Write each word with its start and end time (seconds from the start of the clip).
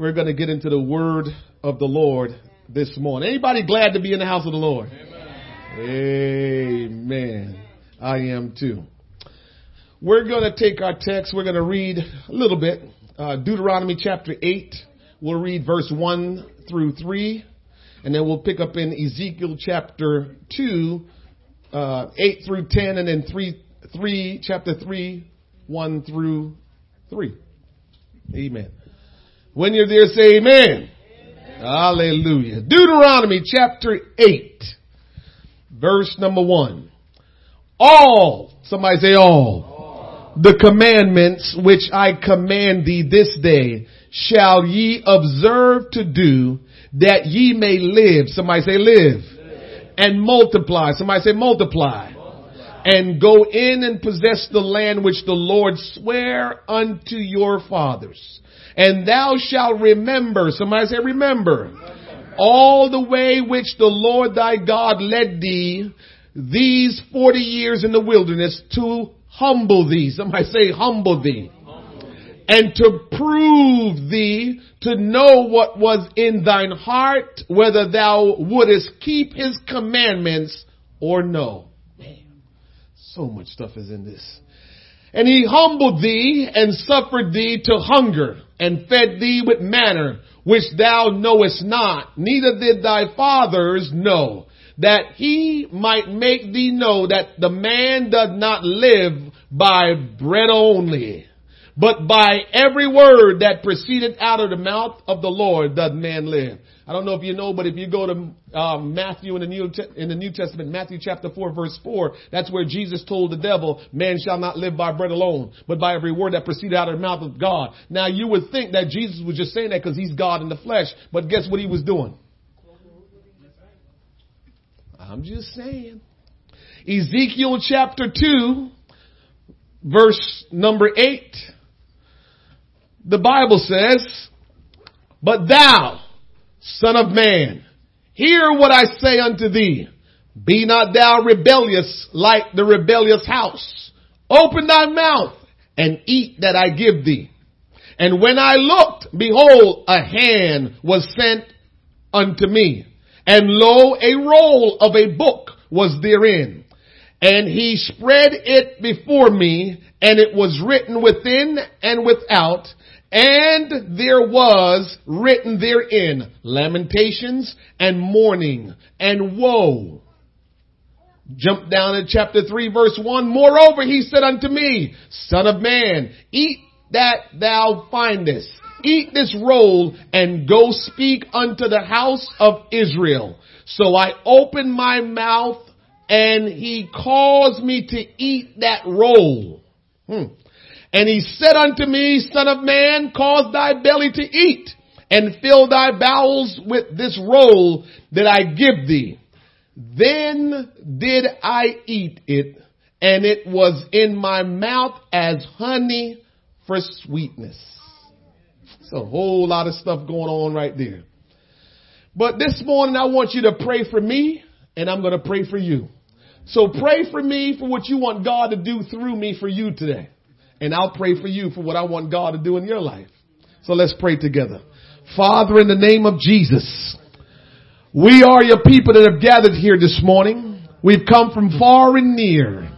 We're 0.00 0.14
going 0.14 0.28
to 0.28 0.32
get 0.32 0.48
into 0.48 0.70
the 0.70 0.80
word 0.80 1.26
of 1.62 1.78
the 1.78 1.84
Lord 1.84 2.30
this 2.70 2.96
morning. 2.96 3.28
Anybody 3.28 3.66
glad 3.66 3.92
to 3.92 4.00
be 4.00 4.14
in 4.14 4.18
the 4.18 4.24
house 4.24 4.46
of 4.46 4.52
the 4.52 4.58
Lord? 4.58 4.88
Amen. 5.74 7.02
Amen. 7.10 7.62
I 8.00 8.16
am 8.16 8.54
too. 8.58 8.84
We're 10.00 10.26
going 10.26 10.50
to 10.50 10.56
take 10.56 10.80
our 10.80 10.94
text. 10.98 11.34
We're 11.36 11.42
going 11.42 11.56
to 11.56 11.62
read 11.62 11.98
a 11.98 12.32
little 12.32 12.58
bit. 12.58 12.80
Uh, 13.18 13.36
Deuteronomy 13.36 13.94
chapter 13.98 14.32
8. 14.40 14.74
We'll 15.20 15.38
read 15.38 15.66
verse 15.66 15.92
1 15.94 16.46
through 16.66 16.92
3. 16.92 17.44
And 18.02 18.14
then 18.14 18.24
we'll 18.24 18.38
pick 18.38 18.58
up 18.58 18.76
in 18.76 18.94
Ezekiel 18.94 19.58
chapter 19.58 20.34
2, 20.56 21.06
uh, 21.74 22.06
8 22.16 22.38
through 22.46 22.68
10, 22.70 22.96
and 22.96 23.06
then 23.06 23.24
3, 23.30 23.62
3, 23.94 24.40
chapter 24.42 24.72
3, 24.82 25.30
1 25.66 26.02
through 26.04 26.56
3. 27.10 27.36
Amen. 28.34 28.79
When 29.60 29.74
you're 29.74 29.86
there, 29.86 30.06
say 30.06 30.38
amen. 30.38 30.88
amen. 30.88 31.60
Hallelujah. 31.60 32.62
Deuteronomy 32.62 33.42
chapter 33.44 34.00
8, 34.16 34.64
verse 35.70 36.16
number 36.18 36.42
1. 36.42 36.90
All, 37.78 38.54
somebody 38.62 38.96
say 39.00 39.12
all, 39.12 40.32
all. 40.32 40.42
the 40.42 40.56
commandments 40.58 41.54
which 41.62 41.90
I 41.92 42.12
command 42.14 42.86
thee 42.86 43.06
this 43.06 43.38
day 43.42 43.86
shall 44.10 44.64
ye 44.64 45.02
observe 45.04 45.90
to 45.90 46.10
do 46.10 46.60
that 46.94 47.26
ye 47.26 47.52
may 47.52 47.80
live. 47.80 48.28
Somebody 48.28 48.62
say 48.62 48.78
live. 48.78 49.20
live. 49.20 49.90
And 49.98 50.22
multiply. 50.22 50.92
Somebody 50.92 51.20
say 51.20 51.32
multiply. 51.32 52.12
multiply. 52.14 52.82
And 52.86 53.20
go 53.20 53.44
in 53.44 53.82
and 53.82 54.00
possess 54.00 54.48
the 54.50 54.60
land 54.60 55.04
which 55.04 55.22
the 55.26 55.34
Lord 55.34 55.74
sware 55.76 56.62
unto 56.66 57.16
your 57.16 57.60
fathers 57.68 58.40
and 58.76 59.06
thou 59.06 59.36
shalt 59.38 59.80
remember, 59.80 60.48
somebody 60.50 60.86
say 60.86 60.98
remember, 61.02 61.72
all 62.38 62.90
the 62.90 63.00
way 63.00 63.40
which 63.40 63.76
the 63.78 63.86
Lord 63.86 64.34
thy 64.34 64.56
God 64.56 65.02
led 65.02 65.40
thee 65.40 65.92
these 66.34 67.00
40 67.12 67.38
years 67.38 67.84
in 67.84 67.92
the 67.92 68.00
wilderness 68.00 68.62
to 68.72 69.10
humble 69.28 69.88
thee. 69.88 70.10
Somebody 70.10 70.44
say 70.44 70.72
humble 70.72 71.22
thee. 71.22 71.50
And 72.48 72.74
to 72.74 73.00
prove 73.16 74.10
thee 74.10 74.60
to 74.80 74.96
know 74.96 75.46
what 75.46 75.78
was 75.78 76.10
in 76.16 76.42
thine 76.44 76.72
heart, 76.72 77.42
whether 77.46 77.88
thou 77.88 78.36
wouldest 78.38 78.90
keep 79.00 79.34
his 79.34 79.58
commandments 79.68 80.64
or 80.98 81.22
no. 81.22 81.68
Man, 81.96 82.24
so 82.96 83.26
much 83.26 83.48
stuff 83.48 83.76
is 83.76 83.90
in 83.90 84.04
this. 84.04 84.40
And 85.12 85.26
he 85.26 85.46
humbled 85.48 86.02
thee 86.02 86.48
and 86.52 86.74
suffered 86.74 87.32
thee 87.32 87.62
to 87.64 87.78
hunger 87.78 88.40
and 88.58 88.86
fed 88.88 89.20
thee 89.20 89.42
with 89.44 89.60
manna 89.60 90.20
which 90.44 90.64
thou 90.76 91.10
knowest 91.10 91.62
not, 91.62 92.16
neither 92.16 92.58
did 92.58 92.82
thy 92.82 93.14
fathers 93.14 93.90
know, 93.92 94.46
that 94.78 95.12
he 95.16 95.66
might 95.70 96.08
make 96.08 96.52
thee 96.52 96.70
know 96.70 97.06
that 97.06 97.38
the 97.38 97.50
man 97.50 98.10
does 98.10 98.30
not 98.32 98.64
live 98.64 99.32
by 99.50 99.94
bread 99.94 100.48
only, 100.50 101.26
but 101.76 102.06
by 102.06 102.38
every 102.52 102.88
word 102.88 103.40
that 103.40 103.62
proceeded 103.62 104.16
out 104.18 104.40
of 104.40 104.50
the 104.50 104.56
mouth 104.56 105.02
of 105.06 105.22
the 105.22 105.28
Lord 105.28 105.76
does 105.76 105.92
man 105.92 106.26
live. 106.26 106.58
I 106.90 106.92
don't 106.92 107.04
know 107.04 107.14
if 107.14 107.22
you 107.22 107.34
know, 107.34 107.52
but 107.52 107.66
if 107.66 107.76
you 107.76 107.88
go 107.88 108.04
to 108.04 108.58
um, 108.58 108.94
Matthew 108.94 109.36
in 109.36 109.42
the 109.42 109.46
New 109.46 109.70
in 109.94 110.08
the 110.08 110.16
New 110.16 110.32
Testament, 110.32 110.70
Matthew 110.70 110.98
chapter 111.00 111.30
four, 111.30 111.52
verse 111.52 111.78
four, 111.84 112.14
that's 112.32 112.50
where 112.50 112.64
Jesus 112.64 113.04
told 113.04 113.30
the 113.30 113.36
devil, 113.36 113.80
"Man 113.92 114.18
shall 114.18 114.38
not 114.38 114.58
live 114.58 114.76
by 114.76 114.90
bread 114.90 115.12
alone, 115.12 115.52
but 115.68 115.78
by 115.78 115.94
every 115.94 116.10
word 116.10 116.32
that 116.32 116.44
proceeded 116.44 116.74
out 116.74 116.88
of 116.88 116.96
the 116.96 117.00
mouth 117.00 117.22
of 117.22 117.38
God." 117.38 117.74
Now 117.88 118.08
you 118.08 118.26
would 118.26 118.50
think 118.50 118.72
that 118.72 118.88
Jesus 118.88 119.22
was 119.24 119.36
just 119.36 119.54
saying 119.54 119.70
that 119.70 119.84
because 119.84 119.96
he's 119.96 120.12
God 120.14 120.42
in 120.42 120.48
the 120.48 120.56
flesh, 120.56 120.88
but 121.12 121.28
guess 121.28 121.48
what 121.48 121.60
he 121.60 121.66
was 121.66 121.84
doing? 121.84 122.18
I'm 124.98 125.22
just 125.22 125.54
saying. 125.54 126.00
Ezekiel 126.88 127.60
chapter 127.62 128.12
two, 128.12 128.70
verse 129.84 130.44
number 130.50 130.88
eight. 130.96 131.36
The 133.04 133.18
Bible 133.18 133.60
says, 133.60 134.28
"But 135.22 135.46
thou." 135.46 136.00
Son 136.60 136.96
of 136.96 137.12
man, 137.12 137.64
hear 138.12 138.52
what 138.52 138.70
I 138.70 138.84
say 138.98 139.18
unto 139.18 139.48
thee. 139.48 139.88
Be 140.42 140.64
not 140.66 140.94
thou 140.94 141.22
rebellious 141.22 142.08
like 142.12 142.52
the 142.54 142.64
rebellious 142.64 143.26
house. 143.26 143.90
Open 144.28 144.66
thy 144.66 144.86
mouth 144.86 145.36
and 145.76 146.00
eat 146.06 146.40
that 146.40 146.54
I 146.54 146.70
give 146.70 147.04
thee. 147.04 147.30
And 147.98 148.20
when 148.20 148.38
I 148.38 148.54
looked, 148.54 149.08
behold, 149.16 149.84
a 149.88 150.02
hand 150.02 150.76
was 150.82 151.12
sent 151.18 151.44
unto 152.12 152.46
me. 152.46 152.86
And 153.26 153.46
lo, 153.46 153.94
a 154.00 154.14
roll 154.16 154.78
of 154.80 154.94
a 154.96 155.16
book 155.16 155.50
was 155.70 155.98
therein. 156.00 156.64
And 157.20 157.48
he 157.48 157.76
spread 157.76 158.30
it 158.32 158.80
before 158.80 159.30
me, 159.30 159.82
and 160.00 160.18
it 160.18 160.34
was 160.34 160.62
written 160.64 161.02
within 161.02 161.58
and 161.82 162.06
without, 162.06 162.68
and 163.12 163.98
there 163.98 164.20
was 164.28 164.96
written 165.06 165.58
therein 165.58 166.30
lamentations 166.42 167.54
and 167.78 168.00
mourning 168.00 168.74
and 169.00 169.36
woe. 169.36 170.00
Jump 171.36 171.70
down 171.70 171.94
to 171.94 172.06
chapter 172.08 172.42
3 172.42 172.72
verse 172.72 172.98
1. 173.02 173.28
Moreover, 173.28 173.82
he 173.82 174.02
said 174.02 174.22
unto 174.22 174.48
me, 174.48 174.94
son 175.10 175.46
of 175.46 175.60
man, 175.60 176.12
eat 176.30 176.58
that 176.92 177.26
thou 177.38 177.88
findest. 177.90 178.48
Eat 178.82 179.12
this 179.12 179.36
roll 179.40 179.96
and 180.12 180.48
go 180.48 180.68
speak 180.70 181.24
unto 181.32 181.68
the 181.68 181.80
house 181.80 182.26
of 182.38 182.66
Israel. 182.72 183.38
So 183.66 183.94
I 183.94 184.12
opened 184.24 184.72
my 184.72 185.00
mouth 185.00 185.58
and 186.08 186.48
he 186.48 186.88
caused 186.92 187.62
me 187.62 187.86
to 187.88 188.22
eat 188.22 188.60
that 188.60 188.82
roll. 188.86 189.62
Hmm. 190.08 190.24
And 190.92 191.08
he 191.08 191.20
said 191.20 191.54
unto 191.54 191.86
me, 191.86 192.28
son 192.32 192.48
of 192.48 192.64
man, 192.64 193.12
cause 193.16 193.52
thy 193.52 193.80
belly 193.80 194.10
to 194.12 194.22
eat 194.22 194.70
and 195.10 195.36
fill 195.40 195.68
thy 195.68 195.96
bowels 195.98 196.60
with 196.64 196.96
this 196.96 197.20
roll 197.22 197.86
that 198.12 198.26
I 198.26 198.54
give 198.54 198.88
thee. 198.88 199.20
Then 199.76 200.70
did 200.98 201.26
I 201.42 201.80
eat 201.86 202.20
it 202.26 202.60
and 203.00 203.24
it 203.24 203.46
was 203.46 203.84
in 203.92 204.16
my 204.16 204.42
mouth 204.42 205.00
as 205.12 205.44
honey 205.56 206.22
for 206.66 206.78
sweetness. 206.80 207.58
It's 208.80 208.92
a 208.92 209.04
whole 209.04 209.48
lot 209.48 209.66
of 209.66 209.74
stuff 209.74 210.06
going 210.06 210.28
on 210.28 210.54
right 210.54 210.76
there. 210.76 211.04
But 212.14 212.38
this 212.38 212.62
morning 212.64 212.96
I 212.96 213.06
want 213.06 213.30
you 213.32 213.42
to 213.42 213.52
pray 213.64 213.88
for 213.88 214.00
me 214.00 214.42
and 214.76 214.90
I'm 214.90 215.00
going 215.00 215.12
to 215.12 215.24
pray 215.24 215.48
for 215.48 215.56
you. 215.56 215.88
So 216.46 216.68
pray 216.68 217.10
for 217.10 217.22
me 217.22 217.56
for 217.58 217.68
what 217.68 217.88
you 217.88 217.98
want 217.98 218.24
God 218.24 218.50
to 218.50 218.56
do 218.56 218.82
through 218.82 219.14
me 219.14 219.36
for 219.38 219.48
you 219.48 219.72
today. 219.72 220.10
And 220.60 220.74
I'll 220.74 220.92
pray 220.92 221.20
for 221.20 221.28
you 221.28 221.50
for 221.50 221.62
what 221.62 221.76
I 221.76 221.82
want 221.82 222.10
God 222.10 222.32
to 222.32 222.38
do 222.38 222.56
in 222.56 222.64
your 222.64 222.80
life. 222.80 223.08
So 223.62 223.72
let's 223.72 223.94
pray 223.98 224.16
together. 224.16 224.60
Father, 225.16 225.58
in 225.58 225.68
the 225.68 225.74
name 225.74 226.06
of 226.06 226.18
Jesus, 226.18 226.96
we 227.92 228.22
are 228.22 228.44
your 228.44 228.62
people 228.64 228.94
that 228.94 229.10
have 229.10 229.20
gathered 229.20 229.54
here 229.54 229.78
this 229.78 230.00
morning. 230.02 230.66
We've 230.82 231.04
come 231.08 231.32
from 231.32 231.58
far 231.58 231.96
and 231.96 232.14
near. 232.14 232.70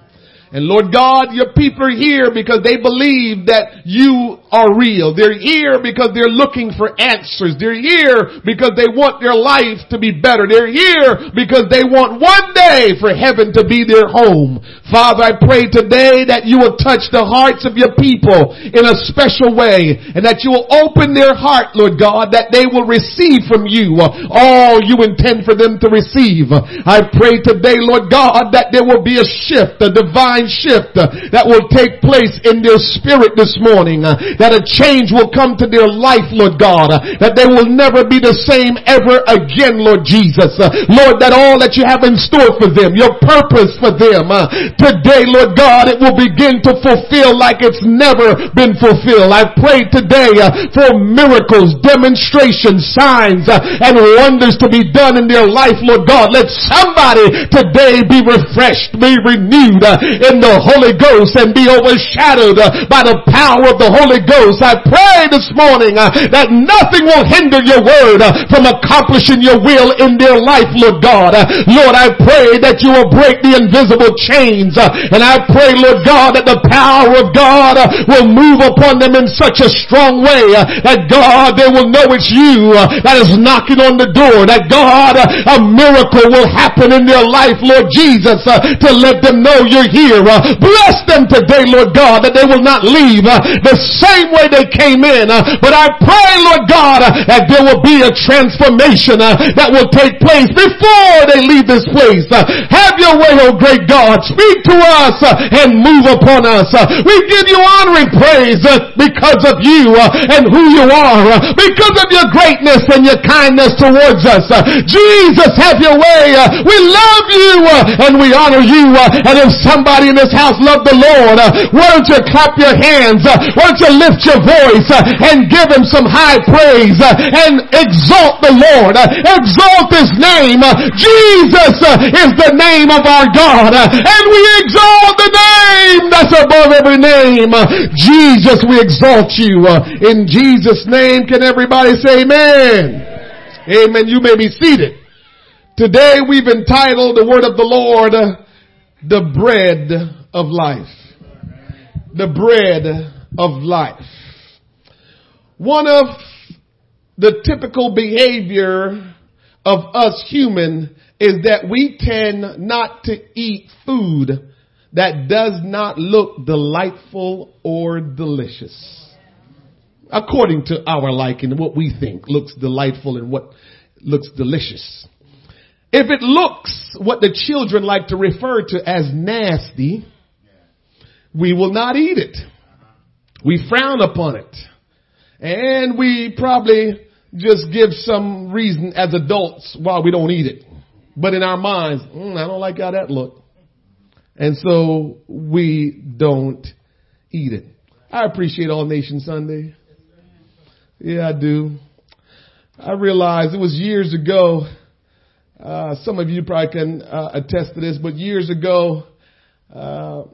And 0.53 0.69
Lord 0.69 0.93
God, 0.93 1.33
your 1.33 1.57
people 1.57 1.89
are 1.89 1.97
here 1.97 2.29
because 2.29 2.61
they 2.61 2.77
believe 2.77 3.49
that 3.49 3.89
you 3.89 4.37
are 4.53 4.77
real. 4.77 5.17
They're 5.17 5.33
here 5.33 5.81
because 5.81 6.13
they're 6.13 6.29
looking 6.29 6.77
for 6.77 6.93
answers. 7.01 7.57
They're 7.57 7.81
here 7.81 8.45
because 8.45 8.77
they 8.77 8.93
want 8.93 9.25
their 9.25 9.33
life 9.33 9.81
to 9.89 9.97
be 9.97 10.13
better. 10.13 10.45
They're 10.45 10.69
here 10.69 11.33
because 11.33 11.73
they 11.73 11.89
want 11.89 12.21
one 12.21 12.53
day 12.53 12.93
for 13.01 13.17
heaven 13.17 13.57
to 13.57 13.65
be 13.65 13.89
their 13.89 14.13
home. 14.13 14.61
Father, 14.93 15.25
I 15.25 15.41
pray 15.41 15.73
today 15.73 16.29
that 16.29 16.45
you 16.45 16.61
will 16.61 16.77
touch 16.77 17.09
the 17.09 17.25
hearts 17.25 17.65
of 17.65 17.81
your 17.81 17.97
people 17.97 18.53
in 18.53 18.85
a 18.85 18.93
special 19.09 19.57
way 19.57 19.97
and 20.13 20.21
that 20.21 20.45
you 20.45 20.53
will 20.53 20.69
open 20.69 21.17
their 21.17 21.33
heart, 21.33 21.73
Lord 21.73 21.97
God, 21.97 22.37
that 22.37 22.53
they 22.53 22.69
will 22.69 22.85
receive 22.85 23.49
from 23.49 23.65
you 23.65 24.05
all 24.05 24.85
you 24.85 25.01
intend 25.01 25.49
for 25.49 25.57
them 25.57 25.81
to 25.81 25.89
receive. 25.89 26.53
I 26.53 27.09
pray 27.09 27.41
today, 27.41 27.81
Lord 27.81 28.13
God, 28.13 28.53
that 28.53 28.69
there 28.69 28.85
will 28.85 29.01
be 29.01 29.17
a 29.17 29.25
shift, 29.25 29.81
a 29.81 29.89
divine 29.89 30.42
mind 30.43 30.51
shift 30.51 30.99
uh, 30.99 31.07
that 31.31 31.47
will 31.47 31.71
take 31.71 32.03
place 32.03 32.43
in 32.43 32.63
their 32.63 32.79
spirit 32.79 33.39
this 33.39 33.55
morning. 33.63 34.03
Uh, 34.03 34.19
that 34.39 34.51
a 34.51 34.63
change 34.63 35.15
will 35.15 35.31
come 35.31 35.55
to 35.59 35.67
their 35.71 35.87
life, 35.87 36.27
Lord 36.35 36.59
God. 36.59 36.91
Uh, 36.91 36.99
that 37.23 37.39
they 37.39 37.47
will 37.47 37.69
never 37.71 38.03
be 38.03 38.19
the 38.19 38.35
same 38.35 38.75
ever 38.91 39.23
again, 39.31 39.79
Lord 39.79 40.03
Jesus. 40.03 40.59
Lord, 40.91 41.23
that 41.23 41.31
all 41.31 41.63
that 41.63 41.79
you 41.79 41.87
have 41.87 42.03
in 42.03 42.19
store 42.19 42.59
for 42.59 42.69
them, 42.71 42.99
your 42.99 43.15
purpose 43.23 43.79
for 43.79 43.95
them, 43.95 44.31
today, 44.79 45.23
Lord 45.31 45.55
God, 45.55 45.87
it 45.87 46.03
will 46.03 46.17
begin 46.17 46.59
to 46.67 46.75
fulfill 46.83 47.39
like 47.39 47.63
it's 47.63 47.83
never 47.87 48.35
been 48.59 48.75
fulfilled. 48.79 49.31
I 49.31 49.47
pray 49.55 49.87
today 49.89 50.35
for 50.75 50.99
miracles, 50.99 51.79
demonstrations, 51.85 52.83
signs, 52.91 53.47
and 53.49 53.95
wonders 54.19 54.59
to 54.59 54.69
be 54.69 54.91
done 54.91 55.19
in 55.19 55.29
their 55.29 55.47
life, 55.47 55.79
Lord 55.85 56.09
God. 56.09 56.35
Let 56.35 56.49
somebody 56.51 57.47
today 57.53 58.03
be 58.07 58.25
refreshed, 58.25 58.97
be 58.99 59.15
renewed 59.21 59.85
in 60.32 60.32
the 60.41 60.61
Holy 60.63 60.95
Ghost 60.95 61.37
and 61.37 61.53
be 61.53 61.69
overshadowed 61.69 62.61
by 62.89 63.03
the 63.03 63.21
power 63.29 63.69
of 63.69 63.77
the 63.77 63.91
Holy 63.91 64.23
Ghost. 64.23 64.63
I 64.63 64.79
pray 64.81 65.29
this 65.29 65.51
morning 65.53 65.99
uh, 65.99 66.13
that 66.31 66.53
nothing 66.53 67.05
will 67.09 67.25
hinder 67.27 67.61
your 67.65 67.83
word 67.83 68.23
uh, 68.23 68.47
from 68.49 68.69
accomplishing 68.69 69.43
your 69.43 69.59
will 69.61 69.93
in 69.99 70.17
their 70.17 70.39
life, 70.39 70.71
Lord 70.79 71.03
God. 71.03 71.35
Uh, 71.35 71.45
Lord, 71.69 71.95
I 71.99 72.15
pray 72.15 72.57
that 72.63 72.81
you 72.81 72.95
will 72.95 73.11
break 73.11 73.43
the 73.43 73.59
invisible 73.59 74.15
chains 74.17 74.79
and 74.79 75.21
I 75.21 75.43
pray, 75.51 75.75
Lord 75.77 76.07
God, 76.07 76.39
that 76.39 76.47
the 76.47 76.61
power 76.71 77.13
of 77.19 77.35
God 77.35 77.77
will 78.09 78.29
move 78.31 78.63
upon 78.63 79.03
them 79.03 79.19
in 79.19 79.27
such 79.27 79.61
a 79.61 79.69
strong 79.69 80.23
way 80.23 80.55
that 80.55 81.11
God, 81.11 81.59
they 81.59 81.69
will 81.69 81.91
know 81.91 82.07
it's 82.15 82.31
you 82.31 82.73
that 82.75 83.19
is 83.19 83.35
knocking 83.37 83.83
on 83.83 83.99
the 83.99 84.11
door, 84.11 84.47
that 84.47 84.71
God, 84.71 85.19
a 85.19 85.59
miracle 85.61 86.27
will 86.31 86.49
happen 86.49 86.93
in 86.93 87.05
their 87.05 87.25
life, 87.25 87.59
Lord 87.61 87.91
Jesus, 87.91 88.43
to 88.47 88.89
let 88.91 89.23
them 89.23 89.43
know 89.43 89.67
you're 89.67 89.91
here. 89.91 90.22
Bless 90.23 90.97
them 91.07 91.27
today, 91.29 91.67
Lord 91.67 91.95
God, 91.95 92.25
that 92.25 92.35
they 92.35 92.47
will 92.47 92.63
not 92.63 92.87
leave 92.87 93.27
uh, 93.27 93.43
the 93.63 93.77
same 93.77 94.31
way 94.31 94.47
they 94.49 94.67
came 94.71 95.03
in, 95.03 95.31
uh, 95.31 95.59
but 95.61 95.75
I 95.75 95.91
pray, 96.01 96.33
Lord 96.47 96.65
God, 96.71 97.03
uh, 97.03 97.11
that 97.27 97.51
there 97.51 97.65
will 97.67 97.83
be 97.83 98.03
a 98.07 98.13
transformation 98.15 99.19
that 99.23 99.69
will 99.73 99.91
take 99.91 100.19
place 100.23 100.51
before 100.53 101.17
they 101.29 101.43
leave 101.43 101.67
this 101.67 101.85
place. 101.91 102.27
Have 102.71 102.97
your 102.99 103.19
way, 103.19 103.33
oh 103.43 103.55
great 103.57 103.89
God. 103.89 104.23
Speak 104.23 104.63
to 104.71 104.77
us 104.79 105.19
and 105.59 105.83
move 105.83 106.07
upon 106.07 106.47
us. 106.47 106.71
We 107.03 107.17
give 107.29 107.51
you 107.51 107.59
honor 107.59 107.99
and 107.99 108.11
praise 108.15 108.63
because 108.95 109.43
of 109.49 109.61
you 109.65 109.97
and 109.99 110.47
who 110.49 110.63
you 110.71 110.87
are, 110.87 111.41
because 111.57 111.97
of 111.99 112.09
your 112.13 112.27
greatness 112.31 112.85
and 112.93 113.05
your 113.05 113.19
kindness 113.25 113.75
towards 113.81 114.23
us. 114.29 114.47
Jesus, 114.87 115.53
have 115.59 115.81
your 115.81 115.97
way. 115.99 116.37
We 116.63 116.77
love 116.79 117.27
you 117.33 117.55
and 118.07 118.21
we 118.21 118.33
honor 118.35 118.63
you. 118.63 118.95
And 118.95 119.35
if 119.41 119.51
somebody 119.65 120.12
in 120.13 120.21
this 120.21 120.37
house 120.37 120.61
love 120.61 120.85
the 120.85 120.93
Lord, 120.93 121.41
uh, 121.41 121.49
why 121.73 121.89
don't 121.97 122.05
you 122.05 122.21
clap 122.29 122.53
your 122.61 122.77
hands? 122.77 123.25
Uh, 123.25 123.41
why 123.57 123.73
don't 123.73 123.81
you 123.81 123.93
lift 123.97 124.21
your 124.29 124.41
voice 124.45 124.85
uh, 124.93 125.01
and 125.33 125.49
give 125.49 125.73
him 125.73 125.89
some 125.89 126.05
high 126.05 126.37
praise 126.45 127.01
and 127.01 127.65
exalt 127.73 128.45
the 128.45 128.53
Lord. 128.53 129.01
Exalt 129.01 129.89
his 129.89 130.13
name. 130.21 130.61
Jesus 131.01 131.81
is 132.13 132.31
the 132.37 132.53
name 132.53 132.93
of 132.93 133.09
our 133.09 133.33
God. 133.33 133.73
And 133.73 134.25
we 134.29 134.43
exalt 134.61 135.17
the 135.17 135.33
name 135.33 136.03
that's 136.13 136.35
above 136.37 136.77
every 136.77 137.01
name. 137.01 137.57
Jesus, 137.97 138.61
we 138.69 138.77
exalt 138.77 139.33
you. 139.41 139.65
In 140.05 140.29
Jesus' 140.29 140.85
name, 140.85 141.25
can 141.25 141.41
everybody 141.41 141.97
say 142.05 142.29
amen? 142.29 143.01
Amen. 143.65 144.05
You 144.09 144.21
may 144.21 144.37
be 144.37 144.53
seated. 144.53 145.01
Today 145.77 146.21
we've 146.21 146.49
entitled 146.49 147.17
the 147.17 147.25
word 147.25 147.45
of 147.49 147.57
the 147.57 147.65
Lord, 147.65 148.13
the 149.07 149.33
bread 149.35 149.91
of 150.33 150.47
life. 150.47 150.87
The 152.15 152.29
bread 152.29 153.25
of 153.39 153.63
life. 153.63 154.05
One 155.59 155.87
of 155.87 156.07
the 157.17 157.43
typical 157.45 157.95
behavior 157.95 159.15
of 159.65 159.95
us 159.95 160.25
human 160.29 160.97
is 161.21 161.45
that 161.45 161.69
we 161.71 161.97
tend 161.99 162.59
not 162.67 163.05
to 163.05 163.17
eat 163.39 163.71
food 163.87 164.53
that 164.93 165.29
does 165.29 165.61
not 165.63 165.99
look 165.99 166.45
delightful 166.45 167.55
or 167.63 168.01
delicious. 168.01 169.07
According 170.11 170.67
to 170.67 170.83
our 170.87 171.11
liking, 171.11 171.57
what 171.57 171.75
we 171.75 171.95
think 171.99 172.29
looks 172.29 172.55
delightful 172.55 173.17
and 173.17 173.31
what 173.31 173.53
looks 174.01 174.29
delicious. 174.37 175.07
If 175.93 176.11
it 176.11 176.23
looks 176.23 176.97
what 176.99 177.21
the 177.21 177.37
children 177.47 177.85
like 177.85 178.09
to 178.09 178.17
refer 178.17 178.63
to 178.69 178.89
as 178.89 179.11
nasty, 179.13 180.07
we 181.35 181.53
will 181.53 181.73
not 181.73 181.97
eat 181.97 182.17
it. 182.19 182.37
We 183.45 183.67
frown 183.69 184.01
upon 184.01 184.37
it. 184.37 184.57
And 185.39 185.99
we 185.99 186.35
probably 186.37 187.01
just 187.35 187.73
give 187.73 187.91
some 187.91 188.53
reason 188.53 188.93
as 188.95 189.13
adults 189.13 189.77
why 189.81 190.01
we 190.01 190.11
don't 190.11 190.31
eat 190.31 190.47
it. 190.47 190.65
But 191.17 191.35
in 191.35 191.43
our 191.43 191.57
minds, 191.57 192.03
mm, 192.05 192.37
I 192.37 192.47
don't 192.47 192.61
like 192.61 192.79
how 192.79 192.93
that 192.93 193.11
looked. 193.11 193.41
And 194.37 194.57
so 194.57 195.19
we 195.29 196.03
don't 196.17 196.67
eat 197.31 197.53
it. 197.53 197.65
I 198.11 198.25
appreciate 198.25 198.71
All 198.71 198.87
Nation 198.87 199.21
Sunday. 199.21 199.75
Yeah, 200.99 201.29
I 201.29 201.39
do. 201.39 201.77
I 202.79 202.93
realized 202.93 203.55
it 203.55 203.59
was 203.59 203.75
years 203.75 204.15
ago. 204.15 204.67
Uh, 205.63 205.95
some 206.03 206.19
of 206.19 206.29
you 206.29 206.43
probably 206.43 206.73
can 206.73 207.03
uh, 207.03 207.31
attest 207.35 207.75
to 207.75 207.81
this, 207.81 207.97
but 207.97 208.15
years 208.17 208.51
ago, 208.51 209.05
uh, 209.73 210.25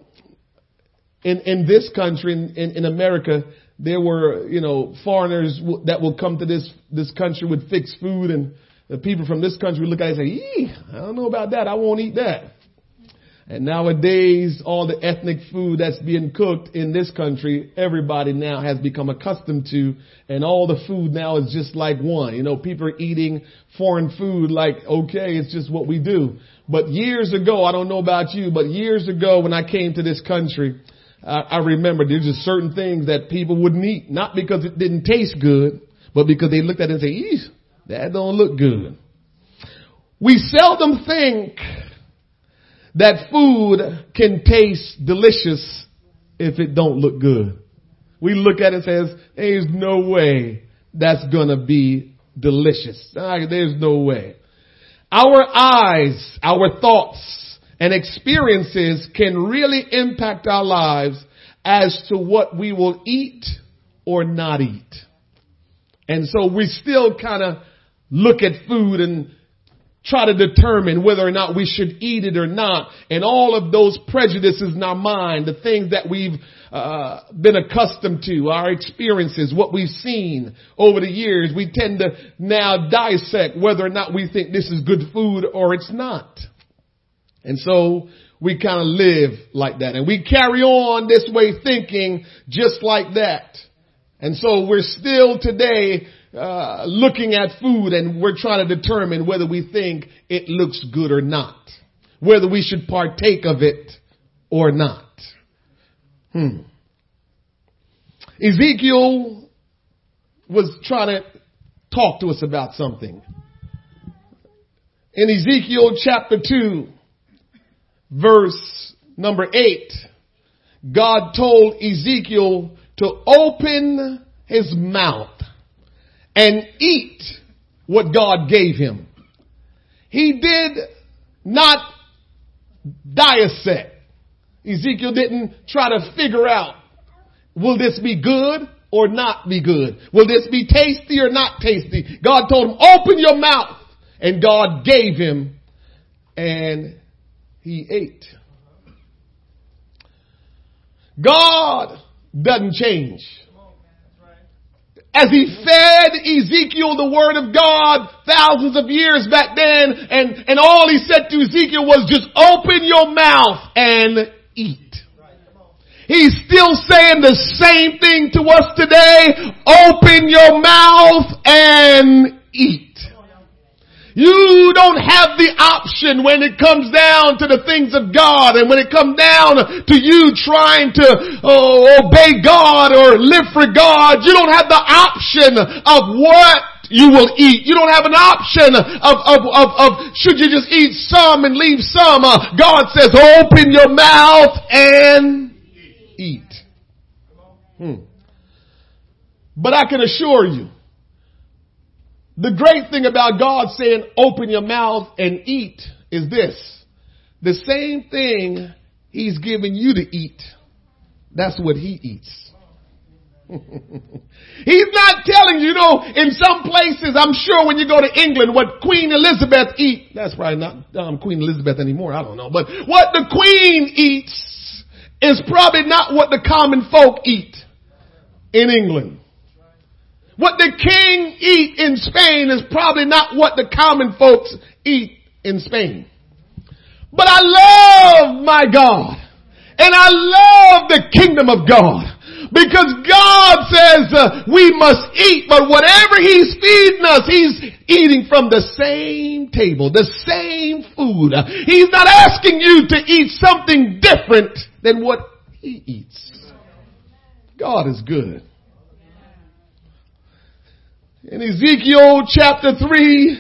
in 1.23 1.41
in 1.41 1.67
this 1.67 1.91
country, 1.95 2.33
in, 2.33 2.57
in, 2.57 2.71
in 2.79 2.85
America, 2.87 3.43
there 3.79 4.01
were 4.01 4.49
you 4.49 4.63
know 4.63 4.95
foreigners 5.05 5.59
w- 5.59 5.85
that 5.85 6.01
will 6.01 6.15
come 6.15 6.39
to 6.39 6.47
this 6.47 6.73
this 6.91 7.11
country 7.13 7.47
with 7.47 7.69
fixed 7.69 7.99
food, 8.01 8.31
and 8.31 8.55
the 8.89 8.97
people 8.97 9.27
from 9.27 9.43
this 9.43 9.59
country 9.59 9.81
would 9.81 9.91
look 9.91 10.01
at 10.01 10.13
it 10.13 10.19
and 10.19 10.39
say, 10.39 10.63
"Ee, 10.63 10.73
I 10.93 10.97
don't 10.97 11.15
know 11.15 11.27
about 11.27 11.51
that. 11.51 11.69
I 11.69 11.75
won't 11.75 12.01
eat 12.01 12.15
that." 12.15 12.45
And 13.51 13.65
nowadays, 13.65 14.61
all 14.63 14.87
the 14.87 15.03
ethnic 15.03 15.39
food 15.51 15.81
that's 15.81 15.99
being 16.01 16.33
cooked 16.33 16.77
in 16.77 16.93
this 16.93 17.11
country, 17.11 17.73
everybody 17.79 18.35
now 18.35 18.61
has 18.61 18.77
become 18.77 19.09
accustomed 19.09 19.69
to, 19.71 19.95
and 20.29 20.45
all 20.45 20.67
the 20.67 20.79
food 20.87 21.13
now 21.13 21.39
is 21.39 21.51
just 21.51 21.75
like 21.75 21.99
one. 21.99 22.35
You 22.35 22.43
know, 22.43 22.59
people 22.59 22.89
are 22.89 22.99
eating 22.99 23.47
foreign 23.79 24.15
food 24.19 24.51
like, 24.51 24.77
okay, 24.87 25.37
it's 25.37 25.51
just 25.51 25.73
what 25.73 25.87
we 25.87 25.99
do. 25.99 26.37
But 26.69 26.89
years 26.89 27.33
ago, 27.33 27.65
I 27.65 27.73
don't 27.73 27.89
know 27.89 28.01
about 28.01 28.35
you, 28.35 28.51
but 28.51 28.67
years 28.67 29.09
ago 29.09 29.41
when 29.41 29.55
I 29.55 29.67
came 29.67 29.95
to 29.95 30.03
this 30.03 30.21
country, 30.21 30.83
I, 31.27 31.41
I 31.41 31.59
remember 31.61 32.07
there's 32.07 32.25
just 32.25 32.41
certain 32.41 32.75
things 32.75 33.07
that 33.07 33.31
people 33.31 33.63
wouldn't 33.63 33.83
eat, 33.83 34.11
not 34.11 34.35
because 34.35 34.67
it 34.67 34.79
didn't 34.79 35.05
taste 35.05 35.37
good, 35.41 35.81
but 36.15 36.27
because 36.27 36.51
they 36.51 36.61
looked 36.61 36.81
at 36.81 36.91
it 36.91 36.93
and 36.93 37.01
say, 37.01 37.09
Eesh, 37.09 37.49
that 37.87 38.13
don't 38.13 38.35
look 38.35 38.59
good. 38.59 38.99
We 40.21 40.37
seldom 40.37 41.05
think 41.07 41.59
that 42.99 43.31
food 43.31 43.81
can 44.15 44.43
taste 44.45 45.05
delicious 45.05 45.87
if 46.39 46.59
it 46.59 46.75
don't 46.75 46.99
look 46.99 47.21
good. 47.21 47.59
We 48.21 48.35
look 48.35 48.61
at 48.61 48.73
it 48.73 48.85
and 48.85 48.85
says, 48.85 49.21
there's 49.37 49.67
no 49.69 50.09
way 50.09 50.65
that's 50.93 51.27
gonna 51.33 51.65
be 51.65 52.17
delicious. 52.39 53.11
There's 53.15 53.81
no 53.81 53.99
way. 54.01 54.37
Our 55.11 55.47
eyes, 55.55 56.39
our 56.43 56.81
thoughts, 56.81 57.59
and 57.81 57.95
experiences 57.95 59.09
can 59.15 59.45
really 59.45 59.85
impact 59.91 60.47
our 60.47 60.65
lives 60.65 61.25
as 61.65 62.05
to 62.09 62.19
what 62.19 62.57
we 62.57 62.73
will 62.73 63.03
eat 63.07 63.45
or 64.05 64.25
not 64.25 64.61
eat. 64.61 64.95
And 66.09 66.27
so 66.27 66.53
we 66.53 66.67
still 66.67 67.17
kind 67.19 67.43
of 67.43 67.63
look 68.11 68.43
at 68.43 68.67
food 68.67 69.01
and 69.01 69.31
try 70.05 70.27
to 70.27 70.35
determine 70.35 71.03
whether 71.03 71.27
or 71.27 71.31
not 71.31 71.57
we 71.57 71.67
should 71.67 71.97
eat 72.01 72.25
it 72.25 72.37
or 72.37 72.47
not. 72.47 72.91
And 73.11 73.25
all 73.25 73.55
of 73.55 73.73
those 73.73 73.99
prejudices 74.09 74.75
in 74.75 74.83
our 74.83 74.95
mind, 74.95 75.47
the 75.47 75.61
things 75.61 75.91
that 75.91 76.09
we've 76.09 76.41
uh, 76.73 77.21
been 77.39 77.57
accustomed 77.57 78.23
to, 78.23 78.51
our 78.51 78.71
experiences, 78.71 79.53
what 79.55 79.73
we've 79.73 79.89
seen 79.89 80.55
over 80.77 81.01
the 81.01 81.11
years, 81.11 81.53
we 81.55 81.71
tend 81.73 81.99
to 81.99 82.11
now 82.39 82.89
dissect 82.89 83.57
whether 83.59 83.85
or 83.85 83.91
not 83.91 84.15
we 84.15 84.29
think 84.33 84.53
this 84.53 84.71
is 84.71 84.83
good 84.83 85.13
food 85.13 85.45
or 85.53 85.75
it's 85.75 85.91
not. 85.93 86.39
And 87.45 87.59
so 87.59 88.09
we 88.41 88.59
kind 88.59 88.81
of 88.81 88.87
live 88.87 89.39
like 89.53 89.81
that 89.81 89.97
and 89.97 90.07
we 90.07 90.23
carry 90.23 90.63
on 90.63 91.09
this 91.09 91.29
way 91.33 91.61
thinking 91.63 92.25
just 92.49 92.83
like 92.83 93.15
that. 93.15 93.57
And 94.21 94.37
so 94.37 94.67
we're 94.67 94.83
still 94.83 95.39
today 95.41 96.09
uh, 96.35 96.85
looking 96.87 97.35
at 97.35 97.59
food 97.61 97.93
and 97.93 98.21
we're 98.21 98.37
trying 98.37 98.67
to 98.67 98.77
determine 98.77 99.27
whether 99.27 99.47
we 99.47 99.69
think 99.73 100.07
it 100.29 100.49
looks 100.49 100.85
good 100.93 101.11
or 101.11 101.23
not, 101.23 101.57
whether 102.21 102.49
we 102.49 102.63
should 102.63 102.87
partake 102.87 103.45
of 103.45 103.63
it 103.63 103.91
or 104.51 104.71
not. 104.71 105.05
Hmm. 106.33 106.59
Ezekiel 108.41 109.49
was 110.49 110.71
trying 110.85 111.09
to 111.09 111.25
talk 111.95 112.21
to 112.21 112.29
us 112.29 112.43
about 112.43 112.75
something. 112.75 113.23
In 115.15 115.31
Ezekiel 115.31 115.97
chapter 116.03 116.37
2, 116.47 116.89
verse 118.11 118.95
number 119.17 119.47
8, 119.53 119.93
God 120.93 121.33
told 121.35 121.83
Ezekiel 121.83 122.77
to 122.99 123.23
open 123.27 124.25
his 124.47 124.73
mouth 124.77 125.38
and 126.39 126.69
eat 126.79 127.21
what 127.87 128.15
God 128.15 128.49
gave 128.49 128.77
him. 128.77 129.09
He 130.09 130.41
did 130.41 130.79
not 131.45 131.93
dissect. 133.13 133.97
Ezekiel 134.65 135.13
didn't 135.13 135.67
try 135.67 135.89
to 135.89 136.13
figure 136.15 136.47
out, 136.47 136.77
will 137.57 137.77
this 137.77 137.99
be 137.99 138.23
good 138.23 138.69
or 138.93 139.09
not 139.09 139.49
be 139.49 139.61
good? 139.61 139.99
Will 140.13 140.29
this 140.29 140.47
be 140.49 140.69
tasty 140.69 141.19
or 141.19 141.29
not 141.29 141.61
tasty? 141.61 142.21
God 142.23 142.47
told 142.49 142.71
him, 142.71 142.77
open 142.79 143.19
your 143.19 143.37
mouth. 143.37 143.77
And 144.21 144.41
God 144.41 144.85
gave 144.85 145.17
him 145.17 145.59
and 146.37 147.01
he 147.63 147.87
ate. 147.91 148.25
God 151.21 151.99
doesn't 152.41 152.75
change. 152.75 153.27
As 155.19 155.35
he 155.35 155.51
fed 155.67 156.15
Ezekiel 156.15 156.95
the 156.95 157.11
word 157.11 157.35
of 157.35 157.51
God 157.51 158.07
thousands 158.23 158.79
of 158.79 158.87
years 158.87 159.27
back 159.27 159.57
then, 159.59 160.07
and, 160.15 160.47
and 160.47 160.59
all 160.63 160.87
he 160.87 160.99
said 160.99 161.27
to 161.31 161.43
Ezekiel 161.43 161.83
was 161.83 162.07
just 162.07 162.31
open 162.39 162.87
your 162.87 163.11
mouth 163.11 163.59
and 163.75 164.31
eat. 164.55 164.95
He's 166.07 166.39
still 166.47 166.79
saying 166.87 167.21
the 167.21 167.35
same 167.35 167.99
thing 167.99 168.31
to 168.33 168.47
us 168.47 168.79
today. 168.79 169.35
Open 169.67 170.31
your 170.31 170.63
mouth 170.63 171.35
and 171.45 172.41
eat. 172.55 172.97
You 174.19 174.75
don't 174.75 174.99
have 174.99 175.39
the 175.39 175.55
option 175.63 176.27
when 176.27 176.43
it 176.43 176.59
comes 176.59 176.91
down 176.91 177.39
to 177.39 177.47
the 177.47 177.63
things 177.63 177.95
of 177.95 178.11
God 178.11 178.59
and 178.59 178.67
when 178.67 178.83
it 178.83 178.91
comes 178.91 179.15
down 179.15 179.63
to 179.63 179.95
you 179.95 180.35
trying 180.35 180.91
to 180.99 181.07
uh, 181.39 182.03
obey 182.03 182.43
God 182.43 182.91
or 182.91 183.15
live 183.15 183.47
for 183.55 183.71
God. 183.71 184.27
You 184.27 184.35
don't 184.35 184.51
have 184.51 184.67
the 184.67 184.83
option 184.83 185.55
of 185.55 186.19
what 186.19 186.59
you 186.91 187.15
will 187.15 187.31
eat. 187.39 187.63
You 187.63 187.79
don't 187.79 187.95
have 187.95 188.11
an 188.11 188.19
option 188.19 188.75
of, 188.75 189.23
of, 189.23 189.41
of, 189.55 189.69
of 189.79 189.91
should 190.19 190.43
you 190.43 190.51
just 190.51 190.67
eat 190.67 190.99
some 191.07 191.47
and 191.47 191.55
leave 191.55 191.79
some. 191.79 192.27
Uh, 192.27 192.59
God 192.59 192.91
says 192.99 193.15
open 193.15 193.71
your 193.71 193.87
mouth 193.87 194.59
and 194.67 195.55
eat. 196.19 196.51
Hmm. 197.79 198.03
But 199.55 199.75
I 199.75 199.87
can 199.87 200.01
assure 200.01 200.45
you, 200.45 200.75
the 202.41 202.55
great 202.57 202.91
thing 202.91 203.05
about 203.05 203.39
God 203.41 203.71
saying 203.71 204.05
open 204.17 204.49
your 204.49 204.63
mouth 204.63 205.09
and 205.19 205.41
eat 205.45 205.83
is 206.13 206.31
this. 206.31 206.55
The 207.43 207.55
same 207.55 208.09
thing 208.11 208.73
he's 209.11 209.39
giving 209.39 209.75
you 209.75 209.95
to 209.95 210.17
eat. 210.17 210.41
That's 211.35 211.61
what 211.61 211.75
he 211.75 211.99
eats. 212.01 212.53
he's 213.49 214.89
not 214.93 215.25
telling 215.25 215.61
you, 215.61 215.73
know, 215.73 216.05
in 216.15 216.31
some 216.31 216.63
places, 216.63 217.17
I'm 217.19 217.33
sure 217.33 217.67
when 217.67 217.77
you 217.77 217.89
go 217.89 218.01
to 218.01 218.21
England, 218.21 218.55
what 218.55 218.81
Queen 218.83 219.11
Elizabeth 219.11 219.75
eat, 219.79 220.13
that's 220.15 220.35
probably 220.37 220.61
not 220.61 220.97
um, 220.97 221.19
Queen 221.19 221.41
Elizabeth 221.41 221.81
anymore, 221.81 222.13
I 222.13 222.23
don't 222.23 222.37
know, 222.37 222.51
but 222.51 222.67
what 222.87 223.13
the 223.15 223.27
Queen 223.31 223.91
eats 223.97 224.85
is 225.21 225.43
probably 225.49 225.85
not 225.87 226.15
what 226.15 226.31
the 226.31 226.41
common 226.47 226.89
folk 226.91 227.21
eat 227.25 227.57
in 228.53 228.71
England. 228.71 229.19
What 230.39 230.57
the 230.57 230.71
king 230.71 231.35
eat 231.41 231.79
in 231.79 231.97
Spain 231.97 232.49
is 232.51 232.63
probably 232.71 233.07
not 233.07 233.35
what 233.35 233.57
the 233.57 233.67
common 233.75 234.15
folks 234.17 234.55
eat 234.85 235.19
in 235.43 235.59
Spain. 235.59 236.07
But 237.13 237.27
I 237.29 237.41
love 237.43 238.45
my 238.45 238.65
God. 238.73 239.19
And 239.79 239.95
I 239.95 240.09
love 240.11 240.89
the 240.89 241.11
kingdom 241.11 241.49
of 241.49 241.67
God. 241.69 242.07
Because 242.55 243.03
God 243.03 243.67
says 243.67 244.15
uh, 244.15 244.45
we 244.47 244.71
must 244.79 245.11
eat, 245.19 245.47
but 245.49 245.69
whatever 245.69 246.23
He's 246.23 246.55
feeding 246.61 247.05
us, 247.05 247.27
He's 247.27 247.75
eating 247.89 248.27
from 248.29 248.49
the 248.49 248.63
same 248.79 249.51
table, 249.51 249.91
the 249.91 250.07
same 250.25 250.87
food. 250.95 251.35
He's 251.67 251.91
not 251.91 252.07
asking 252.07 252.61
you 252.61 252.87
to 252.89 252.99
eat 253.07 253.33
something 253.43 254.01
different 254.01 254.57
than 254.83 255.05
what 255.05 255.19
He 255.61 255.83
eats. 255.85 256.53
God 257.59 257.89
is 257.89 258.03
good. 258.03 258.48
In 261.31 261.43
Ezekiel 261.43 262.23
chapter 262.27 262.73
3, 262.73 263.39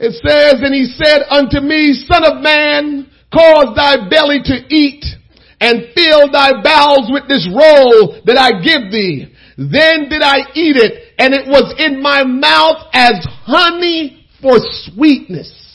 it 0.00 0.12
says, 0.20 0.60
And 0.60 0.74
he 0.74 0.84
said 0.84 1.22
unto 1.30 1.58
me, 1.60 1.94
Son 2.06 2.24
of 2.24 2.42
man, 2.42 3.10
cause 3.32 3.74
thy 3.74 4.06
belly 4.10 4.40
to 4.44 4.66
eat 4.68 5.06
and 5.62 5.94
fill 5.94 6.30
thy 6.30 6.60
bowels 6.62 7.08
with 7.10 7.26
this 7.26 7.48
roll 7.48 8.20
that 8.26 8.36
I 8.36 8.60
give 8.60 8.92
thee. 8.92 9.32
Then 9.56 10.10
did 10.10 10.20
I 10.20 10.40
eat 10.52 10.76
it 10.76 11.14
and 11.18 11.32
it 11.32 11.46
was 11.46 11.74
in 11.78 12.02
my 12.02 12.22
mouth 12.22 12.84
as 12.92 13.26
honey 13.46 14.26
for 14.42 14.58
sweetness. 14.58 15.69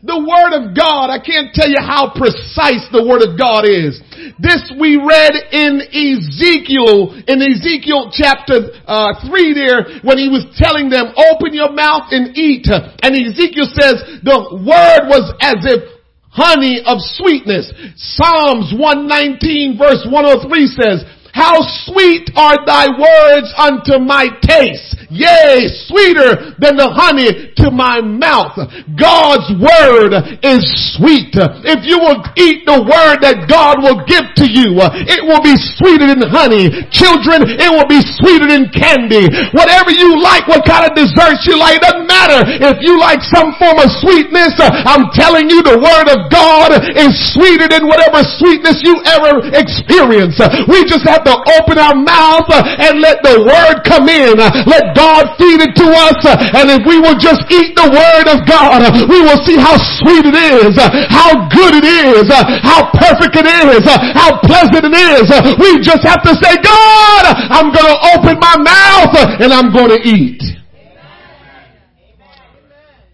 The 0.00 0.16
Word 0.16 0.56
of 0.56 0.72
God, 0.72 1.12
I 1.12 1.20
can't 1.20 1.52
tell 1.52 1.68
you 1.68 1.76
how 1.76 2.08
precise 2.16 2.88
the 2.88 3.04
Word 3.04 3.20
of 3.20 3.36
God 3.36 3.68
is. 3.68 4.00
This 4.40 4.72
we 4.72 4.96
read 4.96 5.36
in 5.52 5.84
Ezekiel, 5.92 7.20
in 7.28 7.36
Ezekiel 7.44 8.08
chapter 8.08 8.72
uh, 8.88 9.20
3 9.28 9.52
there, 9.52 10.00
when 10.00 10.16
he 10.16 10.32
was 10.32 10.48
telling 10.56 10.88
them, 10.88 11.12
open 11.12 11.52
your 11.52 11.76
mouth 11.76 12.08
and 12.16 12.32
eat. 12.32 12.64
And 12.72 13.12
Ezekiel 13.12 13.68
says, 13.76 14.24
the 14.24 14.40
Word 14.64 15.12
was 15.12 15.36
as 15.44 15.60
if 15.68 15.84
honey 16.32 16.80
of 16.80 17.02
sweetness. 17.20 17.68
Psalms 18.16 18.72
119 18.72 19.76
verse 19.76 20.06
103 20.08 20.48
says, 20.80 21.04
how 21.32 21.60
sweet 21.86 22.30
are 22.36 22.58
thy 22.66 22.88
words 22.88 23.48
unto 23.56 23.98
my 24.02 24.28
taste. 24.42 24.96
Yea, 25.10 25.66
sweeter 25.90 26.54
than 26.62 26.78
the 26.78 26.86
honey 26.86 27.50
to 27.58 27.74
my 27.74 27.98
mouth. 27.98 28.54
God's 28.94 29.50
word 29.58 30.14
is 30.38 30.62
sweet. 30.94 31.34
If 31.66 31.82
you 31.82 31.98
will 31.98 32.22
eat 32.38 32.62
the 32.62 32.78
word 32.78 33.18
that 33.26 33.50
God 33.50 33.82
will 33.82 34.06
give 34.06 34.22
to 34.38 34.46
you, 34.46 34.78
it 35.10 35.26
will 35.26 35.42
be 35.42 35.58
sweeter 35.58 36.06
than 36.06 36.22
honey. 36.30 36.70
Children, 36.94 37.42
it 37.58 37.70
will 37.74 37.90
be 37.90 37.98
sweeter 38.22 38.46
than 38.46 38.70
candy. 38.70 39.26
Whatever 39.50 39.90
you 39.90 40.14
like, 40.22 40.46
what 40.46 40.62
kind 40.62 40.86
of 40.86 40.94
desserts 40.94 41.42
you 41.42 41.58
like, 41.58 41.82
it 41.82 41.90
doesn't 41.90 42.06
matter. 42.06 42.46
If 42.70 42.78
you 42.78 42.94
like 42.94 43.18
some 43.26 43.50
form 43.58 43.82
of 43.82 43.90
sweetness, 43.98 44.62
I'm 44.62 45.10
telling 45.10 45.50
you 45.50 45.58
the 45.66 45.74
word 45.74 46.06
of 46.06 46.30
God 46.30 46.70
is 46.94 47.10
sweeter 47.34 47.66
than 47.66 47.90
whatever 47.90 48.22
sweetness 48.38 48.78
you 48.86 48.94
ever 49.10 49.42
experience. 49.58 50.38
We 50.70 50.86
just 50.86 51.02
have 51.02 51.19
to 51.24 51.34
open 51.60 51.76
our 51.80 51.96
mouth 51.96 52.48
uh, 52.50 52.62
and 52.64 53.00
let 53.00 53.22
the 53.22 53.42
word 53.42 53.82
come 53.84 54.08
in. 54.08 54.38
Uh, 54.38 54.50
let 54.66 54.94
God 54.94 55.34
feed 55.36 55.60
it 55.60 55.72
to 55.78 55.86
us. 55.90 56.18
Uh, 56.24 56.58
and 56.60 56.70
if 56.70 56.82
we 56.86 57.00
will 57.00 57.18
just 57.18 57.44
eat 57.50 57.74
the 57.76 57.88
word 57.88 58.26
of 58.30 58.44
God, 58.46 58.84
we 59.08 59.20
will 59.20 59.40
see 59.44 59.56
how 59.56 59.76
sweet 60.00 60.24
it 60.26 60.36
is, 60.36 60.76
how 61.10 61.48
good 61.50 61.80
it 61.80 61.86
is, 61.86 62.28
how 62.62 62.90
perfect 62.94 63.36
it 63.36 63.48
is, 63.48 63.82
how 64.16 64.40
pleasant 64.44 64.84
it 64.86 64.96
is. 64.96 65.26
We 65.58 65.80
just 65.82 66.04
have 66.06 66.22
to 66.22 66.34
say, 66.38 66.56
God, 66.62 67.22
I'm 67.52 67.72
going 67.72 67.88
to 67.88 67.98
open 68.16 68.36
my 68.40 68.56
mouth 68.56 69.14
and 69.40 69.52
I'm 69.52 69.72
going 69.72 69.90
to 69.90 70.00
eat. 70.08 70.42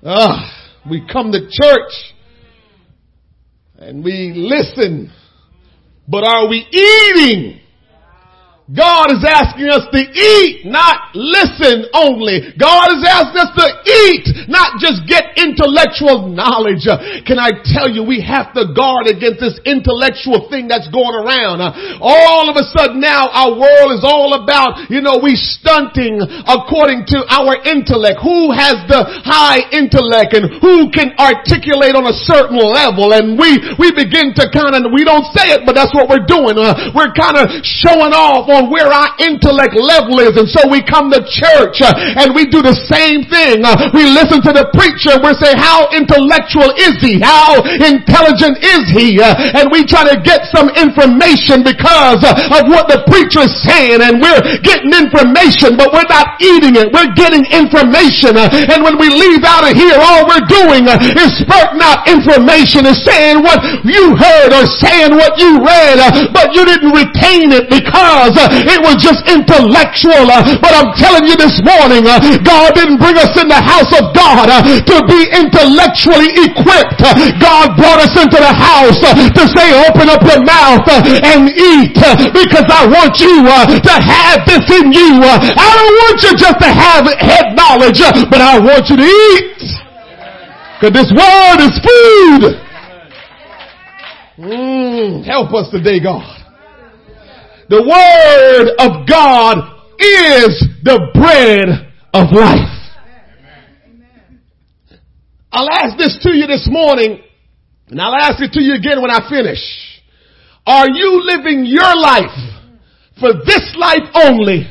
Ah, 0.04 0.70
we 0.88 1.04
come 1.12 1.32
to 1.32 1.40
church 1.50 2.14
and 3.78 4.04
we 4.04 4.32
listen, 4.34 5.12
but 6.08 6.25
are 6.25 6.48
we 6.48 6.66
eating? 6.70 7.60
God 8.66 9.14
is 9.14 9.23
asking 9.23 9.70
us 9.70 9.87
to 9.94 10.02
eat, 10.02 10.66
not 10.66 11.14
listen 11.14 11.87
only. 11.94 12.50
God 12.58 12.90
is 12.99 13.06
asking 13.06 13.46
us 13.46 13.52
to 13.54 13.66
eat, 13.87 14.26
not 14.50 14.82
just 14.82 15.06
get 15.06 15.38
intellectual 15.38 16.26
knowledge. 16.26 16.82
Can 17.30 17.38
I 17.38 17.62
tell 17.62 17.87
you, 17.87 18.02
we 18.02 18.18
have 18.26 18.50
to 18.58 18.66
guard 18.75 19.06
against 19.06 19.38
this 19.38 19.54
intellectual 19.62 20.50
thing 20.50 20.66
that's 20.66 20.90
going 20.90 21.14
around. 21.14 21.62
All 22.02 22.50
of 22.50 22.58
a 22.58 22.66
sudden 22.75 22.99
now 22.99 23.30
our 23.30 23.54
world 23.54 23.94
is 23.94 24.02
all 24.02 24.35
about, 24.35 24.90
you 24.90 24.99
know, 24.99 25.23
we 25.23 25.38
stunting 25.38 26.18
according 26.50 27.06
to 27.14 27.23
our 27.30 27.62
intellect. 27.62 28.18
Who 28.18 28.50
has 28.50 28.82
the 28.90 29.06
high 29.23 29.62
intellect 29.70 30.35
and 30.35 30.58
who 30.58 30.90
can 30.90 31.14
articulate 31.23 31.94
on 31.94 32.11
a 32.11 32.16
certain 32.26 32.58
level? 32.58 33.14
And 33.14 33.38
we, 33.38 33.62
we 33.78 33.94
begin 33.94 34.35
to 34.42 34.50
kind 34.50 34.75
of, 34.75 34.90
we 34.90 35.06
don't 35.06 35.30
say 35.38 35.54
it, 35.54 35.62
but 35.62 35.78
that's 35.78 35.94
what 35.94 36.11
we're 36.11 36.26
doing. 36.26 36.58
Uh, 36.58 36.90
we're 36.90 37.14
kind 37.14 37.38
of 37.38 37.46
showing 37.62 38.11
off 38.11 38.55
on 38.56 38.72
where 38.72 38.88
our 38.88 39.12
intellect 39.20 39.76
level 39.76 40.18
is. 40.25 40.34
And 40.40 40.48
so 40.48 40.64
we 40.68 40.80
come 40.80 41.12
to 41.12 41.20
church 41.20 41.84
uh, 41.84 41.92
and 41.92 42.32
we 42.32 42.48
do 42.48 42.64
the 42.64 42.75
same 42.88 43.28
thing. 43.28 43.60
Uh, 43.60 43.92
we 43.92 44.08
listen 44.08 44.40
to 44.40 44.52
the 44.56 44.72
preacher. 44.72 45.20
We 45.20 45.36
say, 45.36 45.52
how 45.52 45.92
intellectual 45.92 46.72
is 46.80 46.96
he? 47.04 47.20
How 47.20 47.60
intelligent 47.84 48.64
is 48.64 48.88
he? 48.96 49.20
Uh, 49.20 49.60
and 49.60 49.68
we 49.68 49.84
try 49.84 50.08
to 50.08 50.16
get 50.25 50.48
some 50.52 50.72
information 50.72 51.60
because 51.60 52.25
of 52.25 52.64
what 52.72 52.88
the 52.88 53.04
preacher 53.12 53.44
is 53.44 53.52
saying. 53.68 54.00
And 54.00 54.18
we're 54.18 54.40
getting 54.64 54.92
information, 54.96 55.76
but 55.76 55.92
we're 55.92 56.08
not 56.08 56.40
eating 56.40 56.80
it. 56.80 56.88
We're 56.88 57.12
getting 57.12 57.44
information. 57.52 58.38
And 58.40 58.80
when 58.80 58.96
we 58.96 59.12
leave 59.12 59.44
out 59.44 59.68
of 59.68 59.76
here, 59.76 59.98
all 60.00 60.25
we're 60.25 60.48
doing 60.48 60.88
is 60.88 61.30
spurting 61.44 61.82
out 61.84 62.08
information, 62.08 62.88
is 62.88 63.02
saying 63.04 63.44
what 63.44 63.60
you 63.84 64.16
heard 64.16 64.50
or 64.56 64.64
saying 64.80 65.12
what 65.12 65.36
you 65.36 65.60
read, 65.60 65.98
but 66.32 66.54
you 66.56 66.64
didn't 66.64 66.94
retain 66.94 67.52
it 67.52 67.68
because 67.68 68.38
it 68.53 68.81
was 68.83 68.99
just 69.00 69.25
intellectual. 69.26 70.26
Uh, 70.29 70.43
but 70.62 70.73
I'm 70.73 70.93
telling 70.99 71.26
you 71.26 71.37
this 71.37 71.59
morning, 71.62 72.07
uh, 72.07 72.21
God 72.43 72.75
didn't 72.76 72.99
bring 72.99 73.17
us 73.19 73.33
in 73.38 73.49
the 73.49 73.59
house 73.59 73.91
of 73.95 74.15
God 74.15 74.50
uh, 74.50 74.62
to 74.62 74.97
be 75.09 75.21
intellectually 75.33 76.31
equipped. 76.47 77.03
God 77.43 77.76
brought 77.79 78.00
us 78.03 78.15
into 78.15 78.38
the 78.38 78.55
house 78.55 78.99
to 79.03 79.43
say, 79.53 79.67
open 79.88 80.09
up 80.12 80.23
your 80.25 80.43
mouth 80.45 80.87
and 80.87 81.50
eat 81.50 81.97
because 82.33 82.67
I 82.69 82.87
want 82.87 83.19
you 83.19 83.47
to 83.47 83.95
have 83.95 84.45
this 84.47 84.65
in 84.73 84.93
you. 84.93 85.23
I 85.23 85.69
don't 85.75 85.97
want 86.07 86.19
you 86.23 86.33
just 86.37 86.59
to 86.61 86.71
have 86.71 87.05
head 87.19 87.57
knowledge, 87.57 88.00
but 88.31 88.41
I 88.41 88.59
want 88.59 88.87
you 88.88 88.97
to 88.97 89.07
eat. 89.07 89.61
Because 90.76 90.93
this 90.93 91.11
word 91.11 91.59
is 91.65 91.73
food. 91.81 92.67
Mm, 94.38 95.25
help 95.25 95.55
us 95.55 95.71
today, 95.71 95.99
God. 96.03 96.36
The 97.68 97.82
word 97.82 98.76
of 98.78 99.08
God 99.08 99.58
is 99.99 100.62
the 100.85 101.11
bread 101.14 101.92
of 102.14 102.30
life. 102.30 102.73
I'll 105.50 105.70
ask 105.70 105.96
this 105.99 106.18
to 106.23 106.37
you 106.37 106.46
this 106.46 106.68
morning, 106.70 107.23
and 107.88 108.00
I'll 108.00 108.14
ask 108.14 108.40
it 108.40 108.52
to 108.52 108.62
you 108.62 108.75
again 108.75 109.00
when 109.02 109.11
I 109.11 109.28
finish. 109.28 109.58
Are 110.66 110.88
you 110.88 111.23
living 111.25 111.64
your 111.64 111.96
life 111.96 112.38
for 113.18 113.32
this 113.32 113.75
life 113.78 114.04
only, 114.14 114.68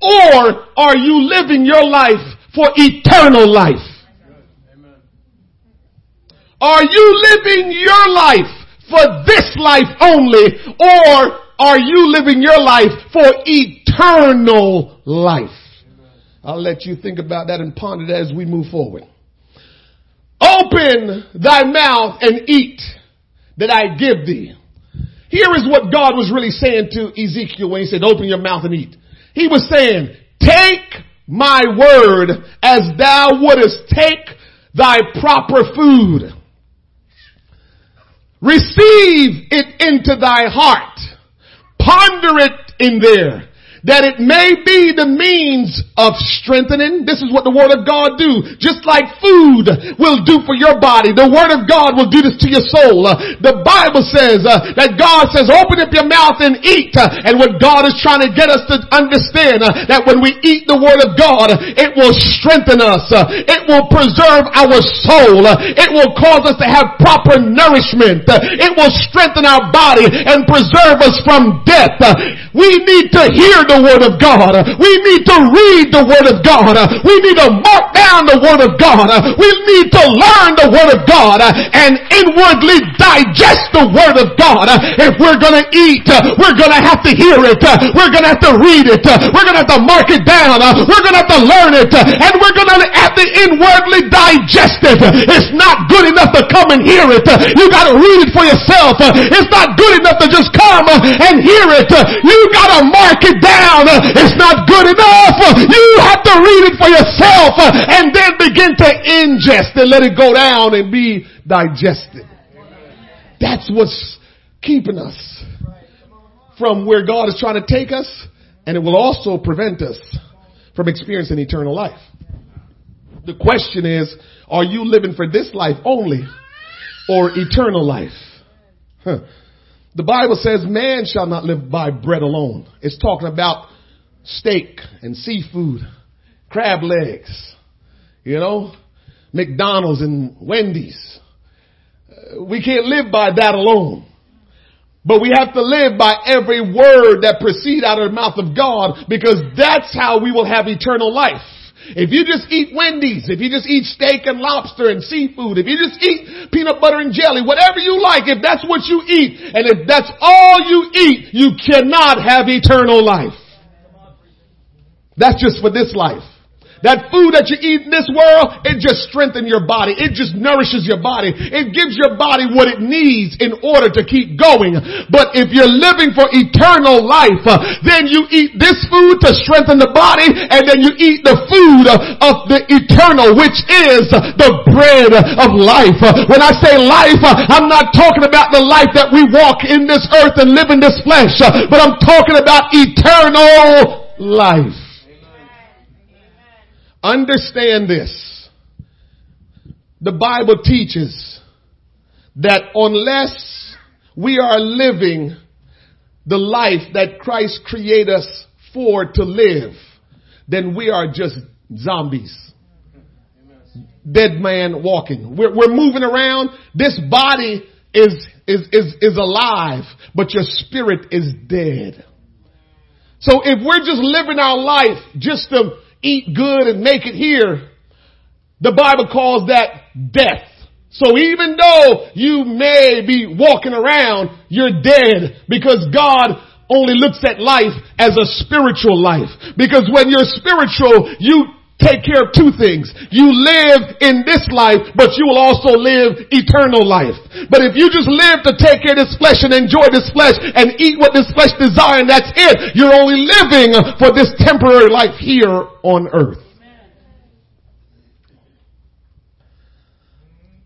or 0.00 0.66
are 0.76 0.96
you 0.96 1.22
living 1.26 1.64
your 1.64 1.84
life 1.84 2.22
for 2.54 2.70
eternal 2.76 3.50
life? 3.50 3.82
Are 6.60 6.84
you 6.84 7.22
living 7.30 7.72
your 7.72 8.08
life 8.10 8.52
for 8.88 9.24
this 9.26 9.56
life 9.56 9.90
only, 10.00 10.46
or 10.78 11.45
are 11.58 11.78
you 11.78 12.12
living 12.12 12.42
your 12.42 12.60
life 12.60 12.92
for 13.12 13.24
eternal 13.44 15.00
life? 15.04 15.50
I'll 16.44 16.62
let 16.62 16.84
you 16.84 16.96
think 16.96 17.18
about 17.18 17.48
that 17.48 17.60
and 17.60 17.74
ponder 17.74 18.06
that 18.06 18.20
as 18.20 18.32
we 18.32 18.44
move 18.44 18.66
forward. 18.70 19.02
Open 20.40 21.24
thy 21.34 21.64
mouth 21.64 22.18
and 22.20 22.48
eat 22.48 22.80
that 23.56 23.70
I 23.70 23.96
give 23.96 24.26
thee. 24.26 24.54
Here 25.28 25.48
is 25.56 25.66
what 25.68 25.90
God 25.92 26.14
was 26.14 26.30
really 26.32 26.50
saying 26.50 26.88
to 26.92 27.10
Ezekiel 27.20 27.70
when 27.70 27.80
he 27.80 27.86
said, 27.86 28.04
open 28.04 28.26
your 28.26 28.38
mouth 28.38 28.64
and 28.64 28.74
eat. 28.74 28.96
He 29.34 29.48
was 29.48 29.68
saying, 29.68 30.14
take 30.40 31.02
my 31.26 31.62
word 31.76 32.30
as 32.62 32.80
thou 32.96 33.40
wouldest 33.40 33.88
take 33.88 34.24
thy 34.72 34.98
proper 35.20 35.62
food. 35.74 36.32
Receive 38.40 39.48
it 39.50 39.80
into 39.80 40.16
thy 40.20 40.44
heart. 40.48 40.95
Ponder 41.86 42.40
it 42.40 42.74
in 42.80 42.98
there 42.98 43.48
that 43.86 44.02
it 44.02 44.18
may 44.18 44.58
be 44.66 44.90
the 44.90 45.06
means 45.06 45.78
of 45.94 46.18
strengthening. 46.18 47.06
This 47.06 47.22
is 47.22 47.30
what 47.30 47.46
the 47.46 47.54
Word 47.54 47.70
of 47.70 47.86
God 47.86 48.18
do. 48.18 48.42
Just 48.58 48.82
like 48.82 49.06
food 49.22 49.70
will 49.94 50.26
do 50.26 50.42
for 50.42 50.58
your 50.58 50.82
body, 50.82 51.14
the 51.14 51.30
Word 51.30 51.54
of 51.54 51.70
God 51.70 51.94
will 51.94 52.10
do 52.10 52.18
this 52.18 52.34
to 52.42 52.50
your 52.50 52.66
soul. 52.66 53.06
The 53.06 53.62
Bible 53.62 54.02
says 54.02 54.42
uh, 54.42 54.74
that 54.74 54.98
God 54.98 55.30
says, 55.30 55.46
open 55.54 55.78
up 55.78 55.94
your 55.94 56.10
mouth 56.10 56.42
and 56.42 56.58
eat. 56.66 56.98
And 56.98 57.38
what 57.38 57.62
God 57.62 57.86
is 57.86 57.94
trying 58.02 58.26
to 58.26 58.30
get 58.34 58.50
us 58.50 58.66
to 58.66 58.82
understand 58.90 59.62
uh, 59.62 59.70
that 59.86 60.02
when 60.02 60.18
we 60.18 60.34
eat 60.42 60.66
the 60.66 60.76
Word 60.76 60.98
of 61.06 61.14
God, 61.14 61.54
it 61.54 61.94
will 61.94 62.12
strengthen 62.12 62.82
us. 62.82 63.06
Uh, 63.14 63.30
it 63.30 63.70
will 63.70 63.86
preserve 63.86 64.50
our 64.50 64.82
soul. 65.06 65.46
Uh, 65.46 65.62
it 65.62 65.94
will 65.94 66.10
cause 66.18 66.42
us 66.42 66.58
to 66.58 66.66
have 66.66 66.98
proper 66.98 67.38
nourishment. 67.38 68.26
it 68.26 68.72
will 68.74 68.90
strengthen 69.06 69.46
our 69.46 69.70
body 69.70 70.10
and 70.10 70.42
preserve 70.50 70.98
us 71.06 71.22
from 71.22 71.62
death. 71.62 71.94
we 72.50 72.82
need 72.82 73.14
to 73.14 73.30
hear 73.30 73.62
the 73.62 73.75
the 73.76 73.84
Word 73.84 74.02
of 74.08 74.16
God. 74.16 74.56
We 74.80 74.90
need 75.04 75.28
to 75.28 75.36
read 75.52 75.92
the 75.92 76.04
Word 76.08 76.26
of 76.32 76.40
God. 76.40 76.72
We 77.04 77.14
need 77.20 77.36
to 77.36 77.48
mark 77.60 77.92
down 77.92 78.24
the 78.24 78.40
Word 78.40 78.64
of 78.64 78.80
God. 78.80 79.12
We 79.36 79.50
need 79.68 79.92
to 79.92 80.02
learn 80.16 80.56
the 80.56 80.68
Word 80.72 80.90
of 80.96 81.04
God 81.04 81.44
and 81.44 82.00
inwardly 82.08 82.80
digest 82.96 83.68
the 83.76 83.84
Word 83.92 84.16
of 84.16 84.32
God. 84.40 84.72
If 84.96 85.20
we're 85.20 85.36
gonna 85.36 85.68
eat, 85.76 86.08
we're 86.40 86.56
gonna 86.56 86.80
have 86.80 87.04
to 87.04 87.12
hear 87.12 87.36
it. 87.44 87.60
We're 87.92 88.12
gonna 88.12 88.32
have 88.32 88.42
to 88.48 88.56
read 88.56 88.88
it. 88.88 89.04
We're 89.04 89.44
gonna 89.44 89.60
have 89.60 89.72
to 89.76 89.80
mark 89.84 90.08
it 90.08 90.24
down. 90.24 90.56
We're 90.88 91.04
gonna 91.04 91.20
have 91.20 91.32
to 91.36 91.42
learn 91.44 91.72
it. 91.76 91.92
And 91.92 92.32
we're 92.40 92.56
gonna 92.56 92.88
have 92.96 93.12
to 93.20 93.24
inwardly 93.44 94.08
digest 94.08 94.80
it. 94.88 95.00
It's 95.04 95.52
not 95.52 95.88
good 95.92 96.08
enough 96.08 96.32
to 96.32 96.48
come 96.48 96.72
and 96.72 96.80
hear 96.80 97.04
it. 97.12 97.28
You 97.60 97.68
gotta 97.68 97.92
read 98.00 98.24
it 98.24 98.32
for 98.32 98.44
yourself. 98.48 98.96
It's 99.04 99.50
not 99.52 99.76
good 99.76 100.00
enough 100.00 100.16
to 100.24 100.28
just 100.32 100.48
come 100.56 100.88
and 100.88 101.44
hear 101.44 101.66
it. 101.76 101.90
You 102.24 102.38
gotta 102.56 102.88
mark 102.88 103.20
it 103.26 103.36
down 103.42 103.55
down. 103.56 103.88
It's 104.12 104.36
not 104.36 104.68
good 104.68 104.92
enough. 104.92 105.36
You 105.56 105.86
have 106.04 106.22
to 106.22 106.34
read 106.44 106.62
it 106.68 106.76
for 106.76 106.88
yourself 106.92 107.56
and 107.56 108.12
then 108.12 108.36
begin 108.36 108.76
to 108.76 108.88
ingest 109.04 109.72
and 109.76 109.88
let 109.88 110.02
it 110.02 110.16
go 110.16 110.32
down 110.34 110.74
and 110.74 110.92
be 110.92 111.24
digested. 111.46 112.28
That's 113.40 113.70
what's 113.72 114.18
keeping 114.62 114.98
us 114.98 115.16
from 116.58 116.86
where 116.86 117.04
God 117.04 117.28
is 117.28 117.36
trying 117.38 117.60
to 117.60 117.66
take 117.66 117.92
us 117.92 118.08
and 118.66 118.76
it 118.76 118.80
will 118.80 118.96
also 118.96 119.38
prevent 119.38 119.82
us 119.82 119.98
from 120.74 120.88
experiencing 120.88 121.38
eternal 121.38 121.74
life. 121.74 122.00
The 123.24 123.34
question 123.34 123.86
is, 123.86 124.14
are 124.48 124.64
you 124.64 124.84
living 124.84 125.14
for 125.14 125.28
this 125.28 125.50
life 125.52 125.76
only 125.84 126.22
or 127.08 127.30
eternal 127.34 127.84
life? 127.84 128.12
Huh. 129.02 129.18
The 129.96 130.02
Bible 130.02 130.36
says 130.36 130.66
man 130.66 131.04
shall 131.06 131.24
not 131.24 131.44
live 131.44 131.70
by 131.70 131.90
bread 131.90 132.20
alone. 132.20 132.68
It's 132.82 132.98
talking 132.98 133.28
about 133.28 133.68
steak 134.24 134.78
and 135.00 135.16
seafood, 135.16 135.80
crab 136.50 136.82
legs, 136.82 137.54
you 138.22 138.34
know, 138.34 138.74
McDonald's 139.32 140.02
and 140.02 140.36
Wendy's. 140.38 141.18
Uh, 142.10 142.44
we 142.44 142.62
can't 142.62 142.84
live 142.84 143.10
by 143.10 143.30
that 143.36 143.54
alone. 143.54 144.04
But 145.02 145.22
we 145.22 145.32
have 145.32 145.54
to 145.54 145.62
live 145.62 145.96
by 145.96 146.16
every 146.26 146.60
word 146.60 147.22
that 147.22 147.38
proceed 147.40 147.82
out 147.82 147.98
of 147.98 148.10
the 148.10 148.14
mouth 148.14 148.36
of 148.36 148.54
God 148.54 149.06
because 149.08 149.40
that's 149.56 149.96
how 149.96 150.22
we 150.22 150.30
will 150.30 150.44
have 150.44 150.66
eternal 150.66 151.14
life. 151.14 151.40
If 151.94 152.10
you 152.10 152.26
just 152.26 152.50
eat 152.50 152.74
Wendy's, 152.74 153.28
if 153.28 153.38
you 153.38 153.50
just 153.50 153.68
eat 153.68 153.84
steak 153.86 154.26
and 154.26 154.40
lobster 154.40 154.90
and 154.90 155.02
seafood, 155.02 155.58
if 155.58 155.66
you 155.66 155.78
just 155.78 156.02
eat 156.02 156.50
peanut 156.50 156.80
butter 156.80 156.98
and 156.98 157.12
jelly, 157.12 157.46
whatever 157.46 157.78
you 157.78 158.00
like, 158.02 158.26
if 158.26 158.42
that's 158.42 158.66
what 158.66 158.86
you 158.90 159.06
eat, 159.06 159.38
and 159.54 159.62
if 159.70 159.86
that's 159.86 160.10
all 160.20 160.58
you 160.66 160.90
eat, 160.94 161.30
you 161.32 161.54
cannot 161.54 162.18
have 162.18 162.48
eternal 162.48 163.04
life. 163.04 163.38
That's 165.16 165.40
just 165.40 165.62
for 165.62 165.70
this 165.70 165.94
life. 165.94 166.26
That 166.84 167.08
food 167.08 167.32
that 167.32 167.48
you 167.48 167.56
eat 167.56 167.88
in 167.88 167.92
this 167.92 168.08
world, 168.12 168.60
it 168.68 168.84
just 168.84 169.08
strengthens 169.08 169.48
your 169.48 169.64
body. 169.64 169.96
It 169.96 170.12
just 170.12 170.36
nourishes 170.36 170.84
your 170.84 171.00
body. 171.00 171.32
It 171.32 171.72
gives 171.72 171.96
your 171.96 172.20
body 172.20 172.52
what 172.52 172.68
it 172.68 172.84
needs 172.84 173.40
in 173.40 173.56
order 173.64 173.88
to 173.88 174.04
keep 174.04 174.36
going. 174.36 174.76
But 175.08 175.32
if 175.32 175.56
you're 175.56 175.70
living 175.70 176.12
for 176.12 176.28
eternal 176.30 177.00
life, 177.00 177.40
uh, 177.48 177.56
then 177.80 178.06
you 178.06 178.28
eat 178.28 178.60
this 178.60 178.76
food 178.92 179.24
to 179.24 179.32
strengthen 179.32 179.80
the 179.80 179.88
body 179.96 180.28
and 180.28 180.62
then 180.68 180.84
you 180.84 180.92
eat 181.00 181.24
the 181.24 181.36
food 181.48 181.88
uh, 181.88 182.28
of 182.28 182.48
the 182.52 182.68
eternal, 182.68 183.32
which 183.32 183.56
is 183.72 184.12
the 184.36 184.50
bread 184.68 185.16
of 185.16 185.56
life. 185.56 185.96
When 186.28 186.44
I 186.44 186.52
say 186.60 186.76
life, 186.76 187.22
uh, 187.24 187.56
I'm 187.56 187.72
not 187.72 187.96
talking 187.96 188.28
about 188.28 188.52
the 188.52 188.60
life 188.60 188.92
that 188.92 189.08
we 189.08 189.24
walk 189.32 189.64
in 189.64 189.88
this 189.88 190.04
earth 190.12 190.36
and 190.36 190.52
live 190.52 190.68
in 190.68 190.80
this 190.80 191.00
flesh, 191.02 191.40
uh, 191.40 191.66
but 191.72 191.80
I'm 191.80 191.96
talking 192.04 192.36
about 192.36 192.68
eternal 192.72 194.12
life. 194.18 194.85
Understand 197.06 197.88
this. 197.88 198.48
The 200.00 200.10
Bible 200.10 200.60
teaches 200.64 201.40
that 202.34 202.62
unless 202.74 203.76
we 204.16 204.40
are 204.40 204.58
living 204.58 205.36
the 206.26 206.36
life 206.36 206.92
that 206.94 207.20
Christ 207.20 207.60
created 207.64 208.12
us 208.12 208.46
for 208.74 209.04
to 209.12 209.22
live, 209.22 209.74
then 210.48 210.74
we 210.74 210.90
are 210.90 211.06
just 211.14 211.36
zombies. 211.76 212.36
Dead 214.10 214.40
man 214.40 214.82
walking. 214.82 215.36
We're, 215.36 215.54
we're 215.54 215.74
moving 215.74 216.02
around. 216.02 216.50
This 216.74 217.00
body 217.08 217.62
is, 217.94 218.26
is, 218.48 218.62
is, 218.72 218.94
is 219.00 219.16
alive, 219.16 219.84
but 220.12 220.34
your 220.34 220.42
spirit 220.44 221.06
is 221.12 221.32
dead. 221.46 222.04
So 223.20 223.42
if 223.44 223.64
we're 223.64 223.78
just 223.78 224.02
living 224.02 224.40
our 224.40 224.58
life 224.58 224.98
just 225.18 225.50
to 225.50 225.85
eat 226.02 226.34
good 226.34 226.68
and 226.68 226.80
make 226.82 227.06
it 227.06 227.14
here, 227.14 227.70
the 228.60 228.72
Bible 228.72 229.08
calls 229.12 229.48
that 229.48 229.92
death. 230.12 230.48
So 230.90 231.18
even 231.18 231.56
though 231.60 232.08
you 232.14 232.44
may 232.44 233.04
be 233.06 233.26
walking 233.26 233.72
around, 233.72 234.30
you're 234.48 234.80
dead 234.80 235.42
because 235.48 235.88
God 235.92 236.40
only 236.70 236.94
looks 236.96 237.20
at 237.22 237.38
life 237.40 237.74
as 237.98 238.16
a 238.16 238.24
spiritual 238.42 239.00
life. 239.00 239.28
Because 239.56 239.88
when 239.92 240.08
you're 240.08 240.24
spiritual, 240.24 241.14
you 241.18 241.55
take 241.78 242.02
care 242.04 242.24
of 242.24 242.32
two 242.32 242.52
things. 242.56 242.88
You 243.10 243.28
live 243.32 244.00
in 244.00 244.24
this 244.24 244.48
life, 244.48 244.80
but 244.96 245.12
you 245.16 245.28
will 245.28 245.38
also 245.38 245.76
live 245.76 246.24
eternal 246.32 246.84
life. 246.86 247.16
But 247.50 247.62
if 247.62 247.76
you 247.76 247.92
just 247.92 248.08
live 248.08 248.42
to 248.48 248.56
take 248.56 248.80
care 248.80 248.96
of 248.96 249.00
this 249.04 249.16
flesh 249.20 249.44
and 249.44 249.52
enjoy 249.52 249.92
this 249.92 250.08
flesh 250.12 250.36
and 250.40 250.72
eat 250.80 250.98
what 250.98 251.12
this 251.12 251.28
flesh 251.36 251.52
desires 251.60 252.06
and 252.06 252.10
that's 252.10 252.32
it, 252.34 252.74
you're 252.74 252.94
only 252.94 253.28
living 253.28 253.76
for 254.00 254.12
this 254.12 254.32
temporary 254.40 254.88
life 254.88 255.20
here 255.20 255.68
on 255.82 256.08
earth. 256.12 256.40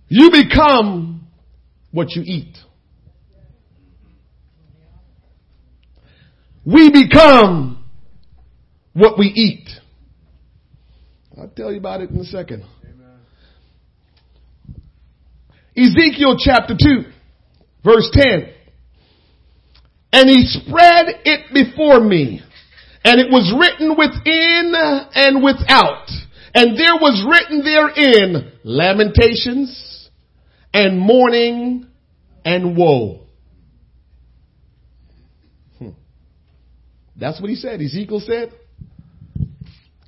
You 0.09 0.31
become 0.31 1.29
what 1.93 2.11
you 2.11 2.23
eat. 2.23 2.57
We 6.65 6.91
become 6.91 7.85
what 8.93 9.19
we 9.19 9.27
eat. 9.27 9.69
I'll 11.41 11.49
tell 11.49 11.73
you 11.73 11.79
about 11.79 12.03
it 12.03 12.11
in 12.11 12.19
a 12.19 12.25
second. 12.25 12.67
Amen. 12.85 13.19
Ezekiel 15.75 16.37
chapter 16.39 16.75
2, 16.79 17.05
verse 17.83 18.11
10. 18.13 18.53
And 20.13 20.29
he 20.29 20.45
spread 20.45 21.07
it 21.25 21.55
before 21.55 22.01
me. 22.01 22.43
And 23.05 23.19
it 23.19 23.31
was 23.31 23.55
written 23.59 23.97
within 23.97 24.75
and 25.15 25.43
without. 25.43 26.09
And 26.55 26.77
there 26.77 26.97
was 26.97 27.25
written 27.27 27.65
therein 27.65 28.53
lamentations 28.63 30.11
and 30.75 30.99
mourning 31.01 31.87
and 32.45 32.77
woe. 32.77 33.21
Hmm. 35.79 35.91
That's 37.17 37.41
what 37.41 37.49
he 37.49 37.57
said. 37.57 37.81
Ezekiel 37.81 38.21
said. 38.21 38.53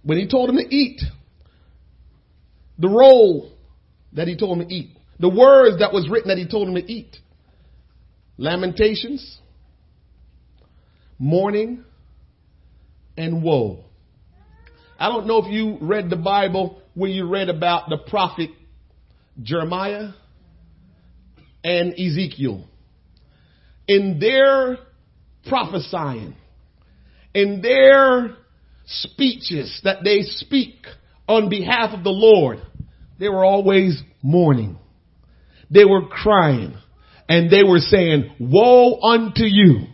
When 0.02 0.18
he 0.18 0.28
told 0.28 0.50
him 0.50 0.56
to 0.56 0.74
eat, 0.74 1.00
the 2.78 2.88
roll 2.88 3.52
that 4.12 4.28
he 4.28 4.36
told 4.36 4.58
him 4.58 4.68
to 4.68 4.74
eat, 4.74 4.96
the 5.18 5.28
words 5.28 5.78
that 5.78 5.92
was 5.92 6.08
written 6.10 6.28
that 6.28 6.38
he 6.38 6.48
told 6.48 6.68
him 6.68 6.74
to 6.74 6.92
eat, 6.92 7.16
lamentations, 8.36 9.38
mourning, 11.18 11.84
and 13.16 13.42
woe. 13.42 13.84
I 14.98 15.08
don't 15.08 15.26
know 15.26 15.38
if 15.44 15.50
you 15.50 15.78
read 15.80 16.10
the 16.10 16.16
Bible 16.16 16.80
when 16.94 17.10
you 17.10 17.28
read 17.28 17.48
about 17.48 17.88
the 17.88 17.98
prophet 17.98 18.50
Jeremiah 19.42 20.10
and 21.64 21.92
Ezekiel. 21.92 22.64
In 23.88 24.18
their 24.20 24.78
prophesying, 25.48 26.34
in 27.34 27.62
their 27.62 28.36
speeches 28.86 29.80
that 29.84 30.04
they 30.04 30.22
speak 30.22 30.86
on 31.32 31.48
behalf 31.48 31.92
of 31.92 32.04
the 32.04 32.10
Lord, 32.10 32.58
they 33.18 33.28
were 33.28 33.44
always 33.44 34.02
mourning. 34.22 34.78
They 35.70 35.84
were 35.84 36.06
crying 36.06 36.76
and 37.28 37.50
they 37.50 37.62
were 37.62 37.78
saying, 37.78 38.34
woe 38.38 39.00
unto 39.00 39.44
you. 39.44 39.86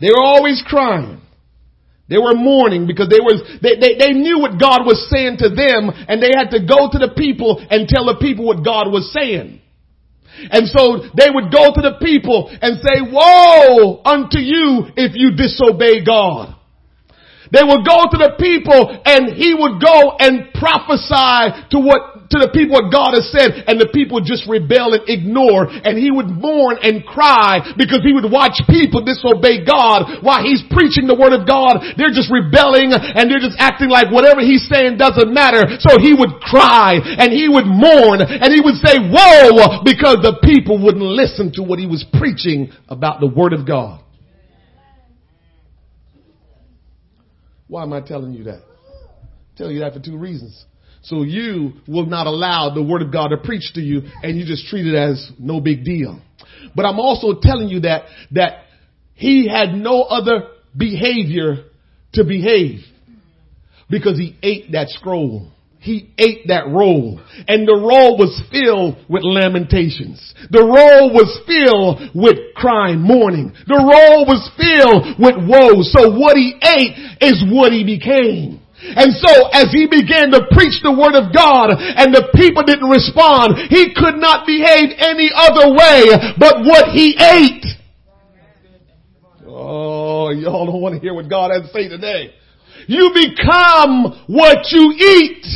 They 0.00 0.08
were 0.08 0.22
always 0.22 0.62
crying. 0.66 1.20
They 2.08 2.18
were 2.18 2.34
mourning 2.34 2.86
because 2.86 3.08
they 3.08 3.20
was, 3.20 3.42
they, 3.62 3.76
they, 3.76 3.98
they 3.98 4.12
knew 4.12 4.40
what 4.40 4.58
God 4.58 4.82
was 4.84 5.08
saying 5.10 5.36
to 5.38 5.48
them 5.48 5.90
and 6.08 6.22
they 6.22 6.30
had 6.34 6.50
to 6.50 6.60
go 6.60 6.90
to 6.90 6.98
the 6.98 7.14
people 7.16 7.64
and 7.70 7.86
tell 7.88 8.06
the 8.06 8.18
people 8.20 8.46
what 8.46 8.64
God 8.64 8.90
was 8.90 9.12
saying. 9.12 9.60
And 10.50 10.66
so 10.68 11.06
they 11.14 11.28
would 11.28 11.52
go 11.52 11.74
to 11.74 11.82
the 11.82 11.98
people 12.00 12.50
and 12.50 12.80
say, 12.80 13.02
woe 13.02 14.00
unto 14.04 14.38
you 14.38 14.90
if 14.96 15.12
you 15.14 15.36
disobey 15.36 16.04
God. 16.04 16.56
They 17.50 17.66
would 17.66 17.82
go 17.82 18.06
to 18.06 18.18
the 18.18 18.38
people 18.38 18.94
and 19.04 19.34
he 19.34 19.54
would 19.54 19.82
go 19.82 20.14
and 20.18 20.54
prophesy 20.54 21.66
to 21.74 21.78
what 21.82 22.30
to 22.30 22.38
the 22.38 22.54
people 22.54 22.78
what 22.78 22.94
God 22.94 23.18
has 23.18 23.26
said 23.34 23.66
and 23.66 23.74
the 23.74 23.90
people 23.90 24.22
just 24.22 24.46
rebel 24.46 24.94
and 24.94 25.02
ignore 25.10 25.66
and 25.66 25.98
he 25.98 26.14
would 26.14 26.30
mourn 26.30 26.78
and 26.78 27.02
cry 27.02 27.58
because 27.74 28.06
he 28.06 28.14
would 28.14 28.30
watch 28.30 28.62
people 28.70 29.02
disobey 29.02 29.66
God 29.66 30.22
while 30.22 30.38
he's 30.38 30.62
preaching 30.70 31.10
the 31.10 31.18
word 31.18 31.34
of 31.34 31.42
God. 31.42 31.82
They're 31.98 32.14
just 32.14 32.30
rebelling 32.30 32.94
and 32.94 33.26
they're 33.26 33.42
just 33.42 33.58
acting 33.58 33.90
like 33.90 34.14
whatever 34.14 34.38
he's 34.40 34.62
saying 34.70 34.94
doesn't 34.94 35.34
matter. 35.34 35.66
So 35.82 35.98
he 35.98 36.14
would 36.14 36.38
cry 36.38 37.02
and 37.02 37.34
he 37.34 37.50
would 37.50 37.66
mourn 37.66 38.22
and 38.22 38.48
he 38.54 38.62
would 38.62 38.78
say, 38.78 39.02
whoa, 39.02 39.82
because 39.82 40.22
the 40.22 40.38
people 40.46 40.78
wouldn't 40.78 41.02
listen 41.02 41.50
to 41.58 41.66
what 41.66 41.82
he 41.82 41.90
was 41.90 42.06
preaching 42.14 42.70
about 42.86 43.18
the 43.18 43.26
word 43.26 43.52
of 43.52 43.66
God. 43.66 44.06
Why 47.70 47.84
am 47.84 47.92
I 47.92 48.00
telling 48.00 48.34
you 48.34 48.44
that? 48.44 48.62
I 48.64 49.56
tell 49.56 49.70
you 49.70 49.78
that 49.80 49.94
for 49.94 50.00
two 50.00 50.18
reasons. 50.18 50.64
So 51.02 51.22
you 51.22 51.74
will 51.86 52.04
not 52.04 52.26
allow 52.26 52.74
the 52.74 52.82
word 52.82 53.00
of 53.00 53.12
God 53.12 53.28
to 53.28 53.36
preach 53.36 53.72
to 53.74 53.80
you 53.80 54.02
and 54.24 54.36
you 54.36 54.44
just 54.44 54.66
treat 54.66 54.86
it 54.86 54.96
as 54.96 55.30
no 55.38 55.60
big 55.60 55.84
deal. 55.84 56.20
But 56.74 56.84
I'm 56.84 56.98
also 56.98 57.38
telling 57.40 57.68
you 57.68 57.80
that, 57.80 58.06
that 58.32 58.64
he 59.14 59.48
had 59.48 59.72
no 59.72 60.02
other 60.02 60.48
behavior 60.76 61.66
to 62.14 62.24
behave 62.24 62.80
because 63.88 64.18
he 64.18 64.36
ate 64.42 64.72
that 64.72 64.88
scroll. 64.88 65.52
He 65.80 66.12
ate 66.18 66.44
that 66.48 66.68
roll 66.68 67.16
and 67.48 67.64
the 67.64 67.72
roll 67.72 68.20
was 68.20 68.36
filled 68.52 69.00
with 69.08 69.24
lamentations. 69.24 70.20
The 70.52 70.60
roll 70.60 71.08
was 71.08 71.40
filled 71.48 72.12
with 72.12 72.52
crying, 72.52 73.00
mourning. 73.00 73.56
The 73.64 73.80
roll 73.80 74.28
was 74.28 74.44
filled 74.60 75.16
with 75.16 75.40
woe. 75.40 75.80
So 75.80 76.12
what 76.20 76.36
he 76.36 76.52
ate 76.60 77.00
is 77.24 77.40
what 77.48 77.72
he 77.72 77.80
became. 77.80 78.60
And 78.76 79.08
so 79.24 79.48
as 79.56 79.72
he 79.72 79.88
began 79.88 80.28
to 80.36 80.44
preach 80.52 80.84
the 80.84 80.92
word 80.92 81.16
of 81.16 81.32
God 81.32 81.72
and 81.72 82.12
the 82.12 82.28
people 82.36 82.60
didn't 82.60 82.92
respond, 82.92 83.56
he 83.72 83.96
could 83.96 84.20
not 84.20 84.44
behave 84.44 84.92
any 85.00 85.32
other 85.32 85.72
way 85.72 86.12
but 86.36 86.60
what 86.60 86.92
he 86.92 87.16
ate. 87.16 87.64
Oh, 89.48 90.28
y'all 90.28 90.68
don't 90.68 90.80
want 90.80 90.94
to 90.94 91.00
hear 91.00 91.16
what 91.16 91.28
God 91.28 91.56
has 91.56 91.64
to 91.64 91.72
say 91.72 91.88
today. 91.88 92.36
You 92.90 93.12
become 93.14 94.20
what 94.26 94.72
you 94.72 94.90
eat. 94.90 95.46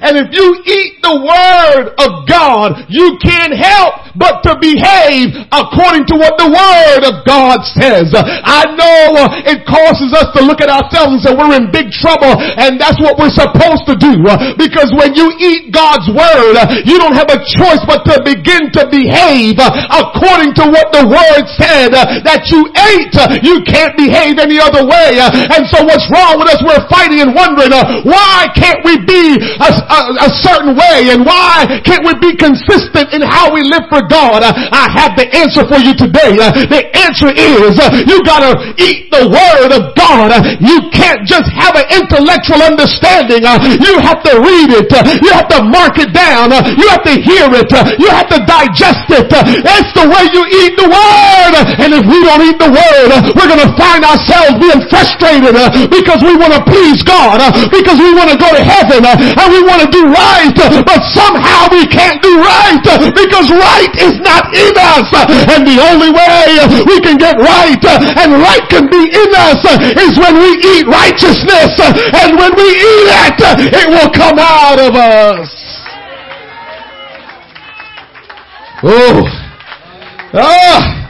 And 0.00 0.16
if 0.16 0.32
you 0.32 0.46
eat 0.64 1.02
the 1.04 1.16
word 1.20 1.92
of 2.00 2.24
God, 2.24 2.88
you 2.88 3.18
can't 3.20 3.52
help 3.52 4.14
but 4.16 4.44
to 4.44 4.56
behave 4.60 5.32
according 5.52 6.04
to 6.12 6.16
what 6.20 6.36
the 6.36 6.48
word 6.48 7.02
of 7.08 7.24
God 7.24 7.64
says. 7.76 8.12
I 8.16 8.68
know 8.76 9.28
it 9.48 9.64
causes 9.64 10.12
us 10.12 10.32
to 10.36 10.44
look 10.44 10.60
at 10.60 10.68
ourselves 10.68 11.16
and 11.16 11.20
say 11.20 11.32
we're 11.32 11.56
in 11.56 11.72
big 11.72 11.88
trouble 11.92 12.32
and 12.36 12.76
that's 12.76 13.00
what 13.00 13.16
we're 13.16 13.32
supposed 13.32 13.88
to 13.88 13.96
do. 13.96 14.20
Because 14.60 14.92
when 14.92 15.16
you 15.16 15.32
eat 15.40 15.72
God's 15.72 16.08
word, 16.12 16.60
you 16.84 17.00
don't 17.00 17.16
have 17.16 17.32
a 17.32 17.40
choice 17.56 17.80
but 17.88 18.04
to 18.08 18.20
begin 18.20 18.68
to 18.76 18.84
behave 18.92 19.56
according 19.60 20.52
to 20.60 20.68
what 20.68 20.92
the 20.92 21.08
word 21.08 21.44
said 21.56 21.96
that 21.96 22.52
you 22.52 22.68
ate. 22.92 23.16
You 23.40 23.64
can't 23.64 23.96
behave 23.96 24.36
any 24.38 24.60
other 24.60 24.84
way. 24.84 25.18
And 25.24 25.64
so 25.72 25.84
what's 25.88 26.06
wrong 26.12 26.36
with 26.36 26.52
us? 26.52 26.60
We're 26.60 26.84
fighting 26.92 27.24
and 27.24 27.32
wondering, 27.32 27.72
why 28.04 28.52
can't 28.54 28.84
we 28.84 29.00
be 29.02 29.40
a 29.40 29.70
a, 29.88 30.28
a 30.28 30.30
certain 30.42 30.74
way 30.76 31.10
and 31.10 31.24
why 31.24 31.66
can't 31.84 32.04
we 32.04 32.12
be 32.20 32.36
consistent 32.36 33.14
in 33.14 33.22
how 33.22 33.52
we 33.54 33.62
live 33.64 33.88
for 33.88 34.04
God? 34.04 34.44
Uh, 34.44 34.52
I 34.52 34.90
have 34.92 35.16
the 35.16 35.26
answer 35.32 35.64
for 35.64 35.80
you 35.80 35.96
today. 35.96 36.36
Uh, 36.36 36.52
the 36.68 36.82
answer 36.92 37.32
is 37.32 37.78
uh, 37.80 37.88
you 38.04 38.20
gotta 38.26 38.52
eat 38.76 39.08
the 39.08 39.24
word 39.30 39.70
of 39.72 39.94
God. 39.96 40.34
You 40.60 40.90
can't 40.92 41.24
just 41.24 41.48
have 41.54 41.78
an 41.78 41.86
intellectual 41.88 42.60
understanding. 42.60 43.46
You 43.80 43.94
have 44.04 44.20
to 44.28 44.42
read 44.42 44.68
it. 44.74 44.92
You 45.22 45.30
have 45.32 45.48
to 45.48 45.64
mark 45.64 45.96
it 45.96 46.12
down. 46.12 46.52
You 46.52 46.86
have 46.92 47.04
to 47.08 47.14
hear 47.16 47.48
it. 47.48 47.70
You 47.96 48.08
have 48.12 48.28
to 48.28 48.40
digest 48.44 49.08
it. 49.08 49.30
That's 49.30 49.92
the 49.96 50.04
way 50.04 50.28
you 50.36 50.42
eat 50.60 50.76
the 50.76 50.88
word. 50.88 51.54
And 51.80 51.96
if 51.96 52.04
we 52.04 52.18
don't 52.20 52.44
eat 52.44 52.58
the 52.60 52.68
word, 52.68 53.08
we're 53.32 53.48
gonna 53.48 53.72
find 53.80 54.04
ourselves 54.04 54.60
being 54.60 54.82
frustrated 54.92 55.56
because 55.88 56.20
we 56.20 56.36
want 56.36 56.52
to 56.52 56.62
please 56.68 57.00
God, 57.02 57.40
because 57.72 57.96
we 57.96 58.12
want 58.12 58.28
to 58.28 58.36
go 58.36 58.52
to 58.52 58.60
heaven, 58.60 59.00
and 59.08 59.46
we 59.48 59.64
want 59.64 59.71
want 59.72 59.88
to 59.88 59.90
do 59.90 60.04
right, 60.04 60.52
but 60.84 61.00
somehow 61.16 61.72
we 61.72 61.88
can't 61.88 62.20
do 62.20 62.36
right 62.36 62.76
because 63.16 63.48
right 63.48 63.92
is 63.96 64.20
not 64.20 64.52
in 64.52 64.72
us. 64.76 65.08
And 65.48 65.64
the 65.64 65.80
only 65.80 66.12
way 66.12 66.60
we 66.84 67.00
can 67.00 67.16
get 67.16 67.40
right 67.40 67.80
and 68.20 68.36
right 68.36 68.64
can 68.68 68.92
be 68.92 69.08
in 69.08 69.30
us 69.32 69.64
is 69.96 70.12
when 70.20 70.36
we 70.36 70.60
eat 70.60 70.84
righteousness. 70.84 71.72
And 71.80 72.36
when 72.36 72.52
we 72.52 72.68
eat 72.68 73.08
it, 73.08 73.40
it 73.72 73.88
will 73.88 74.12
come 74.12 74.38
out 74.38 74.78
of 74.78 74.92
us. 74.94 75.48
Oh. 78.84 79.24
Ah. 80.34 81.01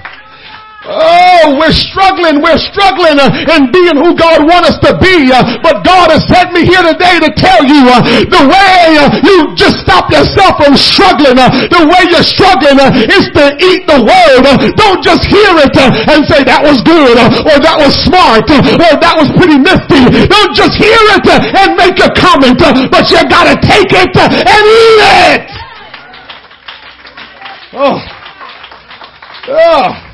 Oh, 0.83 1.63
we're 1.63 1.71
struggling. 1.71 2.43
We're 2.43 2.59
struggling 2.59 3.15
uh, 3.23 3.31
in 3.55 3.71
being 3.71 3.95
who 4.03 4.19
God 4.19 4.43
wants 4.43 4.75
us 4.75 4.79
to 4.83 4.99
be. 4.99 5.31
Uh, 5.31 5.63
but 5.63 5.87
God 5.87 6.11
has 6.11 6.27
sent 6.27 6.51
me 6.51 6.67
here 6.67 6.83
today 6.83 7.23
to 7.23 7.31
tell 7.39 7.63
you 7.63 7.87
uh, 7.87 8.03
the 8.27 8.43
way 8.51 8.99
uh, 8.99 9.07
you 9.23 9.55
just 9.55 9.79
stop 9.87 10.11
yourself 10.11 10.59
from 10.59 10.75
struggling. 10.75 11.39
Uh, 11.39 11.71
the 11.71 11.87
way 11.87 12.03
you're 12.11 12.27
struggling 12.27 12.83
uh, 12.83 12.91
is 13.15 13.31
to 13.31 13.55
eat 13.63 13.87
the 13.87 14.03
word. 14.03 14.43
don't 14.75 15.07
just 15.07 15.23
hear 15.31 15.55
it 15.63 15.71
and 15.79 16.27
say 16.27 16.43
that 16.43 16.59
was 16.59 16.83
good 16.83 17.15
or 17.15 17.57
that 17.63 17.79
was 17.79 17.95
smart 18.03 18.51
or 18.51 18.95
that 18.99 19.15
was 19.15 19.31
pretty 19.39 19.63
nifty. 19.63 20.03
Don't 20.27 20.55
just 20.59 20.75
hear 20.75 20.99
it 21.15 21.27
and 21.31 21.79
make 21.79 22.03
a 22.03 22.11
comment, 22.19 22.59
but 22.91 23.07
you 23.07 23.23
gotta 23.31 23.55
take 23.63 23.95
it 23.95 24.11
and 24.19 24.63
eat 24.67 24.99
it. 25.31 25.47
Oh. 27.71 28.03
Oh. 29.47 30.12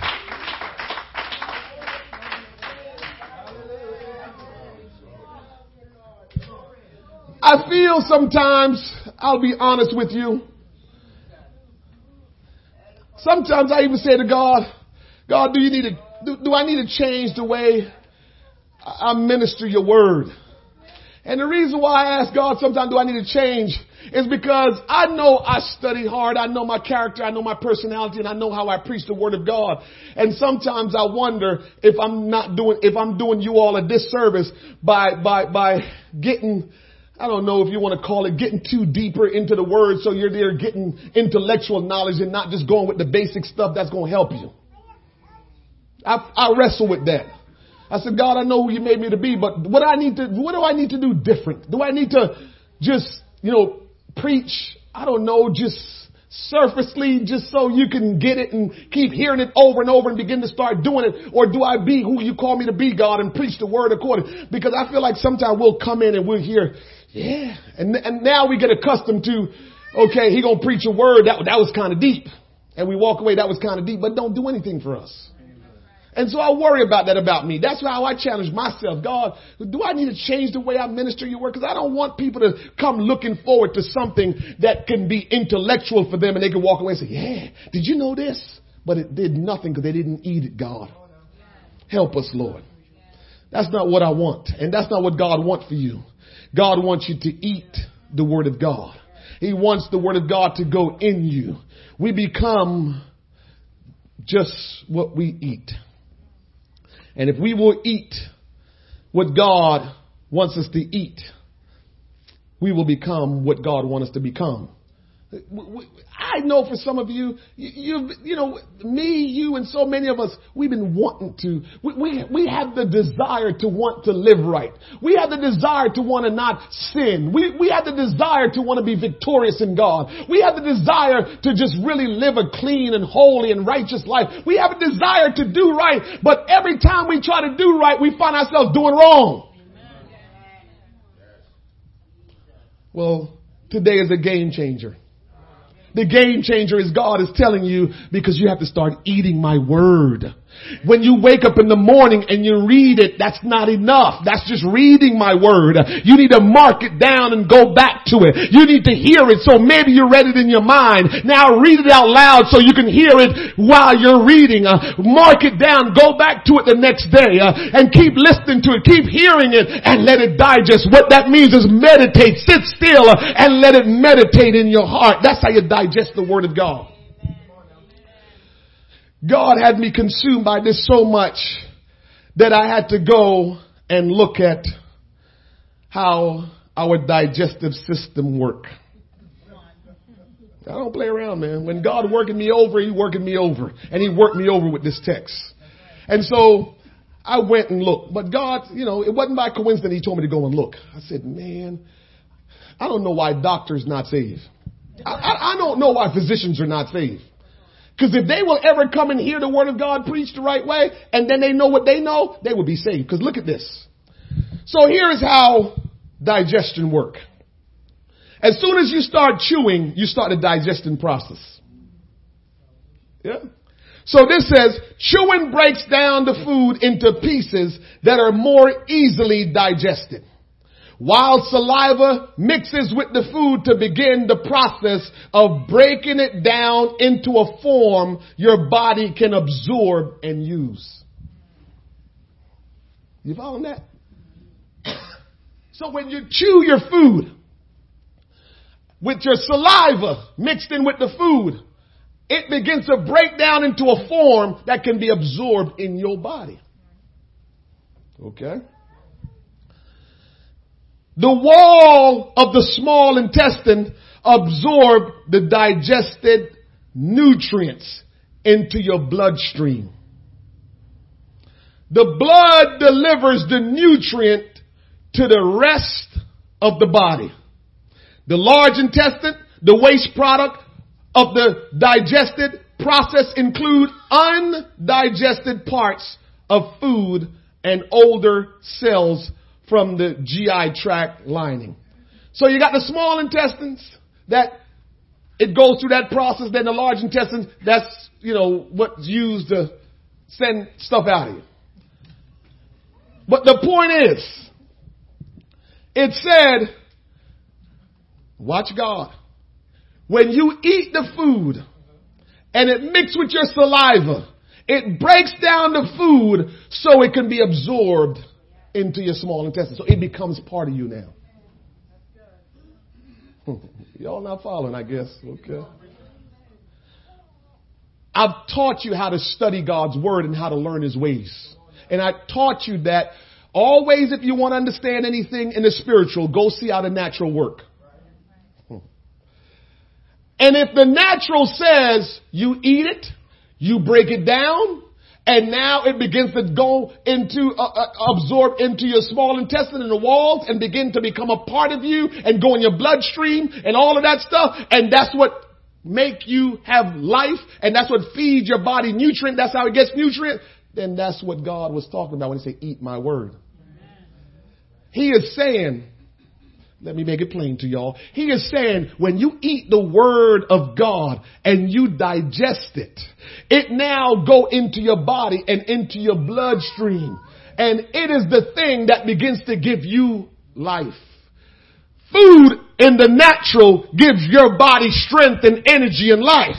I 7.50 7.66
feel 7.66 8.04
sometimes, 8.06 8.94
I'll 9.18 9.40
be 9.40 9.54
honest 9.58 9.96
with 9.96 10.10
you. 10.10 10.42
Sometimes 13.16 13.72
I 13.72 13.80
even 13.84 13.96
say 13.96 14.18
to 14.18 14.28
God, 14.28 14.70
God, 15.30 15.54
do 15.54 15.60
you 15.60 15.70
need 15.70 15.82
to, 15.82 15.98
do, 16.26 16.44
do 16.44 16.52
I 16.52 16.66
need 16.66 16.86
to 16.86 16.86
change 16.86 17.34
the 17.36 17.44
way 17.44 17.90
I 18.84 19.14
minister 19.14 19.66
your 19.66 19.82
word? 19.82 20.26
And 21.24 21.40
the 21.40 21.46
reason 21.46 21.80
why 21.80 22.04
I 22.04 22.20
ask 22.20 22.34
God 22.34 22.58
sometimes 22.58 22.90
do 22.90 22.98
I 22.98 23.04
need 23.04 23.24
to 23.24 23.32
change 23.32 23.70
is 24.12 24.26
because 24.26 24.78
I 24.86 25.06
know 25.06 25.38
I 25.38 25.60
study 25.78 26.06
hard. 26.06 26.36
I 26.36 26.48
know 26.48 26.66
my 26.66 26.78
character. 26.78 27.24
I 27.24 27.30
know 27.30 27.42
my 27.42 27.54
personality 27.54 28.18
and 28.18 28.28
I 28.28 28.34
know 28.34 28.52
how 28.52 28.68
I 28.68 28.78
preach 28.78 29.06
the 29.06 29.14
word 29.14 29.32
of 29.32 29.46
God. 29.46 29.82
And 30.16 30.34
sometimes 30.34 30.94
I 30.94 31.06
wonder 31.06 31.60
if 31.82 31.98
I'm 31.98 32.28
not 32.28 32.56
doing, 32.56 32.80
if 32.82 32.94
I'm 32.94 33.16
doing 33.16 33.40
you 33.40 33.52
all 33.52 33.74
a 33.76 33.88
disservice 33.88 34.52
by, 34.82 35.22
by, 35.22 35.50
by 35.50 35.78
getting, 36.20 36.70
I 37.20 37.26
don't 37.26 37.44
know 37.44 37.62
if 37.62 37.68
you 37.68 37.80
want 37.80 38.00
to 38.00 38.06
call 38.06 38.26
it 38.26 38.36
getting 38.36 38.62
too 38.62 38.86
deeper 38.86 39.26
into 39.26 39.56
the 39.56 39.64
word 39.64 39.98
so 40.02 40.12
you're 40.12 40.30
there 40.30 40.56
getting 40.56 40.98
intellectual 41.14 41.80
knowledge 41.80 42.20
and 42.20 42.30
not 42.30 42.50
just 42.50 42.68
going 42.68 42.86
with 42.86 42.98
the 42.98 43.04
basic 43.04 43.44
stuff 43.44 43.74
that's 43.74 43.90
going 43.90 44.04
to 44.04 44.10
help 44.10 44.32
you. 44.32 44.50
I, 46.06 46.30
I 46.36 46.54
wrestle 46.56 46.88
with 46.88 47.06
that. 47.06 47.26
I 47.90 47.98
said, 47.98 48.16
God, 48.16 48.36
I 48.36 48.44
know 48.44 48.62
who 48.62 48.70
you 48.70 48.80
made 48.80 49.00
me 49.00 49.10
to 49.10 49.16
be, 49.16 49.36
but 49.36 49.60
what 49.68 49.82
I 49.82 49.96
need 49.96 50.16
to, 50.16 50.28
what 50.28 50.52
do 50.52 50.62
I 50.62 50.72
need 50.72 50.90
to 50.90 51.00
do 51.00 51.14
different? 51.14 51.70
Do 51.70 51.82
I 51.82 51.90
need 51.90 52.10
to 52.10 52.36
just, 52.80 53.22
you 53.42 53.50
know, 53.50 53.82
preach? 54.16 54.76
I 54.94 55.04
don't 55.04 55.24
know, 55.24 55.50
just 55.52 55.76
surfacely, 56.30 57.22
just 57.24 57.50
so 57.50 57.68
you 57.68 57.88
can 57.88 58.18
get 58.18 58.36
it 58.36 58.52
and 58.52 58.72
keep 58.90 59.12
hearing 59.12 59.40
it 59.40 59.50
over 59.56 59.80
and 59.80 59.88
over 59.88 60.08
and 60.10 60.18
begin 60.18 60.42
to 60.42 60.48
start 60.48 60.82
doing 60.82 61.06
it? 61.06 61.30
Or 61.32 61.50
do 61.50 61.62
I 61.62 61.82
be 61.82 62.02
who 62.02 62.22
you 62.22 62.34
call 62.34 62.58
me 62.58 62.66
to 62.66 62.72
be, 62.72 62.94
God, 62.94 63.20
and 63.20 63.32
preach 63.32 63.58
the 63.58 63.66
word 63.66 63.92
according? 63.92 64.48
Because 64.50 64.74
I 64.76 64.90
feel 64.90 65.00
like 65.00 65.16
sometimes 65.16 65.58
we'll 65.58 65.78
come 65.78 66.02
in 66.02 66.14
and 66.14 66.28
we'll 66.28 66.42
hear, 66.42 66.74
yeah, 67.10 67.56
and, 67.76 67.96
and 67.96 68.22
now 68.22 68.48
we 68.48 68.58
get 68.58 68.70
accustomed 68.70 69.24
to, 69.24 69.48
okay, 69.94 70.30
he 70.30 70.42
gonna 70.42 70.60
preach 70.60 70.84
a 70.86 70.90
word, 70.90 71.26
that, 71.26 71.42
that 71.44 71.58
was 71.58 71.72
kind 71.74 71.92
of 71.92 72.00
deep. 72.00 72.26
And 72.76 72.88
we 72.88 72.96
walk 72.96 73.20
away, 73.20 73.36
that 73.36 73.48
was 73.48 73.58
kind 73.58 73.80
of 73.80 73.86
deep, 73.86 74.00
but 74.00 74.14
don't 74.14 74.34
do 74.34 74.48
anything 74.48 74.80
for 74.80 74.96
us. 74.96 75.30
And 76.18 76.28
so 76.30 76.40
I 76.40 76.50
worry 76.50 76.82
about 76.82 77.06
that 77.06 77.16
about 77.16 77.46
me. 77.46 77.60
That's 77.62 77.80
how 77.80 78.04
I 78.04 78.16
challenge 78.16 78.52
myself. 78.52 79.04
God, 79.04 79.38
do 79.70 79.84
I 79.84 79.92
need 79.92 80.06
to 80.06 80.16
change 80.16 80.52
the 80.52 80.58
way 80.58 80.76
I 80.76 80.88
minister 80.88 81.26
your 81.26 81.38
word? 81.38 81.52
Because 81.52 81.68
I 81.68 81.74
don't 81.74 81.94
want 81.94 82.18
people 82.18 82.40
to 82.40 82.54
come 82.78 82.98
looking 82.98 83.36
forward 83.44 83.74
to 83.74 83.82
something 83.82 84.34
that 84.60 84.88
can 84.88 85.06
be 85.06 85.20
intellectual 85.30 86.10
for 86.10 86.16
them 86.16 86.34
and 86.34 86.42
they 86.42 86.50
can 86.50 86.60
walk 86.60 86.80
away 86.80 86.94
and 86.94 87.00
say, 87.00 87.06
yeah, 87.06 87.50
did 87.72 87.86
you 87.86 87.94
know 87.94 88.16
this? 88.16 88.60
But 88.84 88.98
it 88.98 89.14
did 89.14 89.36
nothing 89.36 89.72
because 89.72 89.84
they 89.84 89.92
didn't 89.92 90.26
eat 90.26 90.42
it, 90.42 90.56
God. 90.56 90.90
Help 91.88 92.16
us, 92.16 92.28
Lord. 92.34 92.64
That's 93.52 93.70
not 93.70 93.88
what 93.88 94.02
I 94.02 94.10
want. 94.10 94.48
And 94.48 94.74
that's 94.74 94.90
not 94.90 95.02
what 95.04 95.16
God 95.16 95.44
wants 95.44 95.68
for 95.68 95.74
you. 95.74 96.00
God 96.54 96.82
wants 96.82 97.08
you 97.08 97.18
to 97.20 97.46
eat 97.46 97.76
the 98.14 98.24
word 98.24 98.46
of 98.46 98.60
God. 98.60 98.98
He 99.40 99.52
wants 99.52 99.88
the 99.90 99.98
word 99.98 100.16
of 100.16 100.28
God 100.28 100.56
to 100.56 100.64
go 100.64 100.98
in 100.98 101.24
you. 101.24 101.56
We 101.98 102.12
become 102.12 103.02
just 104.24 104.52
what 104.88 105.16
we 105.16 105.36
eat. 105.40 105.70
And 107.14 107.28
if 107.28 107.38
we 107.38 107.54
will 107.54 107.80
eat 107.84 108.14
what 109.12 109.34
God 109.34 109.94
wants 110.30 110.56
us 110.56 110.68
to 110.72 110.78
eat, 110.78 111.20
we 112.60 112.72
will 112.72 112.84
become 112.84 113.44
what 113.44 113.62
God 113.62 113.84
wants 113.84 114.08
us 114.08 114.14
to 114.14 114.20
become. 114.20 114.70
I 116.34 116.40
know 116.40 116.64
for 116.64 116.74
some 116.74 116.98
of 116.98 117.08
you, 117.08 117.38
you, 117.56 118.10
you 118.22 118.36
know, 118.36 118.58
me, 118.84 119.24
you, 119.24 119.56
and 119.56 119.66
so 119.66 119.86
many 119.86 120.08
of 120.08 120.20
us, 120.20 120.36
we've 120.54 120.70
been 120.70 120.94
wanting 120.94 121.34
to, 121.40 121.62
we, 121.82 121.94
we, 121.94 122.24
we 122.30 122.46
have 122.46 122.74
the 122.74 122.84
desire 122.84 123.52
to 123.60 123.68
want 123.68 124.04
to 124.04 124.12
live 124.12 124.38
right. 124.44 124.72
We 125.02 125.16
have 125.16 125.30
the 125.30 125.36
desire 125.36 125.88
to 125.94 126.02
want 126.02 126.26
to 126.26 126.30
not 126.30 126.72
sin. 126.72 127.32
We, 127.32 127.56
we 127.58 127.70
have 127.70 127.84
the 127.84 127.96
desire 127.96 128.50
to 128.52 128.62
want 128.62 128.78
to 128.78 128.84
be 128.84 128.98
victorious 128.98 129.60
in 129.60 129.74
God. 129.74 130.10
We 130.28 130.42
have 130.42 130.56
the 130.56 130.62
desire 130.62 131.24
to 131.42 131.50
just 131.54 131.76
really 131.82 132.06
live 132.06 132.36
a 132.36 132.50
clean 132.52 132.94
and 132.94 133.04
holy 133.04 133.50
and 133.50 133.66
righteous 133.66 134.04
life. 134.06 134.44
We 134.44 134.58
have 134.58 134.72
a 134.72 134.78
desire 134.78 135.32
to 135.36 135.52
do 135.52 135.72
right, 135.72 136.18
but 136.22 136.46
every 136.48 136.78
time 136.78 137.08
we 137.08 137.20
try 137.20 137.48
to 137.48 137.56
do 137.56 137.78
right, 137.78 138.00
we 138.00 138.16
find 138.18 138.36
ourselves 138.36 138.74
doing 138.74 138.94
wrong. 138.94 139.48
Well, 142.92 143.38
today 143.70 143.96
is 143.98 144.10
a 144.10 144.16
game 144.16 144.50
changer. 144.50 144.96
The 145.94 146.06
game 146.06 146.42
changer 146.42 146.78
is 146.78 146.92
God 146.92 147.20
is 147.20 147.28
telling 147.34 147.64
you 147.64 147.88
because 148.12 148.38
you 148.38 148.48
have 148.48 148.58
to 148.60 148.66
start 148.66 148.94
eating 149.04 149.40
my 149.40 149.58
word. 149.58 150.34
When 150.84 151.02
you 151.02 151.16
wake 151.20 151.44
up 151.44 151.58
in 151.58 151.68
the 151.68 151.78
morning 151.78 152.24
and 152.28 152.44
you 152.44 152.66
read 152.66 152.98
it, 152.98 153.16
that's 153.18 153.40
not 153.42 153.68
enough. 153.68 154.22
That's 154.24 154.44
just 154.44 154.64
reading 154.64 155.18
my 155.18 155.34
word. 155.34 155.76
You 156.04 156.16
need 156.16 156.30
to 156.36 156.40
mark 156.40 156.84
it 156.84 157.00
down 157.00 157.32
and 157.32 157.48
go 157.48 157.74
back 157.74 158.04
to 158.12 158.24
it. 158.28 158.52
You 158.52 158.66
need 158.68 158.84
to 158.84 158.94
hear 158.94 159.26
it 159.32 159.40
so 159.46 159.58
maybe 159.58 159.92
you 159.92 160.10
read 160.10 160.26
it 160.26 160.36
in 160.36 160.48
your 160.48 160.64
mind. 160.64 161.24
Now 161.24 161.56
read 161.56 161.80
it 161.80 161.90
out 161.90 162.08
loud 162.08 162.52
so 162.52 162.60
you 162.60 162.76
can 162.76 162.88
hear 162.88 163.16
it 163.16 163.56
while 163.56 163.96
you're 163.96 164.24
reading. 164.26 164.66
Uh, 164.66 164.98
mark 165.00 165.46
it 165.46 165.56
down, 165.56 165.96
go 165.96 166.18
back 166.18 166.44
to 166.46 166.60
it 166.60 166.68
the 166.68 166.76
next 166.76 167.08
day 167.08 167.40
uh, 167.40 167.54
and 167.74 167.88
keep 167.94 168.14
listening 168.18 168.60
to 168.68 168.76
it, 168.76 168.84
keep 168.84 169.08
hearing 169.08 169.56
it 169.56 169.66
and 169.68 170.04
let 170.04 170.20
it 170.20 170.36
digest. 170.36 170.90
What 170.92 171.08
that 171.10 171.32
means 171.32 171.54
is 171.54 171.64
meditate, 171.68 172.42
sit 172.44 172.66
still 172.68 173.08
uh, 173.08 173.16
and 173.16 173.60
let 173.60 173.74
it 173.74 173.86
meditate 173.86 174.54
in 174.54 174.68
your 174.68 174.86
heart. 174.86 175.22
That's 175.22 175.40
how 175.40 175.50
you 175.50 175.64
digest 175.64 176.12
the 176.14 176.24
word 176.24 176.44
of 176.44 176.54
God. 176.54 176.97
God 179.26 179.58
had 179.60 179.78
me 179.78 179.92
consumed 179.92 180.44
by 180.44 180.60
this 180.60 180.86
so 180.86 181.04
much 181.04 181.36
that 182.36 182.52
I 182.52 182.68
had 182.68 182.88
to 182.90 182.98
go 183.00 183.58
and 183.90 184.10
look 184.10 184.38
at 184.38 184.64
how 185.88 186.50
our 186.76 186.98
digestive 187.04 187.72
system 187.72 188.38
work. 188.38 188.66
I 190.68 190.72
don't 190.72 190.92
play 190.92 191.06
around, 191.06 191.40
man. 191.40 191.64
When 191.64 191.82
God 191.82 192.10
working 192.10 192.36
me 192.36 192.50
over, 192.50 192.78
He 192.78 192.90
working 192.90 193.24
me 193.24 193.38
over. 193.38 193.72
And 193.90 194.02
He 194.02 194.10
worked 194.10 194.36
me 194.36 194.48
over 194.48 194.68
with 194.68 194.84
this 194.84 195.00
text. 195.02 195.34
And 196.06 196.22
so 196.24 196.74
I 197.24 197.38
went 197.40 197.70
and 197.70 197.82
looked. 197.82 198.12
But 198.12 198.30
God, 198.30 198.68
you 198.74 198.84
know, 198.84 199.02
it 199.02 199.12
wasn't 199.12 199.36
by 199.36 199.48
coincidence 199.48 199.94
He 199.94 200.02
told 200.02 200.18
me 200.18 200.24
to 200.24 200.30
go 200.30 200.44
and 200.44 200.54
look. 200.54 200.74
I 200.94 201.00
said, 201.00 201.24
man, 201.24 201.86
I 202.78 202.86
don't 202.86 203.02
know 203.02 203.12
why 203.12 203.32
doctors 203.32 203.86
not 203.86 204.06
saved. 204.06 204.40
I, 205.04 205.12
I, 205.12 205.54
I 205.54 205.56
don't 205.56 205.78
know 205.78 205.92
why 205.92 206.12
physicians 206.12 206.60
are 206.60 206.66
not 206.66 206.92
saved. 206.92 207.22
Because 207.98 208.14
if 208.14 208.28
they 208.28 208.44
will 208.44 208.60
ever 208.62 208.88
come 208.88 209.10
and 209.10 209.18
hear 209.18 209.40
the 209.40 209.48
word 209.48 209.66
of 209.66 209.76
God 209.76 210.06
preached 210.06 210.36
the 210.36 210.40
right 210.40 210.64
way, 210.64 210.90
and 211.12 211.28
then 211.28 211.40
they 211.40 211.52
know 211.52 211.66
what 211.66 211.84
they 211.84 212.00
know, 212.00 212.38
they 212.44 212.54
will 212.54 212.64
be 212.64 212.76
saved. 212.76 213.08
Because 213.08 213.20
look 213.20 213.36
at 213.36 213.44
this. 213.44 213.86
So 214.66 214.86
here's 214.86 215.20
how 215.20 215.74
digestion 216.22 216.92
work. 216.92 217.16
As 218.40 218.60
soon 218.60 218.78
as 218.78 218.92
you 218.92 219.00
start 219.00 219.40
chewing, 219.40 219.94
you 219.96 220.06
start 220.06 220.30
the 220.30 220.36
digestion 220.36 220.96
process. 220.96 221.60
Yeah. 223.24 223.40
So 224.04 224.26
this 224.28 224.48
says, 224.48 224.78
chewing 224.98 225.50
breaks 225.50 225.84
down 225.90 226.24
the 226.24 226.34
food 226.44 226.82
into 226.82 227.20
pieces 227.20 227.78
that 228.04 228.20
are 228.20 228.30
more 228.30 228.84
easily 228.88 229.52
digested 229.52 230.24
while 230.98 231.46
saliva 231.48 232.32
mixes 232.36 232.92
with 232.94 233.12
the 233.12 233.28
food 233.32 233.64
to 233.64 233.78
begin 233.78 234.26
the 234.26 234.44
process 234.48 235.08
of 235.32 235.68
breaking 235.68 236.18
it 236.18 236.42
down 236.42 236.96
into 236.98 237.30
a 237.38 237.60
form 237.62 238.18
your 238.36 238.68
body 238.68 239.14
can 239.16 239.32
absorb 239.32 240.16
and 240.24 240.44
use. 240.44 241.02
You 243.22 243.34
following 243.34 243.62
that? 243.64 243.82
So 245.72 245.90
when 245.90 246.10
you 246.10 246.22
chew 246.28 246.64
your 246.66 246.80
food 246.90 247.32
with 249.00 249.18
your 249.20 249.36
saliva 249.36 250.24
mixed 250.36 250.72
in 250.72 250.84
with 250.84 250.98
the 250.98 251.08
food, 251.16 251.62
it 252.28 252.50
begins 252.50 252.86
to 252.86 252.96
break 252.96 253.38
down 253.38 253.62
into 253.62 253.84
a 253.84 254.08
form 254.08 254.60
that 254.66 254.82
can 254.82 254.98
be 254.98 255.10
absorbed 255.10 255.78
in 255.78 255.96
your 255.96 256.18
body. 256.18 256.60
Okay? 258.20 258.56
The 261.18 261.34
wall 261.34 262.32
of 262.36 262.52
the 262.52 262.62
small 262.62 263.18
intestine 263.18 263.92
absorb 264.24 265.12
the 265.28 265.48
digested 265.50 266.56
nutrients 266.94 268.04
into 268.44 268.80
your 268.80 269.00
bloodstream. 269.00 269.90
The 271.90 272.14
blood 272.18 272.78
delivers 272.78 273.46
the 273.48 273.58
nutrient 273.58 274.60
to 275.14 275.26
the 275.26 275.58
rest 275.60 276.24
of 276.62 276.78
the 276.78 276.86
body. 276.86 277.32
The 278.28 278.36
large 278.36 278.78
intestine, 278.78 279.34
the 279.60 279.74
waste 279.74 280.14
product 280.14 280.62
of 281.16 281.34
the 281.34 281.68
digested 281.76 282.60
process 282.78 283.32
include 283.34 283.90
undigested 284.08 285.66
parts 285.66 286.16
of 286.48 286.78
food 286.78 287.26
and 287.64 287.82
older 287.90 288.50
cells 288.60 289.32
from 289.68 289.96
the 289.96 290.16
GI 290.22 290.80
tract 290.80 291.26
lining. 291.26 291.76
So 292.32 292.48
you 292.48 292.58
got 292.58 292.72
the 292.72 292.80
small 292.80 293.18
intestines 293.18 293.86
that 294.28 294.52
it 295.38 295.56
goes 295.56 295.80
through 295.80 295.90
that 295.90 296.10
process. 296.10 296.48
Then 296.52 296.64
the 296.64 296.72
large 296.72 296.98
intestines, 296.98 297.46
that's, 297.64 298.10
you 298.20 298.34
know, 298.34 298.66
what's 298.70 299.06
used 299.06 299.48
to 299.48 299.70
send 300.28 300.68
stuff 300.78 301.06
out 301.06 301.28
of 301.28 301.34
you. 301.36 301.42
But 303.28 303.44
the 303.44 303.58
point 303.62 303.92
is, 303.92 304.50
it 305.94 306.12
said, 306.14 306.74
watch 308.38 308.70
God. 308.76 309.12
When 310.06 310.30
you 310.30 310.58
eat 310.62 310.92
the 310.92 311.10
food 311.16 311.56
and 312.54 312.70
it 312.70 312.82
mixes 312.82 313.16
with 313.18 313.30
your 313.30 313.44
saliva, 313.44 314.28
it 314.66 314.98
breaks 314.98 315.34
down 315.40 315.72
the 315.72 315.88
food 315.96 316.54
so 316.70 317.02
it 317.02 317.12
can 317.12 317.28
be 317.28 317.40
absorbed 317.42 318.18
into 318.74 319.00
your 319.00 319.14
small 319.14 319.46
intestine. 319.46 319.76
So 319.76 319.84
it 319.84 320.00
becomes 320.00 320.40
part 320.40 320.68
of 320.68 320.74
you 320.74 320.88
now. 320.88 321.14
Y'all 323.98 324.20
not 324.20 324.42
following, 324.42 324.74
I 324.74 324.82
guess. 324.82 325.14
Okay. 325.24 325.66
I've 328.14 328.46
taught 328.52 328.84
you 328.84 328.94
how 328.94 329.10
to 329.10 329.18
study 329.18 329.64
God's 329.64 329.96
word 329.96 330.24
and 330.24 330.34
how 330.34 330.48
to 330.48 330.56
learn 330.56 330.82
his 330.82 330.96
ways. 330.96 331.54
And 331.90 332.02
I 332.02 332.12
taught 332.32 332.66
you 332.66 332.82
that 332.82 333.12
always 333.52 334.12
if 334.12 334.22
you 334.22 334.34
want 334.34 334.52
to 334.52 334.56
understand 334.56 335.06
anything 335.06 335.52
in 335.52 335.62
the 335.62 335.70
spiritual, 335.70 336.28
go 336.28 336.48
see 336.48 336.68
how 336.68 336.82
the 336.82 336.90
natural 336.90 337.32
work. 337.32 337.62
And 340.40 340.56
if 340.56 340.74
the 340.74 340.84
natural 340.84 341.46
says 341.46 342.20
you 342.30 342.56
eat 342.62 342.86
it, 342.86 343.06
you 343.58 343.80
break 343.80 344.08
it 344.08 344.24
down, 344.24 344.82
and 345.28 345.50
now 345.50 345.84
it 345.84 345.98
begins 345.98 346.32
to 346.32 346.42
go 346.56 346.90
into, 347.04 347.52
uh, 347.52 347.62
uh, 347.62 348.14
absorb 348.16 348.60
into 348.60 348.86
your 348.86 349.02
small 349.02 349.38
intestine 349.38 349.82
and 349.82 349.90
the 349.90 349.96
walls 349.96 350.46
and 350.48 350.58
begin 350.58 350.90
to 350.92 351.02
become 351.02 351.28
a 351.28 351.44
part 351.44 351.70
of 351.70 351.84
you 351.84 352.08
and 352.08 352.40
go 352.40 352.54
in 352.54 352.62
your 352.62 352.78
bloodstream 352.78 353.50
and 353.52 353.76
all 353.76 353.98
of 353.98 354.04
that 354.04 354.20
stuff. 354.20 354.56
And 354.70 354.90
that's 354.90 355.14
what 355.14 355.32
make 355.84 356.26
you 356.26 356.60
have 356.64 356.96
life 356.96 357.40
and 357.60 357.74
that's 357.74 357.90
what 357.90 358.00
feeds 358.14 358.48
your 358.48 358.64
body 358.64 358.94
nutrient. 358.94 359.36
That's 359.36 359.52
how 359.52 359.66
it 359.66 359.74
gets 359.74 359.90
nutrient. 359.94 360.40
Then 360.74 360.96
that's 360.96 361.22
what 361.22 361.44
God 361.44 361.74
was 361.74 361.86
talking 361.92 362.14
about 362.14 362.30
when 362.30 362.38
he 362.38 362.44
said, 362.44 362.56
eat 362.62 362.80
my 362.80 362.96
word. 362.96 363.32
He 364.92 365.10
is 365.10 365.36
saying, 365.36 365.84
let 366.80 366.94
me 366.94 367.02
make 367.02 367.20
it 367.20 367.30
plain 367.30 367.58
to 367.58 367.66
y'all. 367.66 367.96
He 368.12 368.26
is 368.26 368.48
saying 368.50 368.92
when 368.98 369.18
you 369.18 369.38
eat 369.40 369.68
the 369.68 369.84
word 369.84 370.44
of 370.48 370.78
God 370.78 371.22
and 371.44 371.70
you 371.70 371.88
digest 371.88 372.76
it, 372.76 373.00
it 373.50 373.72
now 373.72 374.24
go 374.24 374.46
into 374.46 374.80
your 374.80 375.04
body 375.04 375.42
and 375.48 375.62
into 375.62 375.98
your 375.98 376.14
bloodstream. 376.14 377.18
And 377.58 377.80
it 377.92 378.10
is 378.10 378.30
the 378.30 378.52
thing 378.54 378.86
that 378.86 379.06
begins 379.06 379.42
to 379.46 379.56
give 379.56 379.80
you 379.84 380.28
life. 380.54 380.94
Food 382.12 382.52
in 382.78 382.96
the 382.96 383.08
natural 383.08 383.88
gives 383.96 384.24
your 384.30 384.56
body 384.56 384.90
strength 384.90 385.42
and 385.42 385.62
energy 385.66 386.12
and 386.12 386.22
life. 386.22 386.56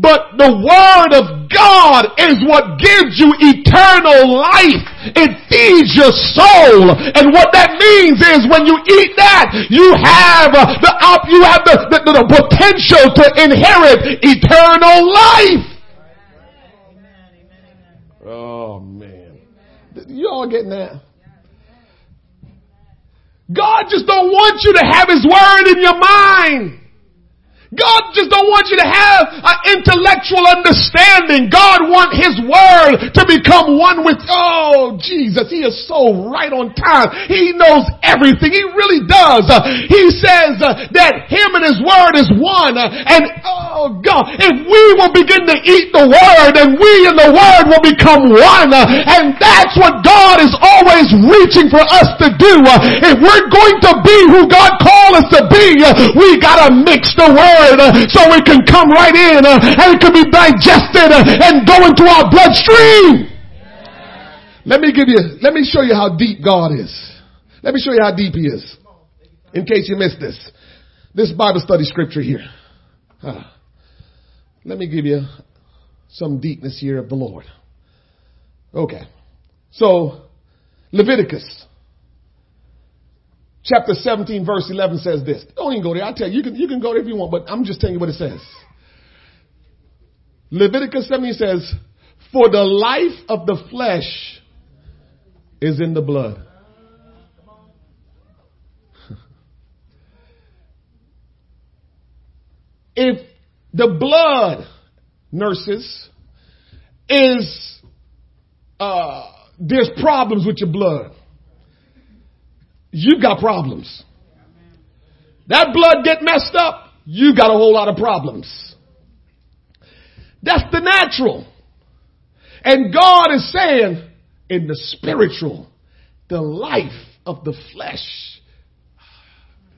But 0.00 0.40
the 0.40 0.48
word 0.48 1.12
of 1.12 1.44
God 1.52 2.16
is 2.16 2.40
what 2.48 2.80
gives 2.80 3.20
you 3.20 3.36
eternal 3.36 4.32
life. 4.32 4.80
It 5.12 5.36
feeds 5.44 5.92
your 5.92 6.08
soul. 6.08 6.96
And 7.12 7.36
what 7.36 7.52
that 7.52 7.76
means 7.76 8.16
is 8.16 8.48
when 8.48 8.64
you 8.64 8.80
eat 8.80 9.12
that, 9.20 9.52
you 9.68 9.92
have 10.00 10.56
uh, 10.56 10.72
the 10.80 10.92
op, 11.04 11.28
you 11.28 11.44
have 11.44 11.68
the, 11.68 11.76
the, 11.92 12.00
the 12.16 12.24
potential 12.32 13.12
to 13.12 13.24
inherit 13.44 14.24
eternal 14.24 15.04
life. 15.04 15.68
Oh 18.24 18.80
man. 18.80 19.36
You 20.08 20.28
all 20.30 20.48
getting 20.48 20.70
that? 20.70 21.02
God 23.52 23.84
just 23.90 24.06
don't 24.06 24.32
want 24.32 24.62
you 24.64 24.72
to 24.72 24.80
have 24.80 25.08
His 25.08 25.26
Word 25.28 25.76
in 25.76 25.82
your 25.82 25.98
mind. 25.98 26.79
God 27.70 28.10
just 28.18 28.34
don't 28.34 28.50
want 28.50 28.66
you 28.66 28.82
to 28.82 28.88
have 28.88 29.30
an 29.30 29.58
intellectual 29.78 30.42
understanding. 30.42 31.46
God 31.54 31.86
wants 31.86 32.18
His 32.18 32.34
Word 32.42 33.14
to 33.14 33.22
become 33.30 33.78
one 33.78 34.02
with, 34.02 34.18
oh 34.26 34.98
Jesus, 34.98 35.46
He 35.54 35.62
is 35.62 35.78
so 35.86 36.26
right 36.26 36.50
on 36.50 36.74
time. 36.74 37.14
He 37.30 37.54
knows 37.54 37.86
everything. 38.02 38.50
He 38.50 38.66
really 38.74 39.06
does. 39.06 39.46
He 39.86 40.10
says 40.18 40.58
uh, 40.58 40.90
that 40.98 41.30
Him 41.30 41.54
and 41.54 41.62
His 41.62 41.78
Word 41.78 42.18
is 42.18 42.26
one. 42.34 42.74
And 42.74 43.22
oh 43.46 44.02
God, 44.02 44.34
if 44.34 44.54
we 44.66 44.82
will 44.98 45.14
begin 45.14 45.46
to 45.46 45.56
eat 45.62 45.94
the 45.94 46.10
Word 46.10 46.58
and 46.58 46.74
we 46.74 46.92
and 47.06 47.14
the 47.14 47.30
Word 47.30 47.70
will 47.70 47.86
become 47.86 48.34
one. 48.34 48.74
And 48.74 49.38
that's 49.38 49.78
what 49.78 50.02
God 50.02 50.42
is 50.42 50.50
always 50.58 51.06
reaching 51.22 51.70
for 51.70 51.86
us 51.86 52.18
to 52.18 52.34
do. 52.34 52.66
If 52.66 53.14
we're 53.22 53.46
going 53.46 53.78
to 53.86 53.92
be 54.02 54.18
who 54.26 54.50
God 54.50 54.74
called 54.82 55.22
us 55.22 55.30
to 55.38 55.46
be, 55.46 55.86
we 56.18 56.34
gotta 56.42 56.74
mix 56.74 57.14
the 57.14 57.30
Word 57.30 57.59
word 57.60 57.78
uh, 57.80 57.92
so 58.08 58.20
it 58.32 58.44
can 58.48 58.64
come 58.64 58.88
right 58.90 59.14
in 59.14 59.44
uh, 59.44 59.60
and 59.60 59.88
it 59.96 60.00
can 60.00 60.12
be 60.16 60.24
digested 60.32 61.12
uh, 61.12 61.44
and 61.44 61.68
go 61.68 61.84
into 61.84 62.04
our 62.08 62.28
bloodstream. 62.32 63.28
Let 64.64 64.80
me 64.80 64.92
give 64.92 65.08
you, 65.08 65.20
let 65.40 65.52
me 65.52 65.64
show 65.64 65.82
you 65.82 65.94
how 65.94 66.16
deep 66.16 66.44
God 66.44 66.72
is. 66.72 66.92
Let 67.62 67.74
me 67.74 67.80
show 67.80 67.92
you 67.92 68.00
how 68.02 68.14
deep 68.14 68.34
He 68.34 68.46
is. 68.46 68.76
In 69.52 69.64
case 69.64 69.88
you 69.88 69.96
missed 69.96 70.20
this. 70.20 70.38
This 71.14 71.32
Bible 71.32 71.60
study 71.60 71.84
scripture 71.84 72.22
here. 72.22 72.44
Let 74.64 74.78
me 74.78 74.88
give 74.88 75.06
you 75.06 75.22
some 76.08 76.40
deepness 76.40 76.78
here 76.80 76.98
of 76.98 77.08
the 77.08 77.14
Lord. 77.14 77.44
Okay. 78.74 79.02
So, 79.72 80.22
Leviticus 80.92 81.66
chapter 83.64 83.94
17 83.94 84.44
verse 84.44 84.68
11 84.70 84.98
says 84.98 85.24
this. 85.24 85.44
Don't 85.56 85.72
even 85.72 85.82
go 85.82 85.94
there. 85.94 86.04
I'll 86.04 86.14
tell 86.14 86.28
you, 86.28 86.38
you 86.38 86.42
can, 86.42 86.56
you 86.56 86.68
can 86.68 86.80
go 86.80 86.92
there 86.92 87.02
if 87.02 87.08
you 87.08 87.16
want, 87.16 87.30
but 87.30 87.44
I'm 87.48 87.64
just 87.64 87.80
telling 87.80 87.94
you 87.94 88.00
what 88.00 88.08
it 88.08 88.14
says. 88.14 88.40
Leviticus 90.50 91.08
17 91.08 91.34
says, 91.34 91.74
for 92.32 92.48
the 92.50 92.62
life 92.62 93.18
of 93.28 93.46
the 93.46 93.56
flesh 93.70 94.40
is 95.60 95.80
in 95.80 95.94
the 95.94 96.02
blood. 96.02 96.44
if 102.96 103.26
the 103.72 103.96
blood 103.98 104.66
nurses 105.30 106.08
is, 107.08 107.80
uh, 108.78 109.30
there's 109.58 109.90
problems 110.00 110.46
with 110.46 110.58
your 110.58 110.70
blood 110.70 111.12
you've 112.90 113.22
got 113.22 113.40
problems. 113.40 114.04
That 115.48 115.68
blood 115.72 116.04
get 116.04 116.22
messed 116.22 116.54
up, 116.54 116.92
you 117.04 117.34
got 117.34 117.48
a 117.50 117.54
whole 117.54 117.72
lot 117.72 117.88
of 117.88 117.96
problems. 117.96 118.74
That's 120.42 120.64
the 120.72 120.80
natural. 120.80 121.46
And 122.62 122.92
God 122.92 123.32
is 123.32 123.52
saying 123.52 124.08
in 124.48 124.66
the 124.66 124.76
spiritual, 124.76 125.68
the 126.28 126.40
life 126.40 127.06
of 127.26 127.44
the 127.44 127.54
flesh 127.72 128.40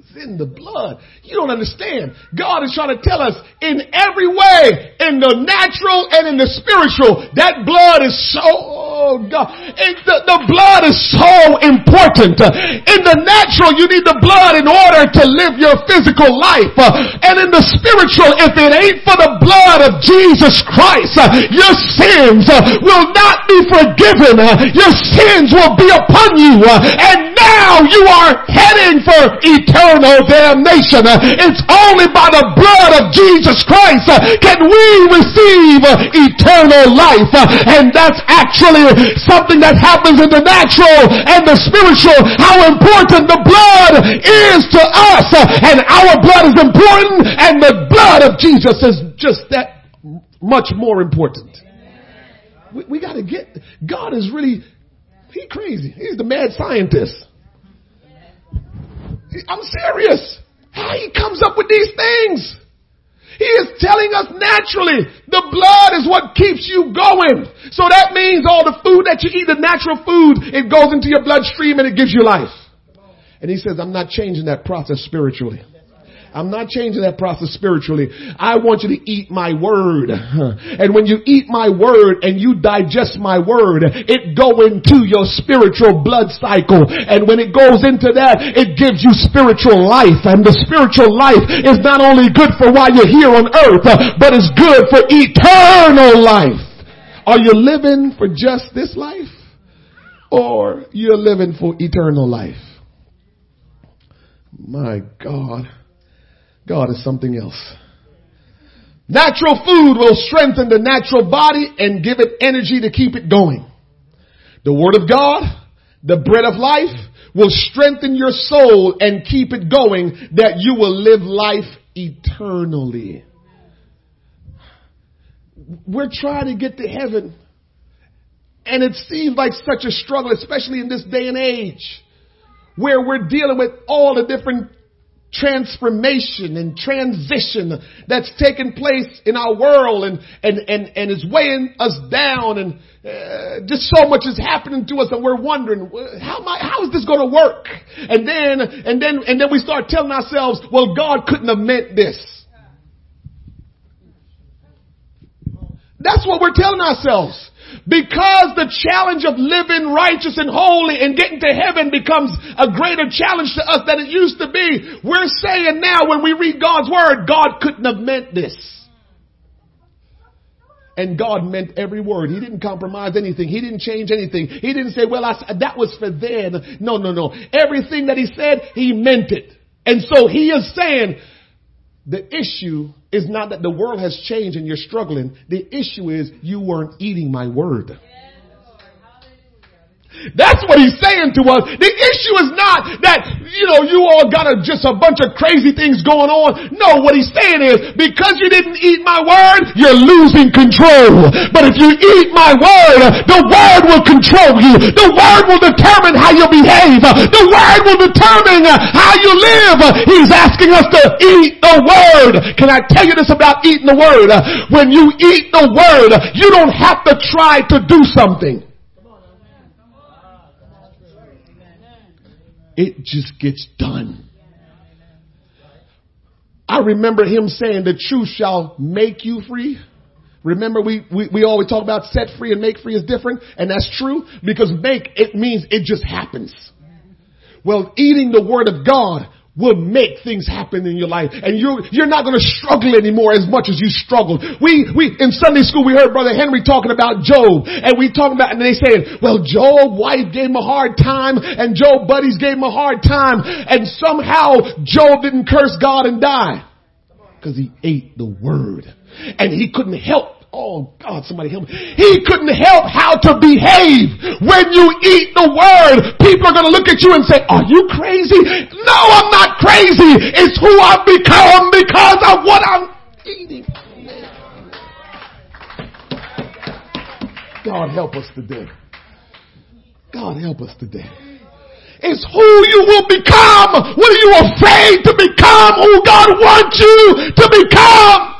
is 0.01 0.16
in 0.16 0.37
the 0.37 0.46
blood. 0.46 1.01
You 1.22 1.37
don't 1.37 1.51
understand. 1.51 2.12
God 2.37 2.64
is 2.64 2.72
trying 2.75 2.96
to 2.96 3.03
tell 3.03 3.22
us 3.22 3.35
in 3.61 3.81
every 3.92 4.29
way, 4.29 4.94
in 5.01 5.20
the 5.20 5.44
natural 5.46 6.09
and 6.11 6.29
in 6.29 6.37
the 6.37 6.48
spiritual, 6.48 7.31
that 7.35 7.64
blood 7.64 8.03
is 8.03 8.33
so, 8.33 8.82
oh 9.03 9.19
God, 9.27 9.51
the, 10.07 10.17
the 10.23 10.38
blood 10.47 10.87
is 10.87 10.95
so 11.11 11.59
important. 11.59 12.38
In 12.38 13.01
the 13.03 13.19
natural, 13.27 13.75
you 13.75 13.91
need 13.91 14.07
the 14.07 14.19
blood 14.23 14.55
in 14.55 14.71
order 14.71 15.11
to 15.11 15.23
live 15.27 15.59
your 15.59 15.75
physical 15.91 16.31
life. 16.31 16.71
And 17.27 17.43
in 17.43 17.51
the 17.51 17.62
spiritual, 17.67 18.31
if 18.38 18.55
it 18.55 18.71
ain't 18.71 19.03
for 19.03 19.19
the 19.19 19.43
blood 19.43 19.83
of 19.83 19.99
Jesus 19.99 20.62
Christ, 20.62 21.19
your 21.51 21.75
sins 21.99 22.47
will 22.79 23.11
not 23.11 23.51
be 23.51 23.59
forgiven. 23.67 24.38
Your 24.71 24.95
sins 24.95 25.51
will 25.51 25.75
be 25.75 25.91
upon 25.91 26.38
you. 26.38 26.62
And 26.62 27.35
now 27.35 27.83
you 27.83 28.03
are 28.07 28.47
heading 28.47 29.03
for 29.03 29.35
eternal 29.43 30.23
damnation. 30.31 31.03
It's 31.43 31.62
only 31.67 32.07
by 32.15 32.31
the 32.31 32.45
blood 32.55 32.93
of 33.03 33.05
Jesus 33.11 33.67
Christ 33.67 34.07
can 34.38 34.62
we 34.62 34.87
receive 35.11 35.83
eternal 36.15 36.95
life. 36.95 37.33
And 37.67 37.91
that's 37.91 38.21
actually 38.29 38.91
something 39.24 39.61
that 39.61 39.76
happens 39.78 40.20
in 40.20 40.31
the 40.31 40.42
natural 40.42 41.09
and 41.09 41.42
the 41.46 41.57
spiritual. 41.57 42.18
How 42.38 42.66
important 42.68 43.28
the 43.28 43.40
blood 43.42 43.94
is 44.20 44.61
to 44.72 44.83
us. 44.83 45.28
And 45.62 45.85
our 45.87 46.20
blood 46.20 46.52
is 46.52 46.57
important 46.59 47.26
and 47.26 47.62
the 47.62 47.87
blood 47.88 48.22
of 48.22 48.38
Jesus 48.38 48.78
is 48.83 48.96
just 49.16 49.48
that 49.50 49.87
much 50.40 50.72
more 50.74 51.00
important. 51.00 51.57
We, 52.74 52.85
we 52.85 53.00
gotta 53.00 53.22
get, 53.22 53.59
God 53.85 54.14
is 54.14 54.31
really, 54.33 54.64
he 55.33 55.46
crazy. 55.48 55.90
He's 55.90 56.16
the 56.16 56.24
mad 56.24 56.50
scientist. 56.57 57.26
I'm 59.48 59.62
serious. 59.62 60.38
How 60.72 60.92
he 60.92 61.11
comes 61.11 61.42
up 61.42 61.57
with 61.57 61.68
these 61.68 61.88
things. 61.96 62.57
He 63.38 63.49
is 63.49 63.79
telling 63.81 64.12
us 64.12 64.29
naturally 64.37 65.09
the 65.29 65.45
blood 65.49 65.90
is 65.97 66.05
what 66.09 66.35
keeps 66.35 66.69
you 66.69 66.92
going. 66.92 67.48
So 67.73 67.88
that 67.88 68.13
means 68.13 68.44
all 68.44 68.65
the 68.65 68.77
food 68.85 69.09
that 69.09 69.25
you 69.25 69.31
eat, 69.33 69.48
the 69.48 69.56
natural 69.56 70.00
food, 70.04 70.44
it 70.52 70.69
goes 70.69 70.92
into 70.92 71.09
your 71.09 71.25
bloodstream 71.25 71.79
and 71.79 71.88
it 71.88 71.96
gives 71.96 72.13
you 72.13 72.23
life. 72.23 72.52
And 73.40 73.50
he 73.50 73.56
says, 73.56 73.81
I'm 73.81 73.92
not 73.92 74.09
changing 74.09 74.46
that 74.46 74.65
process 74.65 75.00
spiritually. 75.02 75.65
I'm 76.35 76.50
not 76.50 76.68
changing 76.68 77.02
that 77.02 77.18
process 77.18 77.52
spiritually. 77.52 78.08
I 78.38 78.56
want 78.56 78.83
you 78.83 78.90
to 78.96 79.00
eat 79.10 79.30
my 79.30 79.52
word. 79.52 80.10
And 80.12 80.94
when 80.94 81.06
you 81.06 81.20
eat 81.24 81.46
my 81.48 81.68
word 81.68 82.24
and 82.24 82.40
you 82.40 82.56
digest 82.58 83.18
my 83.18 83.38
word, 83.38 83.85
it 83.85 84.37
go 84.37 84.64
into 84.64 85.04
your 85.04 85.28
spiritual 85.28 86.02
blood 86.02 86.33
cycle. 86.33 86.88
And 86.88 87.28
when 87.28 87.38
it 87.38 87.52
goes 87.52 87.85
into 87.85 88.10
that, 88.16 88.40
it 88.56 88.74
gives 88.80 89.04
you 89.04 89.12
spiritual 89.12 89.78
life. 89.78 90.24
And 90.24 90.42
the 90.42 90.56
spiritual 90.64 91.12
life 91.12 91.44
is 91.48 91.78
not 91.85 92.00
only 92.00 92.33
good 92.33 92.56
for 92.56 92.72
while 92.72 92.90
you're 92.90 93.08
here 93.08 93.30
on 93.30 93.52
earth, 93.52 93.85
but 94.18 94.33
it's 94.33 94.50
good 94.56 94.88
for 94.88 95.04
eternal 95.12 96.18
life. 96.18 96.60
Are 97.24 97.38
you 97.38 97.54
living 97.54 98.16
for 98.18 98.26
just 98.26 98.74
this 98.74 98.96
life? 98.96 99.30
or 100.33 100.87
you're 100.92 101.16
living 101.16 101.52
for 101.60 101.76
eternal 101.78 102.26
life. 102.26 102.56
My 104.58 105.00
God. 105.22 105.68
God 106.67 106.90
is 106.90 107.02
something 107.02 107.37
else. 107.37 107.75
Natural 109.08 109.60
food 109.65 109.98
will 109.98 110.15
strengthen 110.15 110.69
the 110.69 110.79
natural 110.79 111.29
body 111.29 111.67
and 111.79 112.02
give 112.02 112.19
it 112.19 112.37
energy 112.40 112.81
to 112.83 112.90
keep 112.90 113.15
it 113.15 113.29
going. 113.29 113.67
The 114.65 114.73
Word 114.73 114.94
of 114.94 115.08
God, 115.08 115.42
the 116.02 116.17
bread 116.17 116.44
of 116.44 116.54
life, 116.54 116.94
will 117.35 117.50
strengthen 117.50 118.15
your 118.15 118.31
soul 118.31 118.96
and 119.00 119.25
keep 119.25 119.52
it 119.52 119.71
going 119.71 120.31
that 120.35 120.54
you 120.58 120.75
will 120.75 120.94
live 120.94 121.23
life 121.23 121.69
eternally. 121.94 123.25
We're 125.87 126.10
trying 126.13 126.46
to 126.46 126.56
get 126.56 126.79
to 126.79 126.88
heaven 126.88 127.35
and 128.65 128.83
it 128.83 128.94
seems 129.08 129.37
like 129.37 129.52
such 129.52 129.85
a 129.85 129.90
struggle, 129.90 130.33
especially 130.33 130.81
in 130.81 130.88
this 130.88 131.02
day 131.04 131.29
and 131.29 131.37
age 131.37 132.02
where 132.77 133.00
we're 133.00 133.27
dealing 133.29 133.58
with 133.58 133.73
all 133.87 134.15
the 134.15 134.25
different 134.25 134.71
transformation 135.33 136.56
and 136.56 136.76
transition 136.76 137.80
that's 138.06 138.30
taking 138.38 138.72
place 138.72 139.20
in 139.24 139.37
our 139.37 139.54
world 139.54 140.04
and, 140.04 140.20
and, 140.42 140.58
and, 140.68 140.96
and 140.96 141.10
is 141.10 141.24
weighing 141.30 141.74
us 141.78 141.98
down 142.10 142.58
and 142.58 142.74
uh, 143.04 143.64
just 143.66 143.90
so 143.94 144.08
much 144.08 144.22
is 144.26 144.38
happening 144.38 144.87
to 144.87 144.96
us 144.96 145.08
and 145.10 145.24
we're 145.24 145.40
wondering, 145.40 145.90
how 146.20 146.40
am 146.40 146.48
I, 146.48 146.58
how 146.60 146.85
is 146.85 146.92
this 146.92 147.04
going 147.04 147.30
to 147.30 147.35
work? 147.35 147.66
And 147.96 148.28
then, 148.28 148.60
and 148.60 149.00
then, 149.00 149.22
and 149.26 149.40
then 149.40 149.48
we 149.50 149.58
start 149.58 149.88
telling 149.88 150.12
ourselves, 150.12 150.60
well, 150.70 150.94
God 150.94 151.26
couldn't 151.26 151.48
have 151.48 151.58
meant 151.58 151.96
this. 151.96 152.18
That's 155.98 156.26
what 156.26 156.40
we're 156.40 156.54
telling 156.54 156.80
ourselves. 156.80 157.50
Because 157.87 158.54
the 158.54 158.70
challenge 158.70 159.25
of 159.25 159.35
living 159.37 159.92
righteous 159.92 160.38
and 160.38 160.48
holy 160.48 161.00
and 161.00 161.16
getting 161.16 161.40
to 161.40 161.52
heaven 161.52 161.90
becomes 161.90 162.33
a 162.58 162.70
greater 162.70 163.10
challenge 163.10 163.54
to 163.56 163.64
us 163.64 163.83
than 163.87 164.00
it 164.00 164.08
used 164.08 164.38
to 164.38 164.50
be. 164.50 165.00
We're 165.02 165.29
saying 165.42 165.81
now 165.81 166.08
when 166.08 166.23
we 166.23 166.33
read 166.33 166.60
God's 166.60 166.90
word, 166.90 167.27
God 167.27 167.60
couldn't 167.60 167.85
have 167.85 167.98
meant 167.98 168.35
this. 168.35 168.54
And 170.96 171.18
God 171.18 171.44
meant 171.44 171.79
every 171.79 172.00
word. 172.00 172.31
He 172.31 172.38
didn't 172.38 172.60
compromise 172.60 173.16
anything. 173.16 173.48
He 173.48 173.60
didn't 173.60 173.81
change 173.81 174.10
anything. 174.10 174.48
He 174.48 174.75
didn't 174.75 174.92
say, 174.92 175.06
well, 175.08 175.25
I, 175.25 175.54
that 175.58 175.79
was 175.79 175.96
for 175.98 176.10
then. 176.10 176.79
No, 176.81 176.98
no, 176.98 177.12
no. 177.12 177.33
Everything 177.52 178.06
that 178.06 178.18
he 178.18 178.27
said, 178.27 178.60
he 178.75 178.92
meant 178.92 179.33
it. 179.33 179.52
And 179.87 180.02
so 180.02 180.29
he 180.29 180.50
is 180.50 180.75
saying, 180.75 181.16
the 182.07 182.27
issue 182.35 182.88
is 183.13 183.29
not 183.29 183.50
that 183.50 183.63
the 183.63 183.71
world 183.71 184.00
has 184.00 184.21
changed 184.25 184.57
and 184.57 184.67
you're 184.67 184.77
struggling. 184.77 185.37
The 185.48 185.67
issue 185.77 186.11
is 186.11 186.31
you 186.42 186.61
weren't 186.61 187.00
eating 187.00 187.31
my 187.31 187.48
word. 187.48 187.98
That's 190.38 190.62
what 190.70 190.79
he's 190.79 190.94
saying 191.02 191.35
to 191.38 191.42
us. 191.50 191.62
The 191.77 191.92
issue 191.92 192.35
is 192.42 192.50
not 192.54 192.87
that, 193.02 193.27
you 193.50 193.66
know, 193.66 193.83
you 193.85 194.06
all 194.06 194.31
got 194.31 194.46
a, 194.46 194.62
just 194.62 194.87
a 194.87 194.94
bunch 194.94 195.18
of 195.20 195.35
crazy 195.35 195.75
things 195.75 196.00
going 196.06 196.31
on. 196.31 196.73
No, 196.73 197.02
what 197.02 197.18
he's 197.18 197.31
saying 197.35 197.60
is, 197.60 197.94
because 197.98 198.38
you 198.38 198.48
didn't 198.48 198.79
eat 198.81 199.02
my 199.02 199.20
word, 199.20 199.75
you're 199.75 199.96
losing 199.96 200.54
control. 200.54 201.29
But 201.52 201.68
if 201.68 201.77
you 201.77 201.90
eat 201.92 202.31
my 202.31 202.54
word, 202.54 203.00
the 203.29 203.40
word 203.42 203.83
will 203.90 204.04
control 204.06 204.56
you. 204.62 204.79
The 204.94 205.08
word 205.10 205.42
will 205.50 205.62
determine 205.62 206.14
how 206.16 206.31
you 206.33 206.46
behave. 206.48 207.02
The 207.02 207.44
word 207.50 207.81
will 207.85 208.00
determine 208.00 208.64
how 208.70 209.12
you 209.18 209.33
live. 209.37 209.79
He's 210.08 210.31
asking 210.33 210.73
us 210.73 210.87
to 210.88 211.02
eat 211.20 211.60
the 211.60 211.77
word. 211.83 212.56
Can 212.56 212.70
I 212.70 212.81
tell 212.88 213.04
you 213.04 213.14
this 213.14 213.31
about 213.31 213.64
eating 213.66 213.87
the 213.87 213.98
word? 213.98 214.31
When 214.70 214.90
you 214.90 215.12
eat 215.18 215.52
the 215.52 215.66
word, 215.68 216.14
you 216.35 216.50
don't 216.50 216.73
have 216.73 217.04
to 217.04 217.18
try 217.18 217.60
to 217.68 217.85
do 217.87 218.04
something. 218.04 218.71
It 222.77 223.02
just 223.04 223.38
gets 223.38 223.66
done. 223.79 224.29
I 226.68 226.79
remember 226.79 227.25
him 227.25 227.48
saying 227.48 227.85
the 227.85 227.98
truth 227.98 228.29
shall 228.29 228.77
make 228.79 229.25
you 229.25 229.42
free. 229.48 229.79
Remember 230.42 230.81
we, 230.81 231.04
we, 231.14 231.29
we 231.33 231.44
always 231.44 231.68
talk 231.68 231.83
about 231.83 232.04
set 232.06 232.29
free 232.38 232.52
and 232.52 232.60
make 232.60 232.79
free 232.79 232.96
is 232.96 233.04
different 233.04 233.42
and 233.56 233.70
that's 233.70 233.94
true 233.98 234.25
because 234.42 234.73
make 234.73 235.10
it 235.16 235.35
means 235.35 235.64
it 235.70 235.85
just 235.85 236.02
happens. 236.02 236.54
Well, 237.64 237.92
eating 237.96 238.33
the 238.33 238.42
word 238.42 238.68
of 238.68 238.87
God 238.87 239.29
will 239.55 239.77
make 239.77 240.25
things 240.25 240.46
happen 240.48 240.87
in 240.87 240.96
your 240.96 241.09
life. 241.09 241.31
And 241.33 241.59
you're, 241.59 241.85
you're 241.92 242.09
not 242.09 242.25
going 242.25 242.37
to 242.37 242.46
struggle 242.57 242.96
anymore 242.96 243.33
as 243.33 243.44
much 243.44 243.69
as 243.69 243.77
you 243.77 243.92
struggled. 243.92 244.40
We, 244.61 244.88
we, 244.96 245.13
in 245.19 245.31
Sunday 245.31 245.61
school, 245.61 245.85
we 245.85 245.92
heard 245.92 246.13
Brother 246.13 246.33
Henry 246.33 246.65
talking 246.65 246.90
about 246.90 247.21
Job 247.21 247.69
and 247.69 247.98
we 247.98 248.09
talking 248.13 248.37
about, 248.37 248.53
and 248.53 248.61
they 248.61 248.73
said, 248.73 249.21
well, 249.21 249.44
Job 249.44 249.92
wife 249.92 250.33
gave 250.33 250.48
him 250.48 250.57
a 250.57 250.65
hard 250.65 250.96
time 250.96 251.37
and 251.37 251.77
Job 251.77 252.09
buddies 252.09 252.38
gave 252.40 252.57
him 252.57 252.65
a 252.65 252.73
hard 252.73 253.05
time 253.05 253.44
and 253.44 253.87
somehow 253.87 254.81
Job 254.85 255.21
didn't 255.21 255.48
curse 255.48 255.77
God 255.77 256.07
and 256.07 256.21
die 256.21 256.65
because 257.37 257.57
he 257.57 257.73
ate 257.83 258.17
the 258.17 258.25
word 258.25 258.87
and 259.38 259.53
he 259.53 259.71
couldn't 259.73 260.00
help 260.00 260.42
Oh 260.53 260.92
God, 261.00 261.25
somebody 261.25 261.48
help 261.48 261.65
me. 261.65 261.73
He 261.96 262.21
couldn't 262.27 262.53
help 262.53 262.85
how 262.85 263.17
to 263.17 263.40
behave. 263.40 264.13
When 264.44 264.69
you 264.69 264.85
eat 265.00 265.33
the 265.33 265.48
word, 265.48 266.21
people 266.21 266.46
are 266.46 266.53
going 266.53 266.69
to 266.69 266.75
look 266.75 266.92
at 266.92 267.00
you 267.00 267.15
and 267.17 267.25
say, 267.25 267.40
are 267.48 267.65
you 267.65 267.88
crazy? 267.88 268.69
No, 268.85 268.98
I'm 269.17 269.33
not 269.33 269.57
crazy. 269.57 270.13
It's 270.37 270.61
who 270.61 270.69
I've 270.77 271.09
become 271.09 271.73
because 271.73 272.21
of 272.29 272.44
what 272.44 272.61
I'm 272.69 272.92
eating. 273.25 273.65
God 277.65 277.90
help 277.90 278.15
us 278.17 278.29
today. 278.35 278.69
God 280.13 280.37
help 280.37 280.61
us 280.61 280.77
today. 280.79 281.09
It's 282.03 282.27
who 282.29 282.48
you 282.69 282.85
will 282.85 283.09
become. 283.09 283.96
What 283.96 284.11
are 284.11 284.21
you 284.21 284.33
afraid 284.37 285.00
to 285.07 285.15
become? 285.17 285.81
Who 285.81 286.03
God 286.05 286.29
wants 286.37 286.77
you 286.79 287.33
to 287.40 287.48
become? 287.48 288.31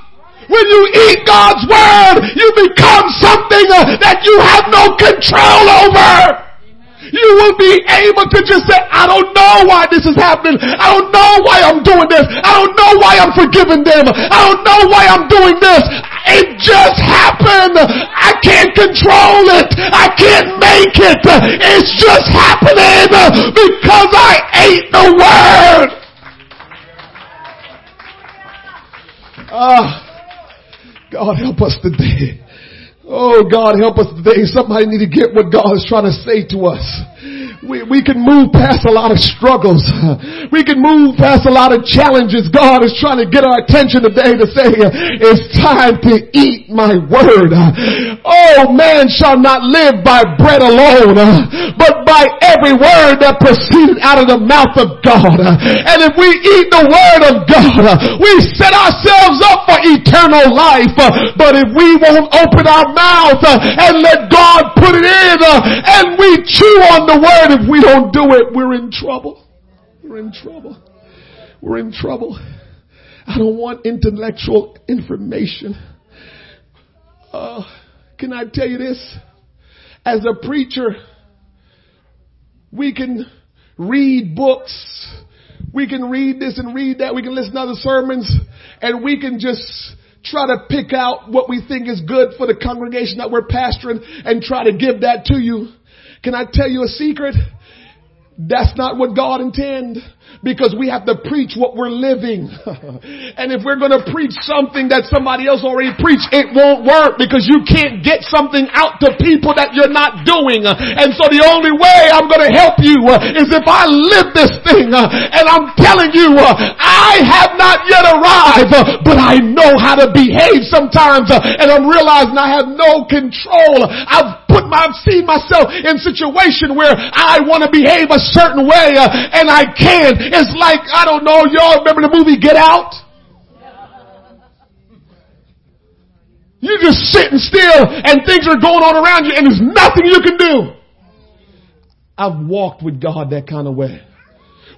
When 0.49 0.65
you 0.67 0.83
eat 1.07 1.27
God's 1.27 1.63
word, 1.71 2.17
you 2.35 2.49
become 2.67 3.07
something 3.23 3.67
that 4.03 4.23
you 4.27 4.35
have 4.43 4.67
no 4.75 4.97
control 4.99 5.65
over. 5.87 6.43
You 7.13 7.29
will 7.45 7.57
be 7.59 7.83
able 7.83 8.25
to 8.31 8.41
just 8.47 8.65
say, 8.71 8.79
I 8.89 9.07
don't 9.07 9.35
know 9.35 9.67
why 9.69 9.87
this 9.91 10.07
is 10.07 10.17
happening. 10.17 10.57
I 10.63 10.87
don't 10.97 11.13
know 11.13 11.33
why 11.45 11.61
I'm 11.61 11.83
doing 11.83 12.09
this. 12.09 12.25
I 12.25 12.53
don't 12.57 12.75
know 12.79 12.93
why 13.03 13.19
I'm 13.21 13.35
forgiving 13.35 13.85
them. 13.85 14.07
I 14.07 14.39
don't 14.49 14.65
know 14.65 14.89
why 14.89 15.11
I'm 15.11 15.29
doing 15.29 15.59
this. 15.61 15.83
It 16.33 16.57
just 16.63 16.97
happened. 17.03 17.77
I 17.77 18.39
can't 18.41 18.73
control 18.73 19.45
it. 19.61 19.69
I 19.79 20.09
can't 20.15 20.57
make 20.63 20.97
it. 20.97 21.21
It's 21.23 21.93
just 22.01 22.31
happening 22.33 23.11
because 23.51 24.11
I 24.15 24.35
ate 24.65 24.87
the 24.91 25.07
word. 25.19 25.89
Ah. 29.53 30.02
God 31.13 31.37
help 31.37 31.61
us 31.61 31.77
today. 31.83 32.41
Oh 33.05 33.45
God 33.45 33.77
help 33.79 33.99
us 33.99 34.09
today. 34.17 34.49
Somebody 34.49 34.87
need 34.87 35.05
to 35.05 35.11
get 35.11 35.35
what 35.35 35.53
God 35.53 35.77
is 35.77 35.85
trying 35.87 36.09
to 36.09 36.17
say 36.25 36.49
to 36.57 36.73
us. 36.73 36.83
We, 37.63 37.87
we 37.87 38.03
can 38.03 38.19
move 38.19 38.51
past 38.51 38.83
a 38.83 38.91
lot 38.91 39.15
of 39.15 39.19
struggles. 39.23 39.87
We 40.51 40.67
can 40.67 40.83
move 40.83 41.15
past 41.15 41.47
a 41.47 41.55
lot 41.55 41.71
of 41.71 41.87
challenges. 41.87 42.51
God 42.51 42.83
is 42.83 42.91
trying 42.99 43.23
to 43.23 43.29
get 43.31 43.47
our 43.47 43.63
attention 43.63 44.03
today 44.03 44.35
to 44.35 44.47
say, 44.51 44.75
it's 45.23 45.47
time 45.63 46.03
to 46.03 46.15
eat 46.35 46.67
my 46.67 46.99
word. 46.99 47.55
Oh, 48.27 48.75
man 48.75 49.07
shall 49.07 49.39
not 49.39 49.63
live 49.63 50.03
by 50.03 50.27
bread 50.35 50.67
alone, 50.67 51.15
but 51.79 52.03
by 52.03 52.27
every 52.43 52.75
word 52.75 53.23
that 53.23 53.39
proceeded 53.39 54.03
out 54.03 54.19
of 54.19 54.27
the 54.27 54.43
mouth 54.43 54.75
of 54.75 54.99
God. 55.07 55.39
And 55.39 56.03
if 56.03 56.19
we 56.19 56.27
eat 56.27 56.75
the 56.75 56.85
word 56.91 57.23
of 57.31 57.47
God, 57.47 58.19
we 58.19 58.33
set 58.59 58.75
ourselves 58.75 59.39
up 59.47 59.71
for 59.71 59.79
eternal 59.87 60.51
life. 60.51 60.91
But 61.39 61.55
if 61.55 61.71
we 61.71 61.95
won't 62.03 62.35
open 62.35 62.67
our 62.67 62.91
mouth 62.91 63.39
and 63.47 64.03
let 64.03 64.27
God 64.27 64.75
put 64.75 64.99
it 64.99 65.07
in 65.07 65.39
and 65.39 66.19
we 66.19 66.43
chew 66.45 66.77
on 66.91 67.07
the 67.07 67.12
word 67.21 67.61
if 67.61 67.71
we 67.71 67.81
don't 67.81 68.13
do 68.13 68.25
it, 68.35 68.55
we're 68.55 68.75
in 68.75 68.91
trouble. 68.91 69.47
We're 70.03 70.19
in 70.19 70.33
trouble. 70.33 70.83
We're 71.61 71.79
in 71.79 71.93
trouble. 71.93 72.39
I 73.27 73.39
don't 73.39 73.57
want 73.57 73.87
intellectual 73.87 74.77
information. 74.89 75.75
Uh, 77.33 77.63
can 78.19 78.33
I 78.33 78.45
tell 78.53 78.69
you 78.69 78.79
this? 78.79 79.17
As 80.05 80.25
a 80.25 80.45
preacher, 80.45 80.97
we 82.73 82.95
can 82.95 83.31
read 83.79 84.35
books. 84.35 85.09
We 85.73 85.89
can 85.89 86.11
read 86.11 86.41
this 86.41 86.59
and 86.59 86.75
read 86.75 86.99
that. 86.99 87.15
We 87.15 87.23
can 87.23 87.35
listen 87.35 87.55
to 87.55 87.61
other 87.61 87.75
sermons 87.75 88.31
and 88.81 89.03
we 89.05 89.21
can 89.21 89.39
just 89.39 89.97
try 90.25 90.47
to 90.47 90.67
pick 90.69 90.93
out 90.93 91.31
what 91.31 91.49
we 91.49 91.63
think 91.67 91.89
is 91.89 92.01
good 92.07 92.35
for 92.37 92.47
the 92.47 92.55
congregation 92.55 93.19
that 93.19 93.31
we're 93.31 93.47
pastoring 93.47 94.01
and 94.25 94.43
try 94.43 94.65
to 94.65 94.73
give 94.73 95.01
that 95.01 95.25
to 95.27 95.37
you. 95.37 95.69
Can 96.23 96.35
I 96.35 96.45
tell 96.51 96.69
you 96.69 96.85
a 96.85 96.89
secret? 96.89 97.35
That's 98.39 98.77
not 98.77 98.97
what 98.97 99.15
God 99.15 99.41
intended 99.41 100.03
because 100.41 100.75
we 100.75 100.89
have 100.89 101.05
to 101.07 101.15
preach 101.29 101.55
what 101.55 101.77
we're 101.77 101.93
living. 101.93 102.49
and 103.39 103.55
if 103.55 103.63
we're 103.63 103.79
going 103.79 103.95
to 103.95 104.03
preach 104.09 104.35
something 104.43 104.89
that 104.89 105.07
somebody 105.07 105.47
else 105.47 105.61
already 105.63 105.95
preached, 106.01 106.33
it 106.35 106.51
won't 106.51 106.83
work 106.89 107.21
because 107.21 107.45
you 107.47 107.63
can't 107.63 108.01
get 108.01 108.27
something 108.27 108.67
out 108.73 108.99
to 109.05 109.15
people 109.21 109.53
that 109.55 109.77
you're 109.77 109.93
not 109.93 110.25
doing. 110.27 110.65
And 110.65 111.15
so 111.15 111.29
the 111.29 111.45
only 111.45 111.71
way 111.71 112.11
I'm 112.11 112.27
going 112.27 112.43
to 112.43 112.53
help 112.53 112.81
you 112.81 113.05
uh, 113.07 113.39
is 113.39 113.53
if 113.53 113.67
I 113.69 113.85
live 113.87 114.35
this 114.35 114.53
thing. 114.67 114.91
Uh, 114.91 115.07
and 115.07 115.45
I'm 115.47 115.77
telling 115.79 116.11
you, 116.17 116.35
uh, 116.35 116.57
I 116.81 117.23
have 117.23 117.55
not 117.61 117.87
yet 117.87 118.03
arrived, 118.09 118.73
but 119.07 119.21
I 119.21 119.39
know 119.39 119.79
how 119.79 119.95
to 120.01 120.11
behave 120.11 120.67
sometimes 120.67 121.31
and 121.31 121.71
I'm 121.71 121.87
realizing 121.87 122.35
I 122.35 122.51
have 122.59 122.67
no 122.73 123.07
control. 123.07 123.87
I've 123.87 124.42
put 124.53 124.69
my, 124.69 124.93
seen 125.09 125.25
myself 125.25 125.73
in 125.73 125.97
situation 125.97 126.77
where 126.77 126.93
I 126.93 127.41
want 127.41 127.65
to 127.65 127.71
behave 127.73 128.13
a 128.13 128.21
certain 128.21 128.69
way 128.69 129.01
uh, 129.01 129.09
and 129.09 129.49
I 129.49 129.65
can't 129.73 130.21
it's 130.21 130.53
like, 130.61 130.85
I 130.93 131.09
don't 131.09 131.25
know, 131.25 131.49
y'all 131.49 131.81
remember 131.81 132.05
the 132.05 132.13
movie 132.13 132.37
Get 132.37 132.57
Out? 132.57 132.93
You're 136.61 136.79
just 136.79 137.11
sitting 137.11 137.39
still 137.39 137.91
and 137.91 138.23
things 138.25 138.47
are 138.47 138.61
going 138.61 138.85
on 138.87 138.95
around 138.95 139.25
you 139.27 139.33
and 139.35 139.47
there's 139.49 139.61
nothing 139.61 140.07
you 140.07 140.21
can 140.23 140.39
do. 140.39 140.79
I've 142.17 142.47
walked 142.47 142.85
with 142.85 143.01
God 143.01 143.31
that 143.31 143.49
kind 143.49 143.67
of 143.67 143.75
way. 143.75 144.01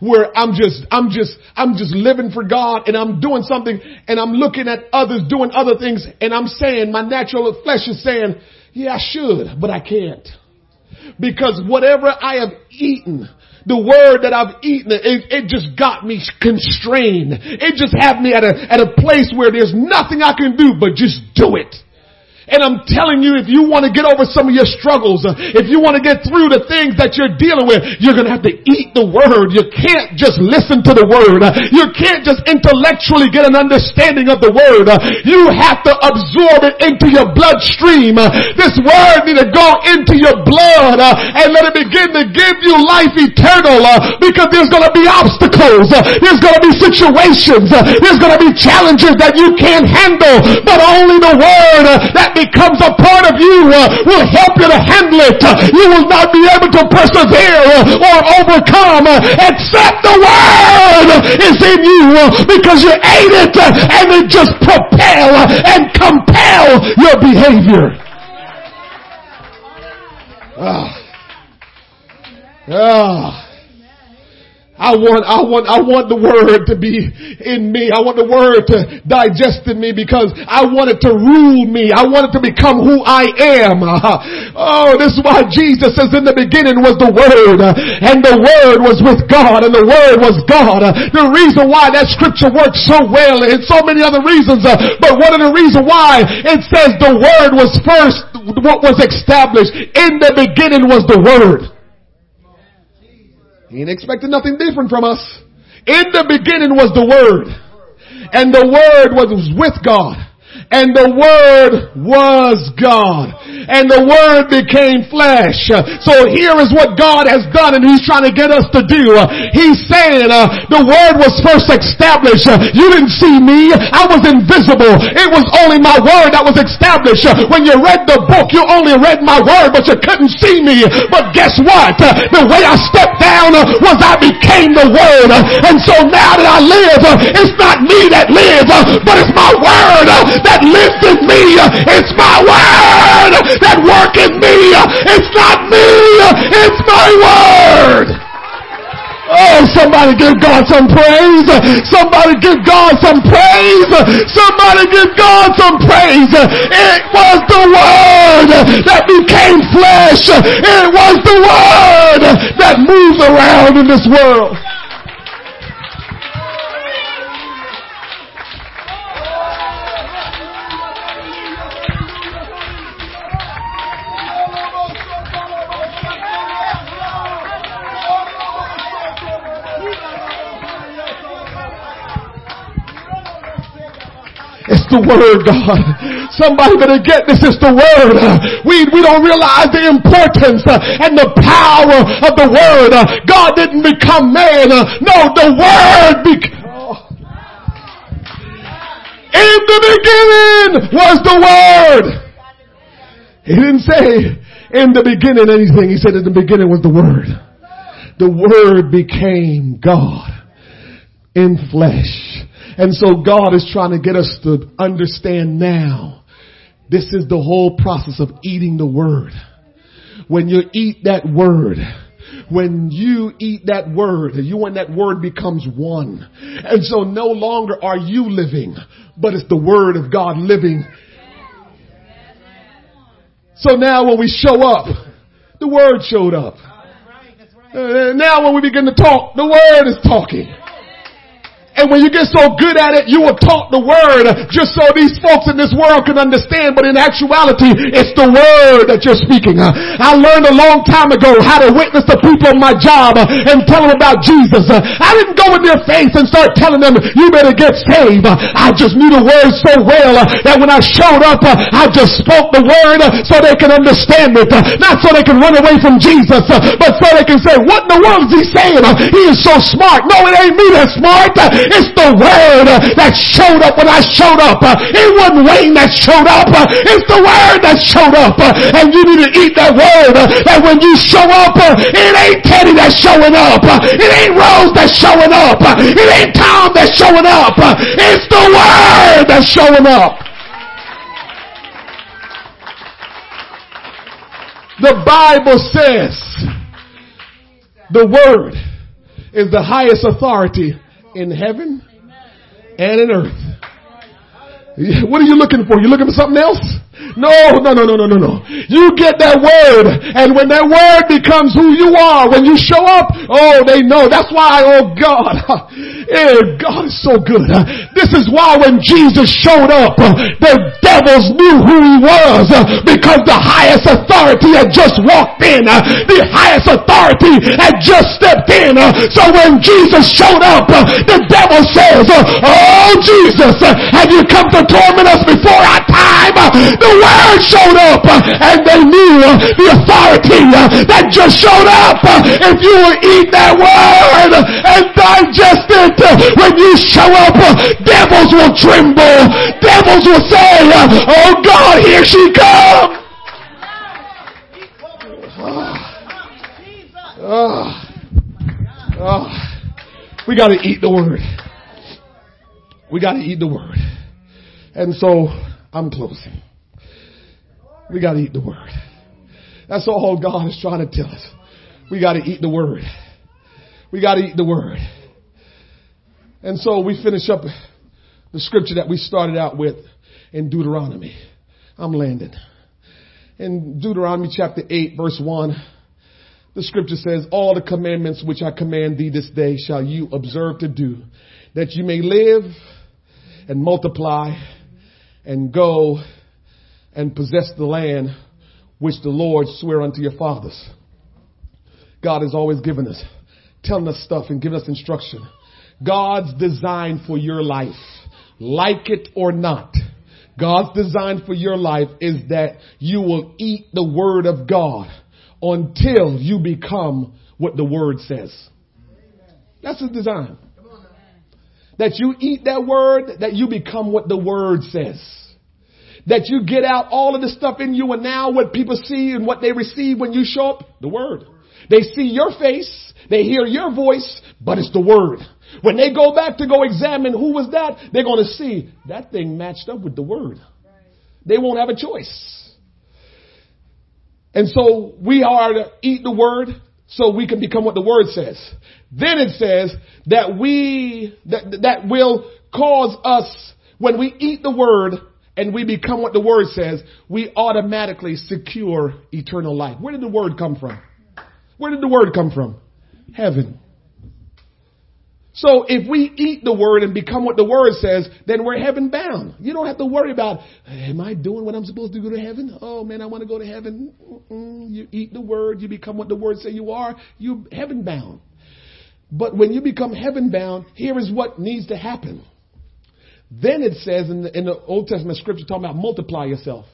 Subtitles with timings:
[0.00, 4.18] Where I'm just, I'm just, I'm just living for God and I'm doing something and
[4.18, 8.36] I'm looking at others doing other things and I'm saying, my natural flesh is saying,
[8.74, 10.28] yeah, I should, but I can't.
[11.18, 13.28] Because whatever I have eaten,
[13.66, 17.38] the word that I've eaten, it, it just got me constrained.
[17.38, 20.74] It just had me at a, at a place where there's nothing I can do
[20.78, 21.74] but just do it.
[22.44, 25.32] And I'm telling you, if you want to get over some of your struggles, uh,
[25.56, 28.34] if you want to get through the things that you're dealing with, you're going to
[28.34, 29.56] have to eat the word.
[29.56, 31.40] You can't just listen to the word.
[31.40, 34.92] Uh, you can't just intellectually get an understanding of the word.
[34.92, 38.20] Uh, you have to absorb it into your bloodstream.
[38.60, 42.76] This word need to go into your blood and let it begin to give you
[42.84, 43.80] life eternal
[44.20, 45.88] because there's going to be obstacles.
[45.96, 47.72] There's going to be situations.
[47.72, 52.78] There's going to be challenges that you can't handle, but only the word that becomes
[52.82, 55.40] a part of you uh, will help you to handle it.
[55.72, 59.18] You will not be able to persevere uh, or overcome uh,
[59.48, 61.08] except the word
[61.40, 62.06] is in you
[62.50, 65.30] because you ate it and it just propel
[65.64, 66.66] and compel
[66.98, 67.96] your behavior.
[70.56, 71.00] Ah.
[72.68, 73.43] Ah.
[74.74, 77.06] I want, I want, I want the word to be
[77.46, 77.94] in me.
[77.94, 81.94] I want the word to digest in me because I want it to rule me.
[81.94, 83.82] I want it to become who I am.
[84.54, 88.78] Oh, this is why Jesus says in the beginning was the word and the word
[88.86, 90.86] was with God and the word was God.
[91.10, 95.18] The reason why that scripture works so well and so many other reasons, uh, but
[95.18, 98.22] one of the reasons why it says the word was first
[98.62, 99.74] what was established.
[99.74, 101.73] In the beginning was the word.
[103.74, 105.18] He ain't expecting nothing different from us.
[105.84, 107.50] In the beginning was the Word.
[108.30, 110.14] And the Word was with God
[110.70, 113.32] and the Word was God.
[113.64, 115.70] And the Word became flesh.
[116.04, 119.14] So here is what God has done and He's trying to get us to do.
[119.54, 122.48] He's saying, uh, the Word was first established.
[122.74, 123.72] You didn't see me.
[123.72, 125.00] I was invisible.
[125.14, 127.24] It was only my Word that was established.
[127.48, 130.84] When you read the book, you only read my Word, but you couldn't see me.
[131.08, 131.96] But guess what?
[132.00, 135.30] The way I stepped down was I became the Word.
[135.64, 137.02] And so now that I live,
[137.32, 138.68] it's not me that lives,
[139.06, 140.06] but it's my Word
[140.44, 141.56] that lives me.
[141.88, 144.56] It's my word that work in me.
[145.08, 145.88] It's not me.
[146.52, 148.08] It's my word.
[149.24, 151.48] Oh, somebody give God some praise.
[151.88, 153.90] Somebody give God some praise.
[154.30, 156.30] Somebody give God some praise.
[156.30, 158.48] It was the word
[158.84, 160.28] that became flesh.
[160.28, 162.22] It was the word
[162.60, 164.54] that moves around in this world.
[184.64, 185.76] It's the word, God.
[186.32, 187.44] Somebody better get this.
[187.44, 188.16] It's the word.
[188.64, 192.96] We, we don't realize the importance and the power of the word.
[193.28, 194.72] God didn't become man.
[195.04, 196.64] No, the word became.
[199.34, 202.06] In the beginning was the word.
[203.44, 204.40] He didn't say
[204.72, 205.90] in the beginning anything.
[205.90, 207.28] He said in the beginning was the word.
[208.18, 210.30] The word became God
[211.34, 212.46] in flesh.
[212.76, 216.24] And so God is trying to get us to understand now.
[216.90, 219.32] This is the whole process of eating the word.
[220.28, 221.78] When you eat that word,
[222.50, 226.28] when you eat that word, you and that word becomes one.
[226.40, 228.76] And so no longer are you living,
[229.16, 230.84] but it's the word of God living.
[233.56, 234.86] So now when we show up,
[235.60, 236.56] the word showed up.
[237.72, 240.52] Uh, now when we begin to talk, the word is talking.
[241.74, 244.86] And when you get so good at it, you will talk the word just so
[244.94, 246.78] these folks in this world can understand.
[246.78, 249.58] But in actuality, it's the word that you're speaking.
[249.58, 253.66] I learned a long time ago how to witness the people on my job and
[253.66, 254.70] tell them about Jesus.
[254.70, 258.22] I didn't go in their face and start telling them, you better get saved.
[258.30, 260.14] I just knew the word so well
[260.46, 264.46] that when I showed up, I just spoke the word so they can understand it.
[264.78, 266.46] Not so they can run away from Jesus,
[266.78, 268.78] but so they can say, what in the world is he saying?
[269.10, 270.06] He is so smart.
[270.06, 271.34] No, it ain't me that's smart.
[271.70, 272.66] It's the word
[272.98, 274.60] that showed up when I showed up.
[274.92, 276.50] It wasn't Wayne that showed up.
[276.50, 278.36] It's the word that showed up.
[278.40, 282.74] And you need to eat that word that when you show up, it ain't Teddy
[282.74, 283.64] that's showing up.
[283.64, 285.60] It ain't Rose that's showing up.
[285.80, 287.54] It ain't Tom that's showing up.
[287.56, 290.20] It's the word that's showing up.
[294.80, 296.18] The Bible says
[297.92, 298.54] the word
[299.32, 300.74] is the highest authority
[301.14, 301.82] in heaven
[302.78, 303.40] and in earth.
[305.08, 305.80] What are you looking for?
[305.80, 306.60] You looking for something else?
[307.16, 308.32] No, no, no, no, no, no, no.
[308.70, 312.82] You get that word, and when that word becomes who you are, when you show
[312.86, 314.06] up, oh, they know.
[314.06, 315.34] That's why, oh God,
[316.06, 317.50] yeah, God is so good.
[317.98, 322.46] This is why when Jesus showed up, the devils knew who he was,
[322.86, 325.66] because the highest authority had just walked in.
[325.66, 328.78] The highest authority had just stepped in.
[329.10, 333.58] So when Jesus showed up, the devil says, oh Jesus,
[333.90, 336.83] have you come to torment us before our time?
[336.84, 341.64] The word showed up uh, and they knew uh, the authority uh, that just showed
[341.64, 342.04] up.
[342.04, 345.96] If you will eat that word and digest it,
[346.36, 347.40] when you show up,
[347.88, 349.16] devils will tremble.
[349.64, 350.60] Devils will say,
[351.08, 353.00] oh God, here she comes.
[355.40, 355.72] Oh,
[357.20, 357.80] oh,
[359.00, 359.24] oh, oh.
[360.28, 361.20] we got to eat the word.
[362.92, 363.78] We got to eat the word.
[364.74, 365.28] And so
[365.72, 366.42] I'm closing.
[367.90, 368.70] We got to eat the word.
[369.68, 371.26] That's all God is trying to tell us.
[371.90, 372.82] We got to eat the word.
[373.92, 374.78] We got to eat the word.
[376.42, 377.42] And so we finish up
[378.32, 379.76] the scripture that we started out with
[380.32, 381.16] in Deuteronomy.
[381.78, 382.32] I'm landing.
[383.38, 385.56] In Deuteronomy chapter 8 verse 1,
[386.54, 390.60] the scripture says, all the commandments which I command thee this day shall you observe
[390.60, 391.02] to do,
[391.54, 392.44] that you may live
[393.48, 394.36] and multiply
[395.24, 395.98] and go
[396.94, 398.08] and possess the land
[398.78, 400.68] which the Lord sware unto your fathers.
[402.02, 403.02] God has always given us,
[403.62, 405.26] telling us stuff and giving us instruction.
[405.84, 407.74] God's design for your life,
[408.38, 409.74] like it or not,
[410.38, 414.88] God's design for your life is that you will eat the word of God
[415.40, 418.34] until you become what the word says.
[419.62, 420.38] That's his design.
[421.78, 425.00] That you eat that word, that you become what the word says.
[426.06, 429.12] That you get out all of the stuff in you and now what people see
[429.12, 431.24] and what they receive when you show up, the word.
[431.70, 435.20] They see your face, they hear your voice, but it's the word.
[435.62, 439.12] When they go back to go examine who was that, they're going to see that
[439.12, 440.38] thing matched up with the word.
[441.24, 442.52] They won't have a choice.
[444.34, 446.48] And so we are to eat the word
[446.88, 448.38] so we can become what the word says.
[448.92, 449.74] Then it says
[450.06, 454.94] that we, that, that will cause us, when we eat the word
[455.36, 459.80] and we become what the word says, we automatically secure eternal life.
[459.80, 460.80] Where did the word come from?
[461.58, 462.60] Where did the word come from?
[463.12, 463.58] Heaven.
[465.36, 468.88] So if we eat the word and become what the word says, then we're heaven
[468.88, 469.34] bound.
[469.40, 472.20] You don't have to worry about, am I doing what I'm supposed to go to
[472.20, 472.56] heaven?
[472.60, 473.92] Oh man, I want to go to heaven.
[474.00, 474.70] Mm-mm.
[474.70, 478.20] You eat the word, you become what the word say you are, you're heaven bound.
[479.10, 482.24] But when you become heaven bound, here is what needs to happen.
[483.40, 486.66] Then it says in the, in the Old Testament scripture talking about multiply yourself.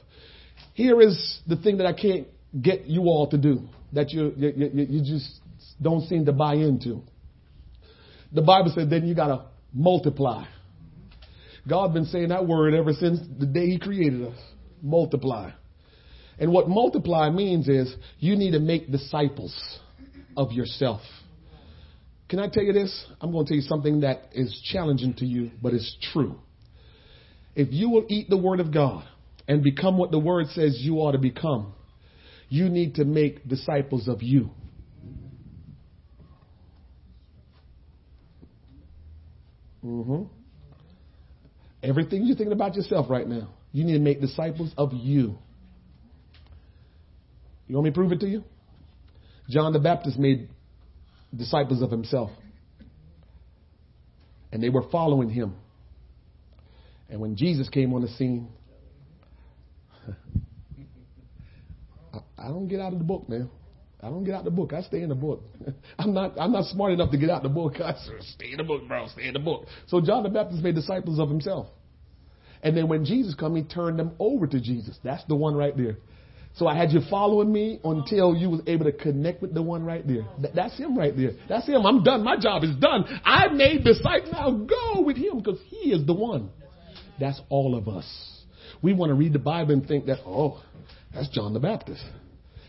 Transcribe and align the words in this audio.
Here 0.73 1.01
is 1.01 1.39
the 1.47 1.55
thing 1.55 1.77
that 1.77 1.87
I 1.87 1.93
can't 1.93 2.27
get 2.61 2.85
you 2.85 3.03
all 3.03 3.29
to 3.29 3.37
do 3.37 3.61
that 3.93 4.11
you, 4.11 4.33
you, 4.37 4.53
you, 4.55 4.85
you 4.89 4.99
just 5.01 5.39
don't 5.81 6.07
seem 6.07 6.25
to 6.25 6.33
buy 6.33 6.55
into. 6.55 7.01
The 8.31 8.41
Bible 8.41 8.71
said 8.75 8.89
then 8.89 9.07
you 9.07 9.15
gotta 9.15 9.45
multiply. 9.73 10.45
God's 11.67 11.93
been 11.93 12.05
saying 12.05 12.29
that 12.29 12.47
word 12.47 12.73
ever 12.73 12.93
since 12.93 13.19
the 13.39 13.45
day 13.45 13.67
He 13.67 13.79
created 13.79 14.23
us. 14.23 14.37
Multiply. 14.81 15.51
And 16.39 16.51
what 16.51 16.67
multiply 16.67 17.29
means 17.29 17.67
is 17.67 17.93
you 18.19 18.35
need 18.35 18.51
to 18.51 18.59
make 18.59 18.91
disciples 18.91 19.55
of 20.35 20.51
yourself. 20.51 21.01
Can 22.29 22.39
I 22.39 22.47
tell 22.47 22.63
you 22.63 22.73
this? 22.73 23.05
I'm 23.19 23.31
going 23.31 23.45
to 23.45 23.49
tell 23.49 23.57
you 23.57 23.61
something 23.61 24.01
that 24.01 24.29
is 24.31 24.59
challenging 24.71 25.13
to 25.15 25.25
you, 25.25 25.51
but 25.61 25.73
it's 25.73 25.95
true. 26.13 26.39
If 27.55 27.69
you 27.71 27.89
will 27.89 28.05
eat 28.09 28.29
the 28.29 28.37
Word 28.37 28.59
of 28.59 28.73
God 28.73 29.03
and 29.47 29.63
become 29.63 29.97
what 29.97 30.11
the 30.11 30.19
Word 30.19 30.47
says 30.47 30.77
you 30.79 30.97
ought 30.97 31.11
to 31.11 31.17
become, 31.17 31.73
you 32.49 32.69
need 32.69 32.95
to 32.95 33.05
make 33.05 33.47
disciples 33.47 34.07
of 34.07 34.21
you. 34.21 34.51
Mm-hmm. 39.83 40.23
Everything 41.83 42.25
you're 42.25 42.35
thinking 42.35 42.53
about 42.53 42.75
yourself 42.75 43.09
right 43.09 43.27
now, 43.27 43.49
you 43.71 43.83
need 43.83 43.93
to 43.93 43.99
make 43.99 44.21
disciples 44.21 44.71
of 44.77 44.93
you. 44.93 45.37
You 47.67 47.75
want 47.75 47.85
me 47.85 47.89
to 47.91 47.95
prove 47.95 48.11
it 48.11 48.19
to 48.19 48.27
you? 48.27 48.43
John 49.49 49.73
the 49.73 49.79
Baptist 49.79 50.19
made 50.19 50.49
disciples 51.35 51.81
of 51.81 51.89
himself. 51.89 52.29
And 54.51 54.61
they 54.61 54.69
were 54.69 54.83
following 54.91 55.29
him. 55.29 55.55
And 57.11 57.19
when 57.19 57.35
Jesus 57.35 57.67
came 57.67 57.93
on 57.93 58.01
the 58.01 58.07
scene, 58.07 58.47
I, 62.13 62.19
I 62.37 62.47
don't 62.47 62.69
get 62.69 62.79
out 62.79 62.93
of 62.93 62.99
the 62.99 63.05
book, 63.05 63.27
man. 63.27 63.49
I 64.01 64.07
don't 64.07 64.23
get 64.23 64.33
out 64.33 64.45
the 64.45 64.51
book. 64.51 64.73
I 64.73 64.81
stay 64.81 65.01
in 65.01 65.09
the 65.09 65.15
book. 65.15 65.43
I'm 65.99 66.13
not. 66.13 66.39
I'm 66.39 66.53
not 66.53 66.65
smart 66.65 66.93
enough 66.93 67.11
to 67.11 67.17
get 67.17 67.29
out 67.29 67.43
the 67.43 67.49
book. 67.49 67.75
I 67.81 67.93
stay 68.21 68.51
in 68.51 68.57
the 68.57 68.63
book, 68.63 68.87
bro. 68.87 69.07
Stay 69.09 69.27
in 69.27 69.33
the 69.33 69.39
book. 69.39 69.67
So 69.87 69.99
John 70.01 70.23
the 70.23 70.29
Baptist 70.29 70.63
made 70.63 70.73
disciples 70.73 71.19
of 71.19 71.29
himself, 71.29 71.67
and 72.63 72.75
then 72.75 72.87
when 72.87 73.03
Jesus 73.03 73.35
come, 73.35 73.55
he 73.57 73.63
turned 73.63 73.99
them 73.99 74.13
over 74.17 74.47
to 74.47 74.59
Jesus. 74.61 74.97
That's 75.03 75.23
the 75.25 75.35
one 75.35 75.53
right 75.55 75.75
there. 75.75 75.97
So 76.55 76.67
I 76.67 76.75
had 76.75 76.91
you 76.91 77.01
following 77.09 77.51
me 77.51 77.79
until 77.83 78.35
you 78.35 78.49
was 78.49 78.61
able 78.67 78.85
to 78.85 78.91
connect 78.91 79.41
with 79.41 79.53
the 79.53 79.61
one 79.61 79.85
right 79.85 80.05
there. 80.05 80.27
that's 80.53 80.77
him 80.77 80.97
right 80.97 81.15
there. 81.15 81.31
That's 81.47 81.65
him. 81.65 81.85
I'm 81.85 82.03
done. 82.03 82.23
My 82.23 82.37
job 82.37 82.65
is 82.65 82.75
done. 82.75 83.05
I 83.23 83.47
made 83.49 83.85
disciples. 83.85 84.33
Now 84.33 84.51
go 84.51 85.01
with 85.01 85.15
him 85.15 85.37
because 85.37 85.59
he 85.69 85.91
is 85.91 86.05
the 86.05 86.13
one. 86.13 86.49
That's 87.19 87.39
all 87.49 87.75
of 87.75 87.87
us. 87.87 88.05
We 88.81 88.93
want 88.93 89.09
to 89.09 89.13
read 89.15 89.33
the 89.33 89.39
Bible 89.39 89.73
and 89.73 89.87
think 89.87 90.05
that, 90.07 90.19
oh, 90.25 90.61
that's 91.13 91.29
John 91.29 91.53
the 91.53 91.59
Baptist. 91.59 92.03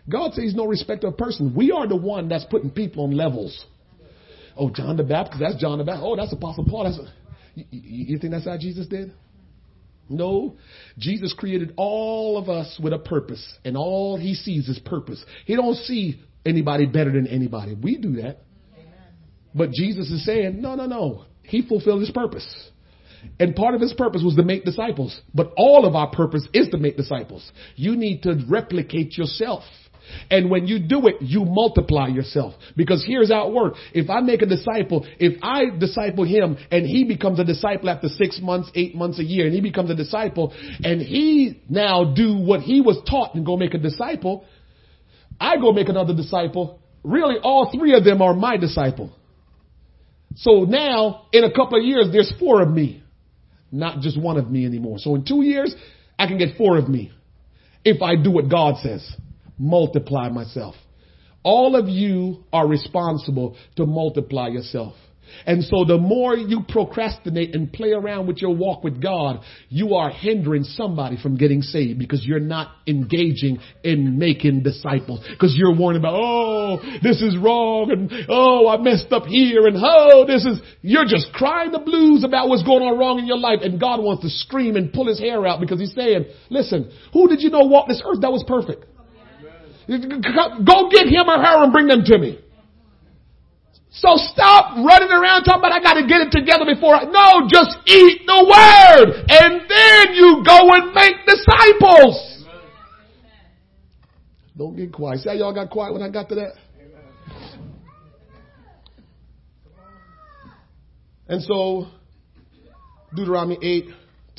God 0.09 0.35
says 0.35 0.55
no 0.55 0.67
respect 0.67 1.05
of 1.05 1.17
person. 1.17 1.55
We 1.57 1.71
are 1.71 1.87
the 1.87 1.97
one 1.97 2.29
that's 2.29 2.45
putting 2.45 2.71
people 2.71 3.05
on 3.05 3.13
levels. 3.13 3.65
Oh, 4.57 4.69
John 4.71 4.97
the 4.97 5.05
Baptist, 5.05 5.41
that's 5.41 5.57
John 5.57 5.79
the 5.79 5.85
Baptist. 5.85 6.05
Oh, 6.05 6.17
that's 6.17 6.33
Apostle 6.33 6.67
Paul. 6.69 6.85
That's 6.85 6.99
a, 6.99 7.13
you, 7.55 7.67
you 7.71 8.19
think 8.19 8.33
that's 8.33 8.45
how 8.45 8.59
Jesus 8.59 8.87
did? 8.87 9.13
No, 10.09 10.57
Jesus 10.99 11.33
created 11.33 11.73
all 11.77 12.37
of 12.37 12.51
us 12.51 12.79
with 12.83 12.93
a 12.93 12.99
purpose, 12.99 13.43
and 13.65 13.77
all 13.77 14.19
he 14.19 14.35
sees 14.35 14.69
is 14.69 14.79
purpose. 14.81 15.25
He 15.47 15.57
don't 15.57 15.77
see 15.77 16.21
anybody 16.45 16.87
better 16.87 17.13
than 17.13 17.27
anybody. 17.27 17.75
We 17.75 17.97
do 17.97 18.21
that. 18.23 18.41
But 19.55 19.71
Jesus 19.71 20.11
is 20.11 20.25
saying, 20.27 20.61
no, 20.61 20.75
no, 20.75 20.87
no. 20.87 21.25
He 21.43 21.67
fulfilled 21.67 22.01
his 22.01 22.11
purpose. 22.11 22.71
And 23.39 23.55
part 23.55 23.75
of 23.75 23.81
his 23.81 23.93
purpose 23.93 24.23
was 24.25 24.37
to 24.37 24.43
make 24.43 24.65
disciples. 24.65 25.21
But 25.35 25.53
all 25.57 25.87
of 25.87 25.95
our 25.95 26.11
purpose 26.11 26.47
is 26.53 26.69
to 26.69 26.79
make 26.79 26.97
disciples. 26.97 27.51
You 27.77 27.97
need 27.97 28.23
to 28.23 28.45
replicate 28.49 29.17
yourself. 29.17 29.65
And 30.31 30.51
when 30.51 30.67
you 30.67 30.79
do 30.79 31.07
it, 31.07 31.17
you 31.21 31.45
multiply 31.45 32.09
yourself. 32.09 32.55
Because 32.77 33.05
here's 33.07 33.31
how 33.31 33.49
it 33.49 33.55
works. 33.55 33.79
If 33.93 34.11
I 34.11 34.21
make 34.21 34.43
a 34.43 34.47
disciple, 34.47 35.07
if 35.19 35.39
I 35.43 35.67
disciple 35.79 36.25
him 36.25 36.57
and 36.71 36.87
he 36.87 37.05
becomes 37.05 37.39
a 37.39 37.45
disciple 37.45 37.89
after 37.89 38.09
six 38.09 38.41
months, 38.43 38.71
eight 38.75 38.95
months, 38.95 39.19
a 39.19 39.25
year, 39.25 39.47
and 39.47 39.55
he 39.55 39.61
becomes 39.61 39.91
a 39.91 39.95
disciple, 39.95 40.53
and 40.83 41.01
he 41.01 41.63
now 41.69 42.13
do 42.15 42.37
what 42.37 42.61
he 42.61 42.81
was 42.81 43.01
taught 43.09 43.35
and 43.35 43.47
go 43.47 43.57
make 43.57 43.75
a 43.75 43.79
disciple, 43.79 44.45
I 45.41 45.57
go 45.57 45.73
make 45.73 45.89
another 45.89 46.15
disciple. 46.15 46.81
Really, 47.05 47.37
all 47.43 47.71
three 47.77 47.95
of 47.95 48.05
them 48.05 48.23
are 48.23 48.35
my 48.35 48.57
disciple. 48.57 49.13
So 50.37 50.65
now, 50.65 51.27
in 51.33 51.45
a 51.45 51.53
couple 51.53 51.79
of 51.79 51.85
years, 51.85 52.09
there's 52.13 52.33
four 52.39 52.63
of 52.63 52.71
me, 52.71 53.02
not 53.73 54.01
just 54.01 54.21
one 54.21 54.37
of 54.37 54.51
me 54.51 54.67
anymore. 54.67 54.99
So 54.99 55.15
in 55.15 55.25
two 55.25 55.43
years, 55.43 55.75
I 56.19 56.27
can 56.27 56.39
get 56.39 56.57
four 56.57 56.77
of 56.77 56.89
me 56.89 57.11
if 57.85 58.03
I 58.03 58.15
do 58.17 58.31
what 58.31 58.49
God 58.49 58.77
says 58.83 59.17
multiply 59.59 60.29
myself. 60.29 60.75
All 61.43 61.77
of 61.77 61.89
you 61.89 62.45
are 62.53 62.67
responsible 62.67 63.57
to 63.77 63.87
multiply 63.87 64.49
yourself. 64.49 64.95
And 65.47 65.65
so 65.65 65.85
the 65.85 65.99
more 65.99 66.37
you 66.37 66.61
procrastinate 66.69 67.55
and 67.55 67.73
play 67.73 67.93
around 67.93 68.27
with 68.27 68.39
your 68.39 68.55
walk 68.55 68.85
with 68.85 69.03
God, 69.03 69.41
you 69.69 69.95
are 69.95 70.11
hindering 70.11 70.65
somebody 70.65 71.17
from 71.21 71.37
getting 71.37 71.63
saved 71.63 71.99
because 71.99 72.25
you're 72.25 72.41
not 72.41 72.71
engaging 72.87 73.59
in 73.83 74.19
making 74.19 74.63
disciples. 74.63 75.25
Because 75.31 75.55
you're 75.57 75.75
worrying 75.75 76.01
about, 76.01 76.15
oh, 76.15 76.79
this 77.03 77.23
is 77.23 77.37
wrong 77.37 77.91
and 77.91 78.13
oh, 78.29 78.69
I 78.69 78.77
messed 78.79 79.13
up 79.13 79.25
here 79.25 79.67
and 79.67 79.77
oh, 79.79 80.25
this 80.27 80.45
is, 80.45 80.61
you're 80.83 81.07
just 81.07 81.33
crying 81.33 81.73
the 81.73 81.79
blues 81.79 82.25
about 82.25 82.49
what's 82.49 82.63
going 82.63 82.83
on 82.83 82.99
wrong 82.99 83.19
in 83.19 83.27
your 83.27 83.39
life 83.39 83.61
and 83.63 83.81
God 83.81 84.01
wants 84.01 84.23
to 84.23 84.31
scream 84.31 84.77
and 84.77 84.93
pull 84.93 85.09
his 85.09 85.19
hair 85.19 85.47
out 85.47 85.61
because 85.61 85.81
he's 85.81 85.95
saying, 85.95 86.27
listen, 86.51 86.91
who 87.13 87.29
did 87.29 87.41
you 87.41 87.51
know 87.51 87.65
walked 87.65 87.89
this 87.89 88.03
earth 88.05 88.21
that 88.21 88.33
was 88.33 88.45
perfect? 88.47 88.85
Go 89.89 90.89
get 90.91 91.09
him 91.09 91.29
or 91.29 91.39
her 91.39 91.65
and 91.65 91.73
bring 91.73 91.89
them 91.89 92.05
to 92.05 92.19
me. 92.19 92.39
So 93.95 94.17
stop 94.17 94.77
running 94.77 95.11
around 95.11 95.45
talking 95.45 95.61
about 95.61 95.73
I 95.73 95.81
got 95.81 95.95
to 95.95 96.07
get 96.07 96.23
it 96.23 96.33
together 96.33 96.65
before 96.65 96.95
I, 96.95 97.05
no, 97.05 97.47
just 97.47 97.77
eat 97.87 98.23
the 98.25 98.41
word 98.41 99.25
and 99.29 99.69
then 99.69 100.15
you 100.15 100.43
go 100.47 100.73
and 100.73 100.95
make 100.95 101.17
disciples. 101.27 102.47
Don't 104.57 104.77
get 104.77 104.93
quiet. 104.93 105.21
See 105.21 105.29
how 105.29 105.35
y'all 105.35 105.55
got 105.55 105.69
quiet 105.69 105.93
when 105.93 106.03
I 106.03 106.09
got 106.09 106.31
to 106.31 106.35
that? 106.37 106.55
And 111.29 111.43
so, 111.43 111.87
Deuteronomy 113.15 113.59
8, 113.63 113.85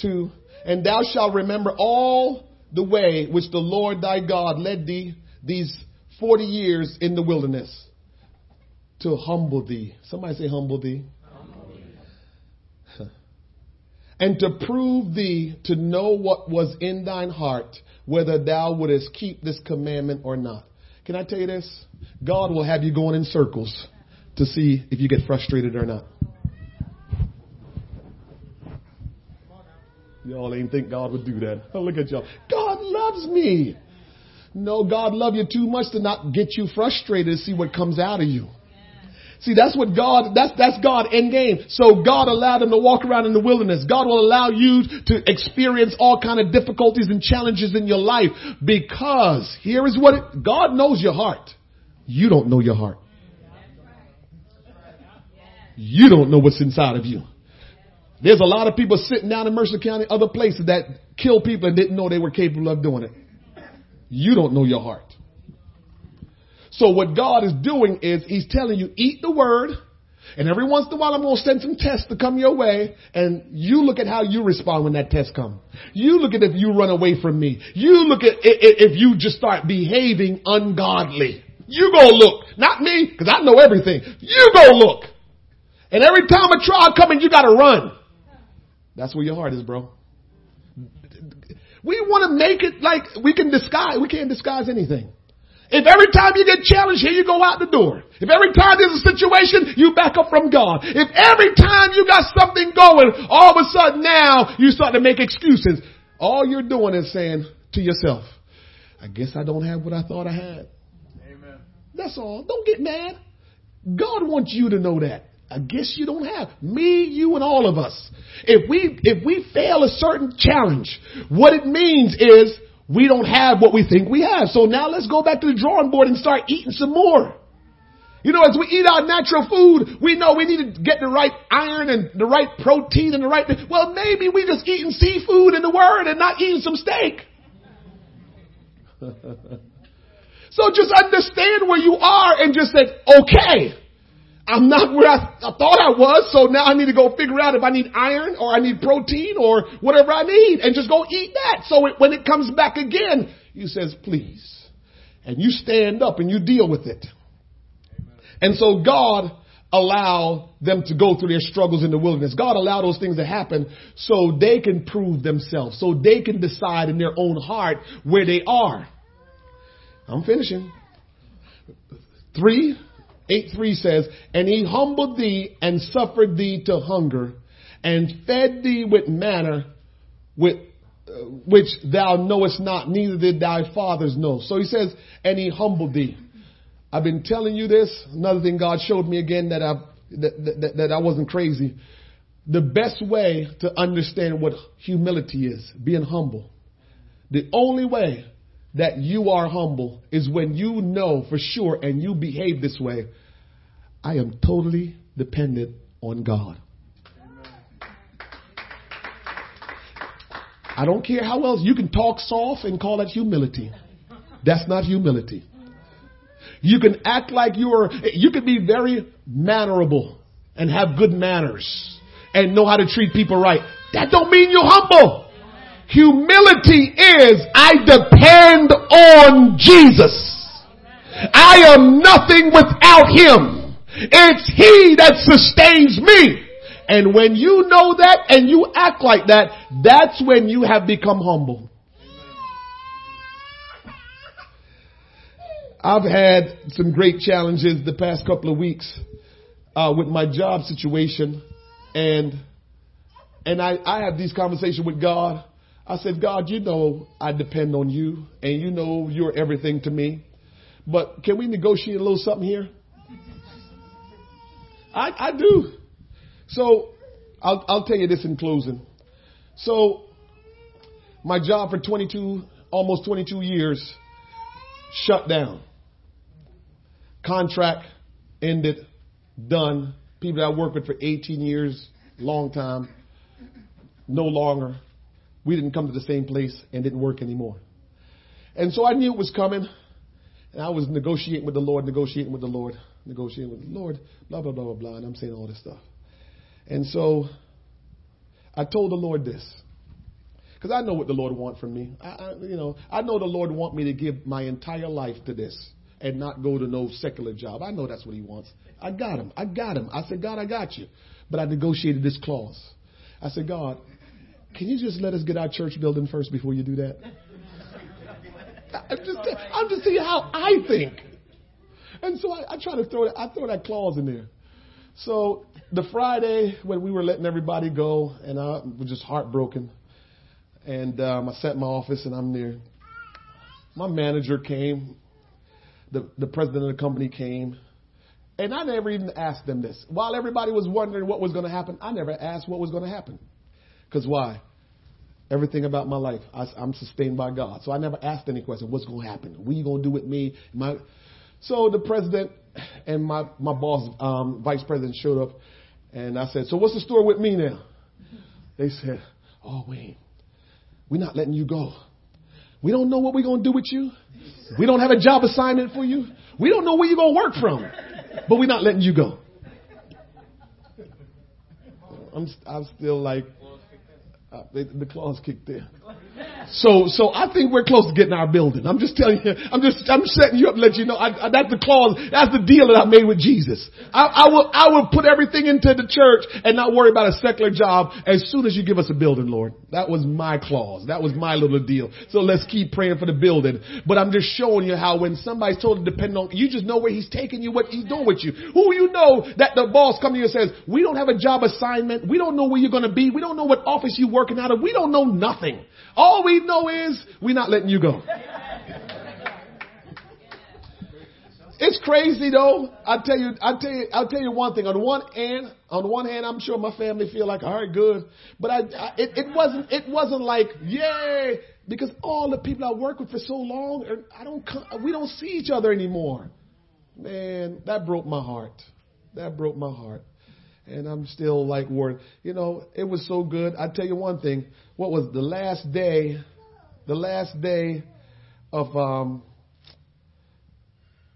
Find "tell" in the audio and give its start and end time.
21.23-21.39, 267.85-267.97, 413.05-413.17, 413.59-413.71, 414.09-414.21, 433.73-433.85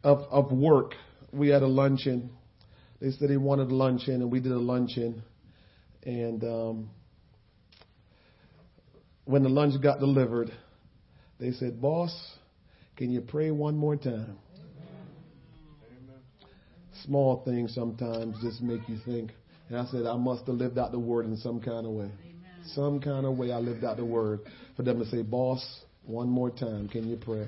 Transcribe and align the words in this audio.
of 0.03 0.19
of 0.29 0.51
work, 0.51 0.93
we 1.31 1.49
had 1.49 1.63
a 1.63 1.67
luncheon. 1.67 2.29
they 3.01 3.11
said 3.11 3.29
they 3.29 3.37
wanted 3.37 3.71
a 3.71 3.75
luncheon, 3.75 4.21
and 4.21 4.31
we 4.31 4.39
did 4.39 4.51
a 4.51 4.59
luncheon. 4.59 5.23
And 6.03 6.43
um, 6.43 6.89
when 9.25 9.43
the 9.43 9.49
lunch 9.49 9.81
got 9.81 9.99
delivered, 9.99 10.51
they 11.39 11.51
said, 11.51 11.81
"Boss, 11.81 12.15
can 12.95 13.11
you 13.11 13.21
pray 13.21 13.51
one 13.51 13.75
more 13.75 13.95
time?" 13.95 14.37
Small 17.05 17.43
things 17.43 17.73
sometimes 17.73 18.39
just 18.41 18.61
make 18.61 18.87
you 18.87 18.97
think. 19.05 19.31
And 19.69 19.77
I 19.77 19.85
said, 19.85 20.05
I 20.05 20.15
must 20.15 20.47
have 20.47 20.55
lived 20.55 20.77
out 20.77 20.91
the 20.91 20.99
word 20.99 21.25
in 21.25 21.37
some 21.37 21.61
kind 21.61 21.85
of 21.85 21.91
way. 21.91 22.09
Some 22.73 22.99
kind 22.99 23.25
of 23.25 23.37
way 23.37 23.51
I 23.51 23.57
lived 23.57 23.83
out 23.83 23.97
the 23.97 24.05
word 24.05 24.41
for 24.75 24.83
them 24.83 24.99
to 24.99 25.05
say, 25.05 25.21
Boss, 25.21 25.63
one 26.05 26.29
more 26.29 26.49
time, 26.49 26.87
can 26.87 27.07
you 27.07 27.17
pray? 27.17 27.47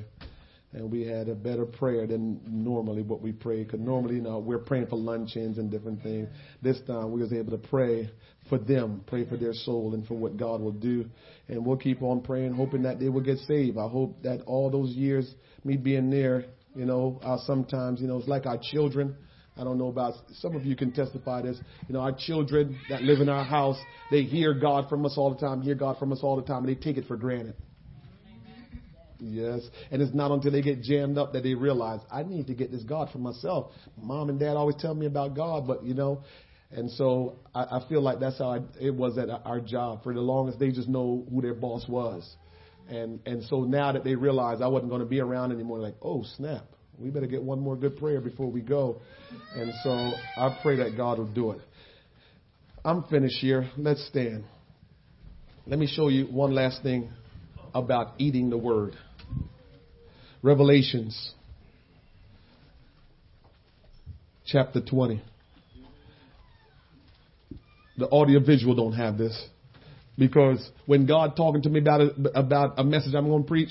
And 0.71 0.91
we 0.91 1.05
had 1.05 1.29
a 1.29 1.33
better 1.33 1.65
prayer 1.65 2.05
than 2.05 2.41
normally 2.45 3.01
what 3.01 3.21
we 3.21 3.31
pray. 3.31 3.63
Because 3.63 3.79
normally, 3.79 4.15
you 4.15 4.21
know, 4.21 4.37
we're 4.37 4.59
praying 4.59 4.87
for 4.87 4.97
luncheons 4.97 5.57
and 5.57 5.71
different 5.71 6.03
things. 6.03 6.29
This 6.61 6.79
time 6.85 7.11
we 7.11 7.21
was 7.21 7.33
able 7.33 7.51
to 7.57 7.69
pray 7.69 8.09
for 8.49 8.59
them, 8.59 9.03
pray 9.07 9.27
for 9.27 9.35
their 9.35 9.53
soul 9.53 9.95
and 9.95 10.05
for 10.05 10.13
what 10.13 10.37
God 10.37 10.61
will 10.61 10.71
do. 10.71 11.05
And 11.47 11.65
we'll 11.65 11.77
keep 11.77 12.03
on 12.03 12.21
praying, 12.21 12.53
hoping 12.53 12.83
that 12.83 12.99
they 12.99 13.09
will 13.09 13.21
get 13.21 13.39
saved. 13.39 13.79
I 13.79 13.87
hope 13.87 14.21
that 14.23 14.41
all 14.45 14.69
those 14.69 14.91
years, 14.91 15.33
me 15.63 15.75
being 15.75 16.11
there, 16.11 16.45
you 16.75 16.85
know, 16.85 17.19
uh, 17.23 17.37
sometimes, 17.45 17.99
you 17.99 18.07
know, 18.07 18.17
it's 18.17 18.27
like 18.27 18.45
our 18.45 18.59
children. 18.71 19.15
I 19.59 19.63
don't 19.65 19.77
know 19.77 19.89
about 19.89 20.13
some 20.35 20.55
of 20.55 20.65
you 20.65 20.75
can 20.75 20.91
testify 20.91 21.41
this. 21.41 21.57
You 21.87 21.93
know, 21.93 21.99
our 21.99 22.13
children 22.13 22.79
that 22.89 23.01
live 23.01 23.19
in 23.19 23.27
our 23.27 23.43
house, 23.43 23.77
they 24.09 24.23
hear 24.23 24.53
God 24.53 24.87
from 24.89 25.05
us 25.05 25.15
all 25.17 25.33
the 25.33 25.39
time, 25.39 25.61
hear 25.61 25.75
God 25.75 25.97
from 25.97 26.13
us 26.13 26.19
all 26.23 26.37
the 26.37 26.43
time, 26.43 26.65
and 26.65 26.69
they 26.69 26.79
take 26.79 26.97
it 26.97 27.05
for 27.07 27.17
granted. 27.17 27.55
Yes. 29.19 29.61
And 29.91 30.01
it's 30.01 30.13
not 30.13 30.31
until 30.31 30.51
they 30.51 30.61
get 30.61 30.81
jammed 30.81 31.17
up 31.17 31.33
that 31.33 31.43
they 31.43 31.55
realize, 31.55 31.99
I 32.09 32.23
need 32.23 32.47
to 32.47 32.53
get 32.53 32.71
this 32.71 32.83
God 32.83 33.09
for 33.11 33.17
myself. 33.17 33.73
Mom 34.01 34.29
and 34.29 34.39
dad 34.39 34.55
always 34.55 34.77
tell 34.77 34.95
me 34.95 35.07
about 35.07 35.35
God, 35.35 35.67
but 35.67 35.83
you 35.83 35.93
know, 35.93 36.23
and 36.71 36.89
so 36.91 37.39
I, 37.53 37.63
I 37.63 37.85
feel 37.89 38.01
like 38.01 38.21
that's 38.21 38.37
how 38.37 38.51
I, 38.51 38.59
it 38.79 38.95
was 38.95 39.17
at 39.17 39.29
our 39.29 39.59
job. 39.59 40.03
For 40.03 40.13
the 40.13 40.21
longest, 40.21 40.57
they 40.59 40.71
just 40.71 40.87
know 40.87 41.25
who 41.29 41.41
their 41.41 41.53
boss 41.53 41.85
was. 41.89 42.27
And, 42.87 43.19
and 43.25 43.43
so 43.43 43.65
now 43.65 43.91
that 43.91 44.05
they 44.05 44.15
realize 44.15 44.61
I 44.61 44.67
wasn't 44.67 44.89
going 44.89 45.01
to 45.01 45.07
be 45.07 45.19
around 45.19 45.51
anymore, 45.51 45.79
like, 45.79 45.95
oh, 46.01 46.23
snap 46.37 46.65
we 46.99 47.09
better 47.09 47.27
get 47.27 47.41
one 47.41 47.59
more 47.59 47.75
good 47.75 47.97
prayer 47.97 48.19
before 48.19 48.51
we 48.51 48.61
go. 48.61 48.97
And 49.55 49.71
so 49.83 49.89
I 49.89 50.57
pray 50.61 50.77
that 50.77 50.97
God 50.97 51.17
will 51.17 51.31
do 51.31 51.51
it. 51.51 51.61
I'm 52.83 53.03
finished 53.03 53.37
here. 53.39 53.69
Let's 53.77 54.05
stand. 54.07 54.43
Let 55.65 55.79
me 55.79 55.87
show 55.87 56.09
you 56.09 56.25
one 56.25 56.53
last 56.53 56.83
thing 56.83 57.09
about 57.73 58.13
eating 58.17 58.49
the 58.49 58.57
word. 58.57 58.95
Revelations 60.41 61.33
chapter 64.45 64.81
20. 64.81 65.21
The 67.97 68.09
audio 68.09 68.39
visual 68.39 68.75
don't 68.75 68.93
have 68.93 69.17
this 69.17 69.47
because 70.17 70.69
when 70.85 71.05
God 71.05 71.35
talking 71.35 71.61
to 71.61 71.69
me 71.69 71.79
about 71.79 72.01
a, 72.01 72.13
about 72.33 72.73
a 72.77 72.83
message 72.83 73.13
I'm 73.13 73.27
going 73.27 73.43
to 73.43 73.47
preach, 73.47 73.69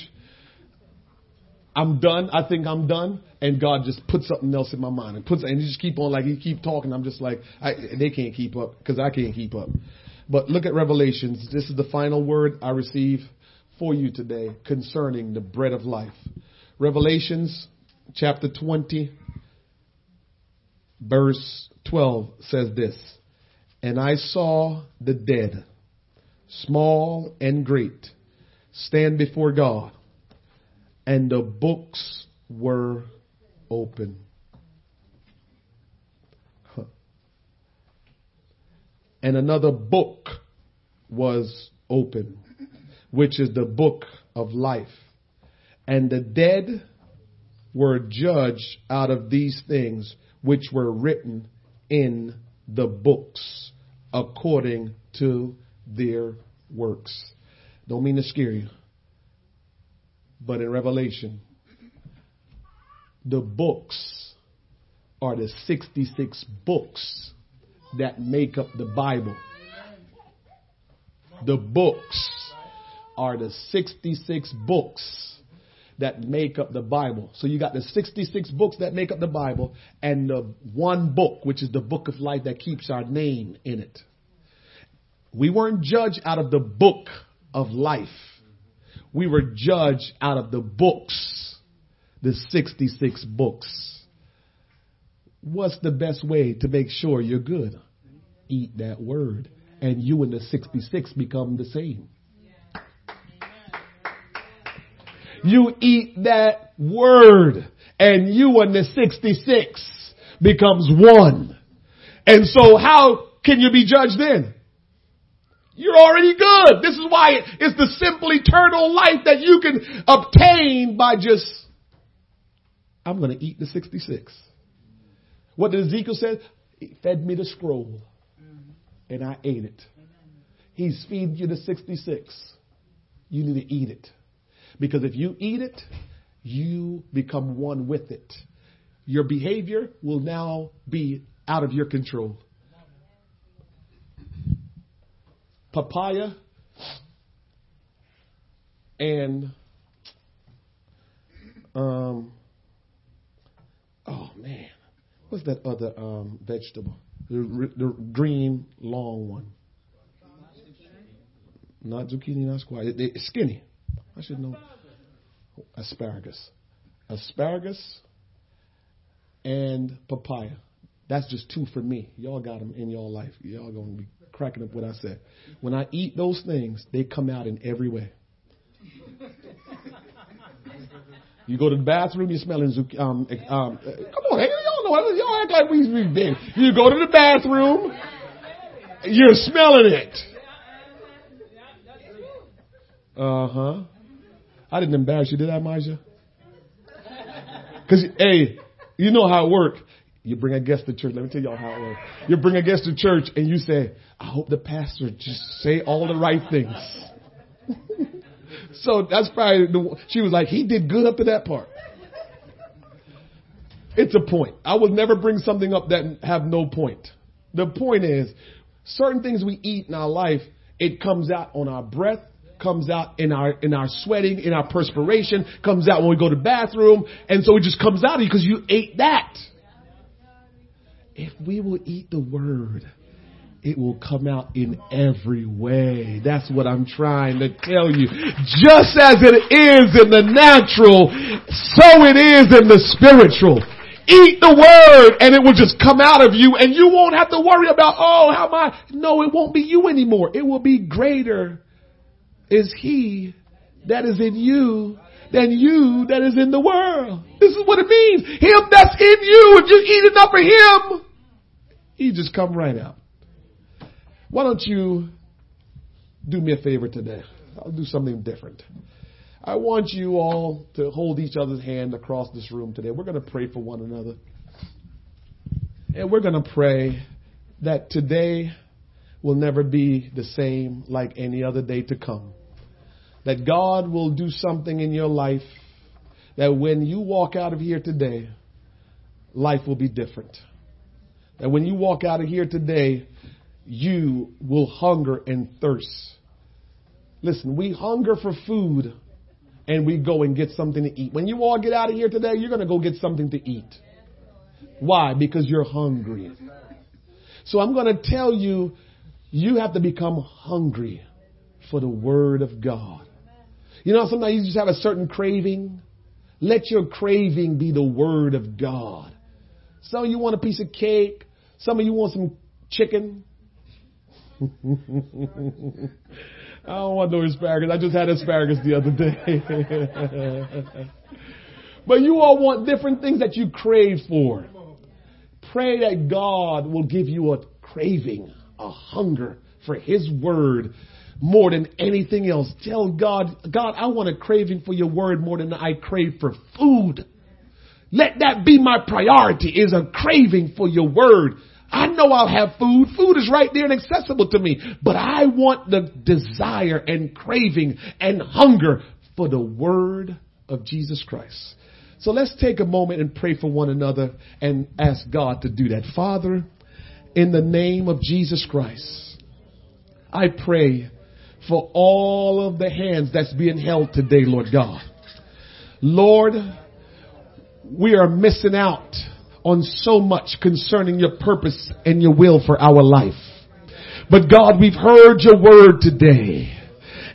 I'm 1.74 2.00
done. 2.00 2.30
I 2.30 2.48
think 2.48 2.66
I'm 2.66 2.86
done. 2.86 3.22
And 3.40 3.60
God 3.60 3.82
just 3.84 4.06
puts 4.08 4.26
something 4.26 4.52
else 4.54 4.72
in 4.72 4.80
my 4.80 4.90
mind 4.90 5.16
and 5.16 5.24
puts, 5.24 5.44
and 5.44 5.60
you 5.60 5.66
just 5.66 5.80
keep 5.80 5.98
on 5.98 6.10
like, 6.10 6.24
you 6.24 6.36
keep 6.36 6.62
talking. 6.62 6.92
I'm 6.92 7.04
just 7.04 7.20
like, 7.20 7.40
I, 7.60 7.74
they 7.98 8.10
can't 8.10 8.34
keep 8.34 8.56
up 8.56 8.78
because 8.78 8.98
I 8.98 9.10
can't 9.10 9.34
keep 9.34 9.54
up. 9.54 9.68
But 10.28 10.48
look 10.50 10.66
at 10.66 10.74
Revelations. 10.74 11.48
This 11.52 11.70
is 11.70 11.76
the 11.76 11.88
final 11.90 12.24
word 12.24 12.58
I 12.62 12.70
receive 12.70 13.20
for 13.78 13.94
you 13.94 14.10
today 14.10 14.56
concerning 14.66 15.34
the 15.34 15.40
bread 15.40 15.72
of 15.72 15.82
life. 15.82 16.12
Revelations 16.78 17.68
chapter 18.14 18.48
20 18.48 19.12
verse 21.00 21.68
12 21.88 22.28
says 22.40 22.74
this, 22.74 22.96
and 23.82 23.98
I 23.98 24.16
saw 24.16 24.82
the 25.00 25.14
dead, 25.14 25.64
small 26.48 27.34
and 27.40 27.64
great, 27.64 28.08
stand 28.72 29.18
before 29.18 29.52
God 29.52 29.92
and 31.08 31.30
the 31.30 31.40
books 31.40 32.26
were 32.50 33.04
open. 33.70 34.18
And 39.22 39.34
another 39.34 39.72
book 39.72 40.28
was 41.08 41.70
open, 41.88 42.38
which 43.10 43.40
is 43.40 43.54
the 43.54 43.64
book 43.64 44.04
of 44.36 44.52
life. 44.52 44.86
And 45.86 46.10
the 46.10 46.20
dead 46.20 46.82
were 47.72 48.00
judged 48.00 48.76
out 48.90 49.10
of 49.10 49.30
these 49.30 49.62
things 49.66 50.14
which 50.42 50.66
were 50.70 50.92
written 50.92 51.48
in 51.88 52.34
the 52.68 52.86
books 52.86 53.72
according 54.12 54.94
to 55.20 55.56
their 55.86 56.34
works. 56.70 57.32
Don't 57.88 58.04
mean 58.04 58.16
to 58.16 58.22
scare 58.22 58.52
you. 58.52 58.68
But 60.40 60.60
in 60.60 60.70
Revelation, 60.70 61.40
the 63.24 63.40
books 63.40 64.34
are 65.20 65.36
the 65.36 65.48
66 65.66 66.44
books 66.64 67.32
that 67.98 68.20
make 68.20 68.56
up 68.56 68.68
the 68.76 68.84
Bible. 68.84 69.36
The 71.44 71.56
books 71.56 72.30
are 73.16 73.36
the 73.36 73.50
66 73.70 74.52
books 74.66 75.38
that 75.98 76.22
make 76.22 76.58
up 76.58 76.72
the 76.72 76.82
Bible. 76.82 77.30
So 77.34 77.46
you 77.48 77.58
got 77.58 77.72
the 77.72 77.82
66 77.82 78.50
books 78.52 78.76
that 78.78 78.94
make 78.94 79.10
up 79.10 79.18
the 79.18 79.26
Bible 79.26 79.74
and 80.00 80.30
the 80.30 80.54
one 80.72 81.14
book, 81.14 81.44
which 81.44 81.62
is 81.62 81.72
the 81.72 81.80
book 81.80 82.06
of 82.06 82.20
life 82.20 82.44
that 82.44 82.60
keeps 82.60 82.90
our 82.90 83.04
name 83.04 83.56
in 83.64 83.80
it. 83.80 83.98
We 85.34 85.50
weren't 85.50 85.82
judged 85.82 86.20
out 86.24 86.38
of 86.38 86.50
the 86.50 86.60
book 86.60 87.08
of 87.52 87.70
life 87.70 88.08
we 89.12 89.26
were 89.26 89.42
judged 89.54 90.12
out 90.20 90.38
of 90.38 90.50
the 90.50 90.60
books, 90.60 91.56
the 92.22 92.32
66 92.32 93.24
books. 93.24 94.02
What's 95.40 95.78
the 95.80 95.90
best 95.90 96.24
way 96.24 96.54
to 96.54 96.68
make 96.68 96.90
sure 96.90 97.20
you're 97.20 97.38
good? 97.38 97.80
Eat 98.48 98.78
that 98.78 99.00
word, 99.00 99.50
and 99.80 100.02
you 100.02 100.22
and 100.22 100.32
the 100.32 100.40
66 100.40 101.12
become 101.12 101.56
the 101.56 101.64
same. 101.66 102.08
You 105.44 105.74
eat 105.80 106.24
that 106.24 106.72
word, 106.78 107.68
and 107.98 108.34
you 108.34 108.60
and 108.60 108.74
the 108.74 108.84
66 108.84 110.14
becomes 110.42 110.90
one. 110.90 111.56
And 112.26 112.46
so 112.46 112.76
how 112.76 113.28
can 113.44 113.60
you 113.60 113.70
be 113.70 113.86
judged 113.86 114.18
then? 114.18 114.54
You're 115.78 115.96
already 115.96 116.34
good. 116.34 116.82
This 116.82 116.94
is 116.98 117.06
why 117.08 117.38
it's 117.60 117.76
the 117.76 117.86
simple 117.98 118.32
eternal 118.32 118.92
life 118.92 119.24
that 119.26 119.38
you 119.38 119.60
can 119.62 120.02
obtain 120.08 120.96
by 120.96 121.14
just, 121.14 121.46
I'm 123.06 123.18
going 123.18 123.38
to 123.38 123.44
eat 123.44 123.60
the 123.60 123.66
66. 123.66 124.36
What 125.54 125.70
did 125.70 125.86
Ezekiel 125.86 126.14
say? 126.14 126.40
He 126.80 126.96
fed 127.00 127.24
me 127.24 127.36
the 127.36 127.44
scroll 127.44 128.00
and 129.08 129.24
I 129.24 129.38
ate 129.44 129.64
it. 129.64 129.80
He's 130.74 131.06
feeding 131.08 131.36
you 131.36 131.46
the 131.46 131.56
66. 131.56 132.52
You 133.28 133.44
need 133.44 133.60
to 133.60 133.72
eat 133.72 133.90
it. 133.90 134.08
Because 134.80 135.04
if 135.04 135.14
you 135.14 135.36
eat 135.38 135.62
it, 135.62 135.80
you 136.42 137.04
become 137.12 137.56
one 137.56 137.86
with 137.86 138.10
it. 138.10 138.32
Your 139.06 139.22
behavior 139.22 139.90
will 140.02 140.20
now 140.20 140.70
be 140.88 141.22
out 141.46 141.62
of 141.62 141.72
your 141.72 141.86
control. 141.86 142.38
Papaya 145.72 146.32
and 148.98 149.50
um 151.74 152.32
oh 154.06 154.30
man. 154.36 154.68
What's 155.28 155.44
that 155.44 155.64
other 155.64 155.92
um 155.96 156.38
vegetable? 156.44 156.98
The, 157.30 157.70
the 157.76 157.94
green 158.12 158.66
long 158.80 159.28
one. 159.28 159.52
Not 161.82 162.08
zucchini 162.08 162.46
not 162.46 162.60
squash. 162.60 162.86
It, 162.86 162.96
it's 162.98 163.26
skinny. 163.26 163.62
I 164.16 164.22
should 164.22 164.40
know. 164.40 164.56
Asparagus. 165.76 166.50
Asparagus 167.08 168.00
and 169.44 169.96
papaya. 170.08 170.50
That's 171.08 171.28
just 171.28 171.50
two 171.50 171.66
for 171.72 171.80
me. 171.80 172.10
Y'all 172.16 172.40
got 172.40 172.58
them 172.58 172.74
in 172.76 172.90
your 172.90 173.08
life. 173.08 173.32
Y'all 173.40 173.72
gonna 173.72 173.92
be 173.92 174.06
cracking 174.38 174.62
up 174.62 174.72
what 174.72 174.84
I 174.84 174.92
said. 174.92 175.20
When 175.60 175.74
I 175.74 175.86
eat 175.90 176.16
those 176.16 176.42
things, 176.46 176.86
they 176.92 177.04
come 177.04 177.28
out 177.28 177.46
in 177.46 177.60
every 177.64 177.88
way. 177.88 178.12
You 181.46 181.58
go 181.58 181.68
to 181.68 181.76
the 181.76 181.82
bathroom, 181.82 182.30
you're 182.30 182.38
smelling 182.38 182.72
zucchini. 182.72 183.00
Um, 183.00 183.26
um, 183.48 183.78
come 183.78 184.24
on, 184.30 184.38
hey, 184.38 184.48
y'all 184.48 184.84
know, 184.84 185.10
y'all 185.14 185.42
act 185.42 185.50
like 185.50 185.70
we 185.70 185.78
have 185.78 186.14
been. 186.14 186.36
You 186.54 186.74
go 186.74 186.88
to 186.88 186.98
the 186.98 187.10
bathroom, 187.10 187.92
you're 189.04 189.34
smelling 189.34 189.92
it. 189.92 190.14
Uh 193.16 193.48
huh. 193.48 193.82
I 194.70 194.80
didn't 194.80 194.94
embarrass 194.94 195.32
you, 195.32 195.38
did 195.38 195.50
I, 195.50 195.58
Maja? 195.58 195.98
Because, 197.82 198.04
hey, 198.18 198.58
you 198.98 199.10
know 199.10 199.26
how 199.26 199.46
it 199.46 199.50
worked. 199.50 199.80
You 200.22 200.36
bring 200.36 200.52
a 200.52 200.60
guest 200.60 200.84
to 200.84 200.92
church. 200.92 201.14
Let 201.14 201.24
me 201.24 201.30
tell 201.30 201.40
y'all 201.40 201.56
how 201.56 201.70
it 201.70 201.80
works. 201.80 202.00
You 202.28 202.36
bring 202.36 202.56
a 202.56 202.62
guest 202.62 202.84
to 202.84 202.94
church 202.94 203.30
and 203.34 203.48
you 203.48 203.56
say, 203.56 203.92
I 204.20 204.26
hope 204.26 204.48
the 204.48 204.58
pastor 204.58 205.10
just 205.10 205.40
say 205.62 205.80
all 205.82 206.08
the 206.08 206.16
right 206.16 206.42
things. 206.50 206.74
so 208.82 209.06
that's 209.08 209.28
probably 209.30 209.66
the, 209.66 209.96
she 210.08 210.20
was 210.20 210.32
like, 210.32 210.48
he 210.48 210.66
did 210.66 210.88
good 210.88 211.06
up 211.06 211.16
to 211.18 211.24
that 211.24 211.44
part. 211.44 211.68
It's 213.96 214.14
a 214.14 214.20
point. 214.20 214.54
I 214.64 214.76
will 214.76 214.90
never 214.90 215.16
bring 215.16 215.38
something 215.38 215.72
up 215.72 215.88
that 215.88 216.18
have 216.22 216.44
no 216.44 216.66
point. 216.66 217.08
The 217.54 217.66
point 217.66 218.04
is, 218.04 218.30
certain 218.84 219.22
things 219.22 219.44
we 219.44 219.58
eat 219.62 219.88
in 219.88 219.94
our 219.94 220.08
life, 220.08 220.40
it 220.78 221.00
comes 221.00 221.30
out 221.30 221.50
on 221.54 221.68
our 221.68 221.82
breath, 221.82 222.20
comes 222.62 222.90
out 222.90 223.18
in 223.18 223.32
our 223.32 223.50
in 223.50 223.74
our 223.74 223.86
sweating, 223.88 224.38
in 224.38 224.52
our 224.52 224.68
perspiration, 224.68 225.44
comes 225.64 225.88
out 225.88 226.02
when 226.02 226.10
we 226.10 226.16
go 226.16 226.28
to 226.28 226.36
the 226.36 226.42
bathroom, 226.42 227.04
and 227.28 227.44
so 227.44 227.56
it 227.56 227.62
just 227.62 227.80
comes 227.80 228.04
out 228.04 228.18
because 228.18 228.44
you 228.44 228.62
ate 228.68 228.98
that. 228.98 229.36
If 231.14 231.32
we 231.44 231.60
will 231.60 231.80
eat 231.84 232.10
the 232.10 232.20
word, 232.20 232.88
it 233.68 233.76
will 233.76 234.00
come 234.00 234.26
out 234.26 234.56
in 234.56 234.80
every 234.90 235.44
way. 235.44 236.22
That's 236.24 236.50
what 236.50 236.66
I'm 236.66 236.86
trying 236.86 237.38
to 237.40 237.52
tell 237.52 237.92
you. 237.92 238.08
Just 238.64 238.96
as 238.96 239.20
it 239.20 239.36
is 239.52 239.92
in 239.92 240.08
the 240.08 240.24
natural, 240.24 241.12
so 241.76 242.08
it 242.08 242.16
is 242.16 242.48
in 242.48 242.64
the 242.64 242.80
spiritual. 242.96 243.60
Eat 244.08 244.40
the 244.40 244.56
word 244.56 245.18
and 245.20 245.34
it 245.34 245.44
will 245.44 245.52
just 245.52 245.76
come 245.78 246.00
out 246.00 246.24
of 246.24 246.32
you 246.32 246.56
and 246.56 246.72
you 246.72 246.88
won't 246.88 247.14
have 247.14 247.28
to 247.28 247.40
worry 247.44 247.68
about, 247.68 247.96
oh, 247.98 248.32
how 248.32 248.48
am 248.48 248.54
I? 248.54 248.80
No, 248.90 249.20
it 249.20 249.34
won't 249.34 249.52
be 249.52 249.60
you 249.60 249.88
anymore. 249.88 250.30
It 250.32 250.40
will 250.40 250.60
be 250.60 250.78
greater 250.78 251.60
is 252.48 252.74
he 252.74 253.34
that 253.86 254.06
is 254.06 254.18
in 254.18 254.34
you 254.34 254.98
than 255.30 255.52
you 255.52 256.06
that 256.08 256.22
is 256.22 256.38
in 256.38 256.50
the 256.50 256.60
world. 256.60 257.22
This 257.38 257.50
is 257.50 257.66
what 257.66 257.78
it 257.78 257.86
means. 257.86 258.22
Him 258.40 258.62
that's 258.70 258.96
in 258.98 259.18
you, 259.20 259.60
if 259.60 259.68
you 259.68 259.76
eat 259.84 260.10
enough 260.10 260.32
of 260.32 260.40
him, 260.40 261.04
he 261.96 262.12
just 262.12 262.32
come 262.32 262.56
right 262.56 262.78
out. 262.78 262.96
Why 264.30 264.42
don't 264.42 264.62
you 264.62 265.08
do 266.28 266.40
me 266.40 266.52
a 266.52 266.62
favor 266.62 266.88
today? 266.88 267.22
I'll 267.58 267.72
do 267.72 267.84
something 267.84 268.22
different. 268.22 268.62
I 269.42 269.54
want 269.54 269.88
you 269.90 270.16
all 270.16 270.66
to 270.74 270.90
hold 270.90 271.18
each 271.18 271.36
other's 271.36 271.62
hand 271.62 271.94
across 271.94 272.30
this 272.34 272.52
room 272.52 272.74
today. 272.74 272.90
We're 272.90 273.04
going 273.04 273.22
to 273.22 273.30
pray 273.30 273.50
for 273.50 273.62
one 273.62 273.80
another. 273.80 274.14
And 275.94 276.10
we're 276.10 276.20
going 276.20 276.42
to 276.42 276.50
pray 276.52 277.02
that 277.62 277.90
today 277.90 278.50
will 279.22 279.34
never 279.34 279.62
be 279.62 280.10
the 280.14 280.24
same 280.24 280.84
like 280.88 281.14
any 281.16 281.42
other 281.42 281.62
day 281.62 281.82
to 281.82 281.96
come. 281.96 282.34
That 283.24 283.46
God 283.46 283.88
will 283.88 284.10
do 284.10 284.28
something 284.28 284.78
in 284.78 284.92
your 284.92 285.08
life 285.08 285.42
that 286.36 286.54
when 286.54 286.82
you 286.86 287.00
walk 287.00 287.34
out 287.34 287.52
of 287.52 287.60
here 287.60 287.80
today, 287.80 288.28
life 289.34 289.66
will 289.66 289.74
be 289.74 289.88
different. 289.88 290.36
That 291.40 291.48
when 291.48 291.66
you 291.66 291.74
walk 291.74 292.04
out 292.04 292.20
of 292.20 292.28
here 292.28 292.46
today, 292.46 293.08
you 293.68 294.32
will 294.40 294.66
hunger 294.66 295.22
and 295.26 295.60
thirst. 295.60 295.88
Listen, 297.20 297.54
we 297.54 297.72
hunger 297.72 298.16
for 298.16 298.32
food 298.46 298.94
and 299.66 299.84
we 299.84 299.98
go 299.98 300.22
and 300.22 300.34
get 300.34 300.50
something 300.52 300.82
to 300.82 300.90
eat. 300.98 301.12
When 301.12 301.26
you 301.26 301.42
all 301.42 301.60
get 301.60 301.74
out 301.74 301.90
of 301.90 301.94
here 301.94 302.08
today, 302.08 302.32
you're 302.36 302.48
going 302.48 302.62
to 302.62 302.66
go 302.66 302.78
get 302.78 302.94
something 302.94 303.30
to 303.30 303.48
eat. 303.48 303.68
Why? 304.80 305.12
Because 305.12 305.46
you're 305.46 305.64
hungry. 305.64 306.32
So 307.44 307.60
I'm 307.60 307.74
going 307.74 307.94
to 307.94 308.02
tell 308.02 308.32
you, 308.32 308.72
you 309.30 309.56
have 309.56 309.74
to 309.74 309.80
become 309.80 310.22
hungry 310.22 311.02
for 311.70 311.78
the 311.80 311.88
Word 311.88 312.40
of 312.40 312.62
God. 312.62 313.06
You 313.84 313.92
know, 313.92 314.06
sometimes 314.08 314.34
you 314.34 314.44
just 314.44 314.56
have 314.56 314.68
a 314.68 314.74
certain 314.74 315.08
craving. 315.08 315.82
Let 316.40 316.70
your 316.70 316.86
craving 316.86 317.58
be 317.58 317.72
the 317.72 317.82
Word 317.82 318.34
of 318.34 318.56
God. 318.56 319.14
Some 319.82 320.04
of 320.04 320.10
you 320.10 320.18
want 320.18 320.36
a 320.36 320.38
piece 320.38 320.60
of 320.60 320.72
cake. 320.72 321.24
Some 321.58 321.78
of 321.80 321.84
you 321.84 321.92
want 321.92 322.14
some 322.14 322.36
chicken. 322.70 323.24
I 324.40 324.44
don't 326.66 326.94
want 326.94 327.10
no 327.10 327.24
asparagus. 327.24 327.70
I 327.72 327.78
just 327.78 327.94
had 327.94 328.08
asparagus 328.08 328.58
the 328.64 328.74
other 328.74 328.90
day. 328.90 329.42
but 331.86 332.00
you 332.00 332.20
all 332.20 332.38
want 332.38 332.66
different 332.66 333.00
things 333.00 333.18
that 333.20 333.36
you 333.36 333.50
crave 333.50 333.98
for. 334.08 334.46
Pray 335.52 335.80
that 335.80 336.08
God 336.08 336.66
will 336.66 336.84
give 336.84 337.08
you 337.08 337.32
a 337.32 337.44
craving, 337.62 338.32
a 338.58 338.70
hunger 338.70 339.38
for 339.66 339.74
His 339.74 340.08
Word 340.10 340.74
more 341.20 341.50
than 341.50 341.66
anything 341.78 342.28
else. 342.28 342.52
Tell 342.62 342.92
God, 342.92 343.50
God, 343.52 343.74
I 343.76 343.86
want 343.86 344.08
a 344.08 344.14
craving 344.16 344.62
for 344.64 344.72
your 344.72 344.88
Word 344.88 345.20
more 345.20 345.38
than 345.38 345.52
I 345.52 345.72
crave 345.74 346.18
for 346.20 346.34
food. 346.56 347.06
Let 347.90 348.18
that 348.20 348.44
be 348.44 348.62
my 348.62 348.78
priority 348.86 349.48
is 349.48 349.72
a 349.72 349.90
craving 349.92 350.54
for 350.56 350.68
your 350.68 350.88
Word. 350.88 351.38
I 351.70 351.88
know 351.88 352.12
I'll 352.12 352.28
have 352.28 352.58
food. 352.58 352.88
Food 352.96 353.16
is 353.16 353.30
right 353.30 353.50
there 353.52 353.64
and 353.64 353.72
accessible 353.72 354.28
to 354.30 354.38
me. 354.38 354.60
But 354.82 354.96
I 354.96 355.26
want 355.26 355.70
the 355.70 355.92
desire 356.02 356.78
and 356.78 357.14
craving 357.14 357.78
and 358.00 358.22
hunger 358.22 358.82
for 359.16 359.28
the 359.28 359.40
word 359.40 360.18
of 360.48 360.64
Jesus 360.64 361.04
Christ. 361.06 361.54
So 362.00 362.12
let's 362.12 362.34
take 362.40 362.60
a 362.60 362.64
moment 362.64 363.00
and 363.00 363.14
pray 363.14 363.36
for 363.36 363.50
one 363.50 363.68
another 363.68 364.14
and 364.40 364.68
ask 364.78 365.08
God 365.10 365.42
to 365.42 365.48
do 365.48 365.70
that. 365.70 365.82
Father, 365.94 366.44
in 367.14 367.32
the 367.32 367.42
name 367.42 367.88
of 367.88 368.00
Jesus 368.00 368.46
Christ, 368.48 369.22
I 370.12 370.28
pray 370.28 370.90
for 371.48 371.70
all 371.74 372.46
of 372.46 372.58
the 372.58 372.70
hands 372.70 373.12
that's 373.12 373.32
being 373.32 373.58
held 373.58 373.92
today, 373.92 374.24
Lord 374.24 374.46
God. 374.52 374.80
Lord, 375.80 376.34
we 377.64 377.94
are 377.96 378.08
missing 378.08 378.54
out 378.54 378.94
on 379.44 379.62
so 379.62 380.00
much 380.00 380.36
concerning 380.40 380.98
your 380.98 381.16
purpose 381.16 381.72
and 381.84 382.02
your 382.02 382.14
will 382.14 382.42
for 382.44 382.60
our 382.60 382.82
life. 382.82 383.18
But 384.10 384.30
God, 384.30 384.60
we've 384.60 384.74
heard 384.74 385.20
your 385.20 385.40
word 385.40 385.80
today. 385.80 386.54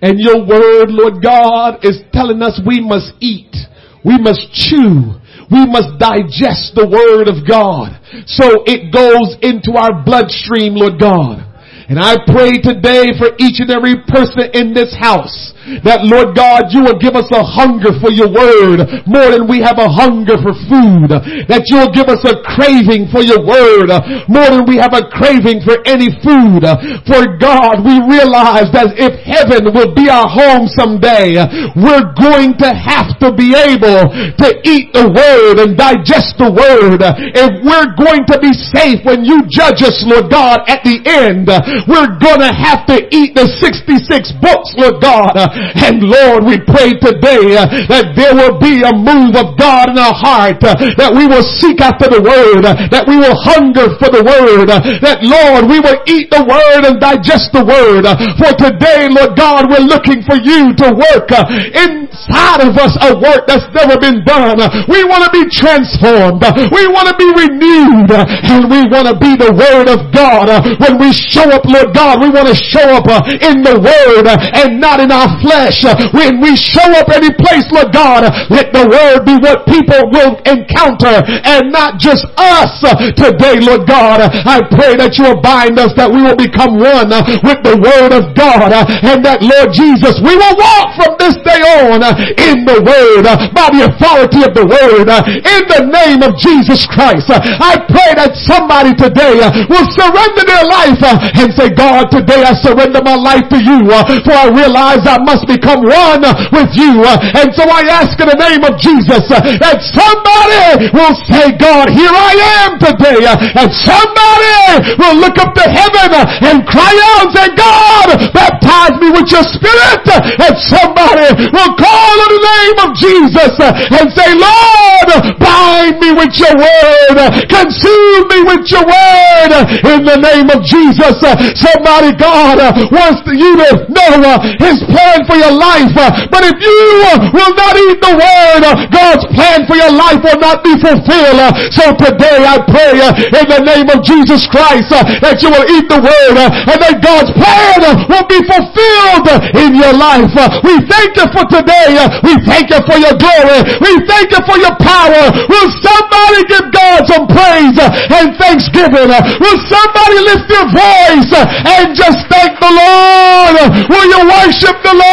And 0.01 0.19
your 0.19 0.45
word, 0.45 0.91
Lord 0.91 1.23
God, 1.23 1.79
is 1.83 2.01
telling 2.11 2.41
us 2.41 2.59
we 2.65 2.81
must 2.81 3.13
eat. 3.19 3.55
We 4.03 4.17
must 4.19 4.51
chew. 4.51 5.15
We 5.49 5.65
must 5.65 5.95
digest 5.97 6.75
the 6.75 6.87
word 6.87 7.31
of 7.31 7.47
God. 7.47 7.95
So 8.27 8.67
it 8.67 8.91
goes 8.91 9.37
into 9.39 9.79
our 9.79 10.03
bloodstream, 10.03 10.75
Lord 10.75 10.99
God. 10.99 11.39
And 11.87 11.99
I 11.99 12.19
pray 12.25 12.59
today 12.59 13.15
for 13.15 13.31
each 13.39 13.59
and 13.59 13.71
every 13.71 13.95
person 14.07 14.51
in 14.53 14.73
this 14.73 14.95
house 14.99 15.52
that 15.83 16.03
Lord 16.03 16.35
God, 16.35 16.71
you 16.75 16.83
will 16.83 16.99
give 16.99 17.15
us 17.15 17.27
a 17.31 17.43
hunger 17.43 17.95
for 18.03 18.11
your 18.11 18.27
word 18.27 18.83
more 19.07 19.31
than 19.31 19.47
we 19.47 19.63
have 19.63 19.79
a 19.79 19.87
hunger 19.87 20.35
for 20.39 20.55
food. 20.67 21.11
That 21.47 21.67
you'll 21.71 21.93
give 21.95 22.11
us 22.11 22.23
a 22.27 22.39
craving 22.43 23.07
for 23.09 23.23
your 23.23 23.39
word 23.43 23.89
more 24.27 24.49
than 24.51 24.67
we 24.67 24.77
have 24.79 24.91
a 24.91 25.07
craving 25.07 25.63
for 25.63 25.79
any 25.87 26.11
food. 26.21 26.67
For 27.07 27.39
God, 27.39 27.83
we 27.83 27.95
realize 28.03 28.67
that 28.75 28.95
if 28.99 29.15
heaven 29.23 29.71
will 29.71 29.95
be 29.95 30.11
our 30.11 30.27
home 30.27 30.67
someday, 30.67 31.39
we're 31.79 32.11
going 32.15 32.59
to 32.59 32.69
have 32.75 33.15
to 33.23 33.31
be 33.31 33.55
able 33.55 34.11
to 34.11 34.47
eat 34.67 34.91
the 34.91 35.07
word 35.07 35.63
and 35.63 35.79
digest 35.79 36.35
the 36.39 36.51
word. 36.51 36.99
If 37.03 37.51
we're 37.63 37.91
going 37.95 38.27
to 38.31 38.37
be 38.39 38.51
safe 38.51 38.99
when 39.07 39.23
you 39.23 39.47
judge 39.47 39.83
us, 39.83 40.03
Lord 40.03 40.31
God, 40.31 40.65
at 40.67 40.83
the 40.83 40.99
end, 41.07 41.47
we're 41.87 42.15
gonna 42.19 42.51
have 42.51 42.85
to 42.87 42.97
eat 43.11 43.35
the 43.35 43.47
66 43.47 44.33
books, 44.41 44.73
Lord 44.75 45.01
God. 45.01 45.35
And 45.53 46.03
Lord, 46.03 46.43
we 46.43 46.59
pray 46.59 46.95
today 46.97 47.55
uh, 47.57 47.65
that 47.89 48.13
there 48.15 48.33
will 48.35 48.57
be 48.59 48.81
a 48.83 48.93
move 48.93 49.35
of 49.35 49.57
God 49.57 49.93
in 49.93 49.97
our 49.97 50.15
heart, 50.15 50.63
uh, 50.63 50.75
that 50.97 51.13
we 51.13 51.27
will 51.27 51.45
seek 51.61 51.81
after 51.81 52.09
the 52.09 52.21
word, 52.21 52.65
uh, 52.65 52.87
that 52.89 53.05
we 53.05 53.17
will 53.17 53.35
hunger 53.35 53.93
for 53.99 54.09
the 54.09 54.23
word, 54.23 54.69
uh, 54.69 54.79
that 55.01 55.21
Lord, 55.23 55.69
we 55.69 55.79
will 55.79 55.99
eat 56.09 56.29
the 56.29 56.43
word 56.43 56.87
and 56.87 56.99
digest 56.99 57.53
the 57.53 57.63
word. 57.63 58.05
Uh, 58.05 58.15
for 58.39 58.51
today, 58.57 59.09
Lord 59.09 59.37
God, 59.37 59.69
we're 59.69 59.85
looking 59.85 60.23
for 60.23 60.37
you 60.39 60.73
to 60.83 60.87
work 60.93 61.29
uh, 61.31 61.45
inside 61.77 62.63
of 62.63 62.77
us 62.79 62.93
a 63.03 63.17
work 63.17 63.45
that's 63.49 63.67
never 63.73 63.99
been 63.99 64.23
done. 64.23 64.57
We 64.89 65.03
want 65.05 65.27
to 65.27 65.31
be 65.33 65.45
transformed. 65.49 66.43
We 66.71 66.87
want 66.89 67.11
to 67.11 67.15
be 67.19 67.29
renewed 67.29 68.11
and 68.13 68.69
we 68.69 68.85
want 68.87 69.09
to 69.11 69.15
be 69.17 69.35
the 69.35 69.51
word 69.51 69.89
of 69.89 70.13
God. 70.13 70.47
When 70.79 70.99
we 70.99 71.11
show 71.11 71.45
up, 71.51 71.65
Lord 71.65 71.93
God, 71.93 72.21
we 72.21 72.29
want 72.29 72.47
to 72.47 72.57
show 72.57 72.85
up 72.95 73.07
in 73.41 73.61
the 73.65 73.77
word 73.79 74.25
and 74.29 74.79
not 74.79 74.99
in 74.99 75.11
our 75.11 75.29
flesh. 75.43 75.83
When 76.15 76.39
we 76.39 76.55
show 76.55 76.87
up 76.95 77.11
any 77.11 77.29
place, 77.35 77.67
Lord 77.75 77.91
God, 77.91 78.23
let 78.47 78.71
the 78.71 78.87
word 78.87 79.27
be 79.27 79.35
what 79.43 79.67
people 79.67 80.07
will 80.09 80.39
encounter 80.47 81.19
and 81.27 81.69
not 81.69 81.99
just 81.99 82.23
us 82.39 82.79
today, 83.19 83.59
Lord 83.59 83.83
God. 83.83 84.23
I 84.23 84.63
pray 84.71 84.95
that 84.95 85.19
you 85.19 85.27
will 85.27 85.41
bind 85.43 85.75
us, 85.75 85.91
that 85.99 86.07
we 86.07 86.23
will 86.23 86.39
become 86.39 86.79
one 86.79 87.11
with 87.43 87.59
the 87.65 87.75
word 87.75 88.15
of 88.15 88.31
God 88.37 88.71
and 88.71 89.19
that 89.25 89.43
Lord 89.43 89.75
Jesus, 89.75 90.23
we 90.23 90.31
will 90.37 90.55
walk 90.55 90.95
from 90.95 91.19
this 91.19 91.35
day 91.43 91.59
on 91.83 91.99
in 92.39 92.63
the 92.63 92.79
word 92.79 93.25
by 93.51 93.67
the 93.73 93.91
authority 93.91 94.47
of 94.47 94.53
the 94.53 94.63
word 94.63 95.09
in 95.09 95.61
the 95.67 95.83
name 95.89 96.21
of 96.23 96.37
Jesus 96.37 96.85
Christ. 96.87 97.27
I 97.33 97.75
pray 97.89 98.15
that 98.15 98.37
somebody 98.45 98.93
today 98.93 99.41
will 99.67 99.87
surrender 99.91 100.43
their 100.45 100.65
life 100.69 101.01
and 101.35 101.49
say, 101.51 101.73
God, 101.73 102.13
today 102.13 102.45
I 102.45 102.53
surrender 102.61 103.01
my 103.01 103.17
life 103.17 103.49
to 103.49 103.57
you, 103.57 103.89
for 104.23 104.35
I 104.37 104.53
realize 104.53 105.03
I 105.09 105.17
must 105.25 105.32
become 105.41 105.81
one 105.81 106.21
with 106.53 106.71
you. 106.77 107.01
Uh, 107.01 107.17
and 107.41 107.49
so 107.57 107.65
I 107.65 107.81
ask 107.89 108.13
in 108.21 108.29
the 108.29 108.37
name 108.37 108.61
of 108.61 108.77
Jesus 108.77 109.25
uh, 109.33 109.41
that 109.57 109.81
somebody 109.89 110.93
will 110.93 111.15
say, 111.25 111.57
God, 111.57 111.89
here 111.89 112.13
I 112.13 112.33
am 112.65 112.71
today. 112.77 113.25
Uh, 113.25 113.65
and 113.65 113.69
somebody 113.73 114.93
will 115.01 115.17
look 115.17 115.37
up 115.41 115.57
to 115.57 115.65
heaven 115.65 116.13
uh, 116.13 116.49
and 116.53 116.61
cry 116.69 116.93
out 117.13 117.25
and 117.25 117.31
say, 117.33 117.47
God, 117.57 118.07
baptize 118.35 118.95
me 119.01 119.09
with 119.09 119.27
your 119.33 119.45
spirit. 119.49 120.03
Uh, 120.05 120.45
and 120.45 120.53
somebody 120.61 121.49
will 121.49 121.73
call 121.79 122.15
on 122.21 122.29
the 122.29 122.43
name 122.43 122.77
of 122.85 122.89
Jesus 122.99 123.53
and 123.57 124.05
say, 124.13 124.29
Lord, 124.37 125.09
bind 125.39 125.97
me 125.97 126.13
with 126.13 126.33
your 126.37 126.53
word. 126.53 127.17
Consume 127.49 128.23
me 128.29 128.39
with 128.45 128.65
your 128.69 128.85
word 128.85 129.51
in 129.87 130.05
the 130.05 130.19
name 130.19 130.49
of 130.53 130.61
Jesus. 130.65 131.17
Somebody, 131.57 132.13
God, 132.17 132.59
wants 132.91 133.23
you 133.25 133.57
to 133.57 133.87
know 133.89 134.37
his 134.59 134.83
plan 134.89 135.22
for 135.27 135.37
your 135.37 135.53
life. 135.53 135.93
Uh, 135.95 136.27
but 136.29 136.43
if 136.43 136.57
you 136.59 136.79
uh, 137.09 137.31
will 137.33 137.53
not 137.55 137.73
eat 137.75 137.99
the 137.99 138.13
word, 138.13 138.61
uh, 138.63 138.73
God's 138.89 139.25
plan 139.33 139.65
for 139.65 139.75
your 139.75 139.91
life 139.91 140.21
will 140.23 140.39
not 140.39 140.63
be 140.63 140.73
fulfilled. 140.79 141.39
So 141.73 141.93
today 141.97 142.43
I 142.45 142.59
pray 142.63 142.97
in 142.99 143.45
the 143.49 143.61
name 143.63 143.87
of 143.89 144.03
Jesus 144.03 144.45
Christ 144.47 144.91
that 144.91 145.39
you 145.41 145.49
will 145.49 145.67
eat 145.69 145.87
the 145.89 145.99
word 145.99 146.35
and 146.39 146.77
that 146.79 147.01
God's 147.01 147.31
plan 147.35 147.79
will 148.09 148.27
be 148.27 148.39
fulfilled 148.45 149.27
in 149.57 149.75
your 149.77 149.95
life. 149.95 150.33
We 150.63 150.83
thank 150.87 151.17
you 151.17 151.27
for 151.31 151.45
today. 151.49 151.97
We 152.23 152.33
thank 152.45 152.69
you 152.69 152.81
for 152.85 152.97
your 152.99 153.15
glory. 153.17 153.59
We 153.81 153.91
thank 154.05 154.31
you 154.31 154.41
for 154.45 154.57
your 154.59 154.75
power. 154.79 155.23
Will 155.49 155.69
somebody 155.81 156.39
give 156.49 156.67
God 156.71 157.07
some 157.07 157.25
praise 157.29 157.77
and 157.79 158.35
thanksgiving? 158.37 159.09
Will 159.09 159.59
somebody 159.69 160.17
lift 160.27 160.47
your 160.49 160.67
voice 160.69 161.31
and 161.33 161.95
just 161.95 162.19
thank 162.29 162.59
the 162.59 162.71
Lord? 162.71 163.55
Will 163.89 164.07
you 164.07 164.21
worship 164.27 164.77
the 164.83 164.93
Lord? 164.93 165.12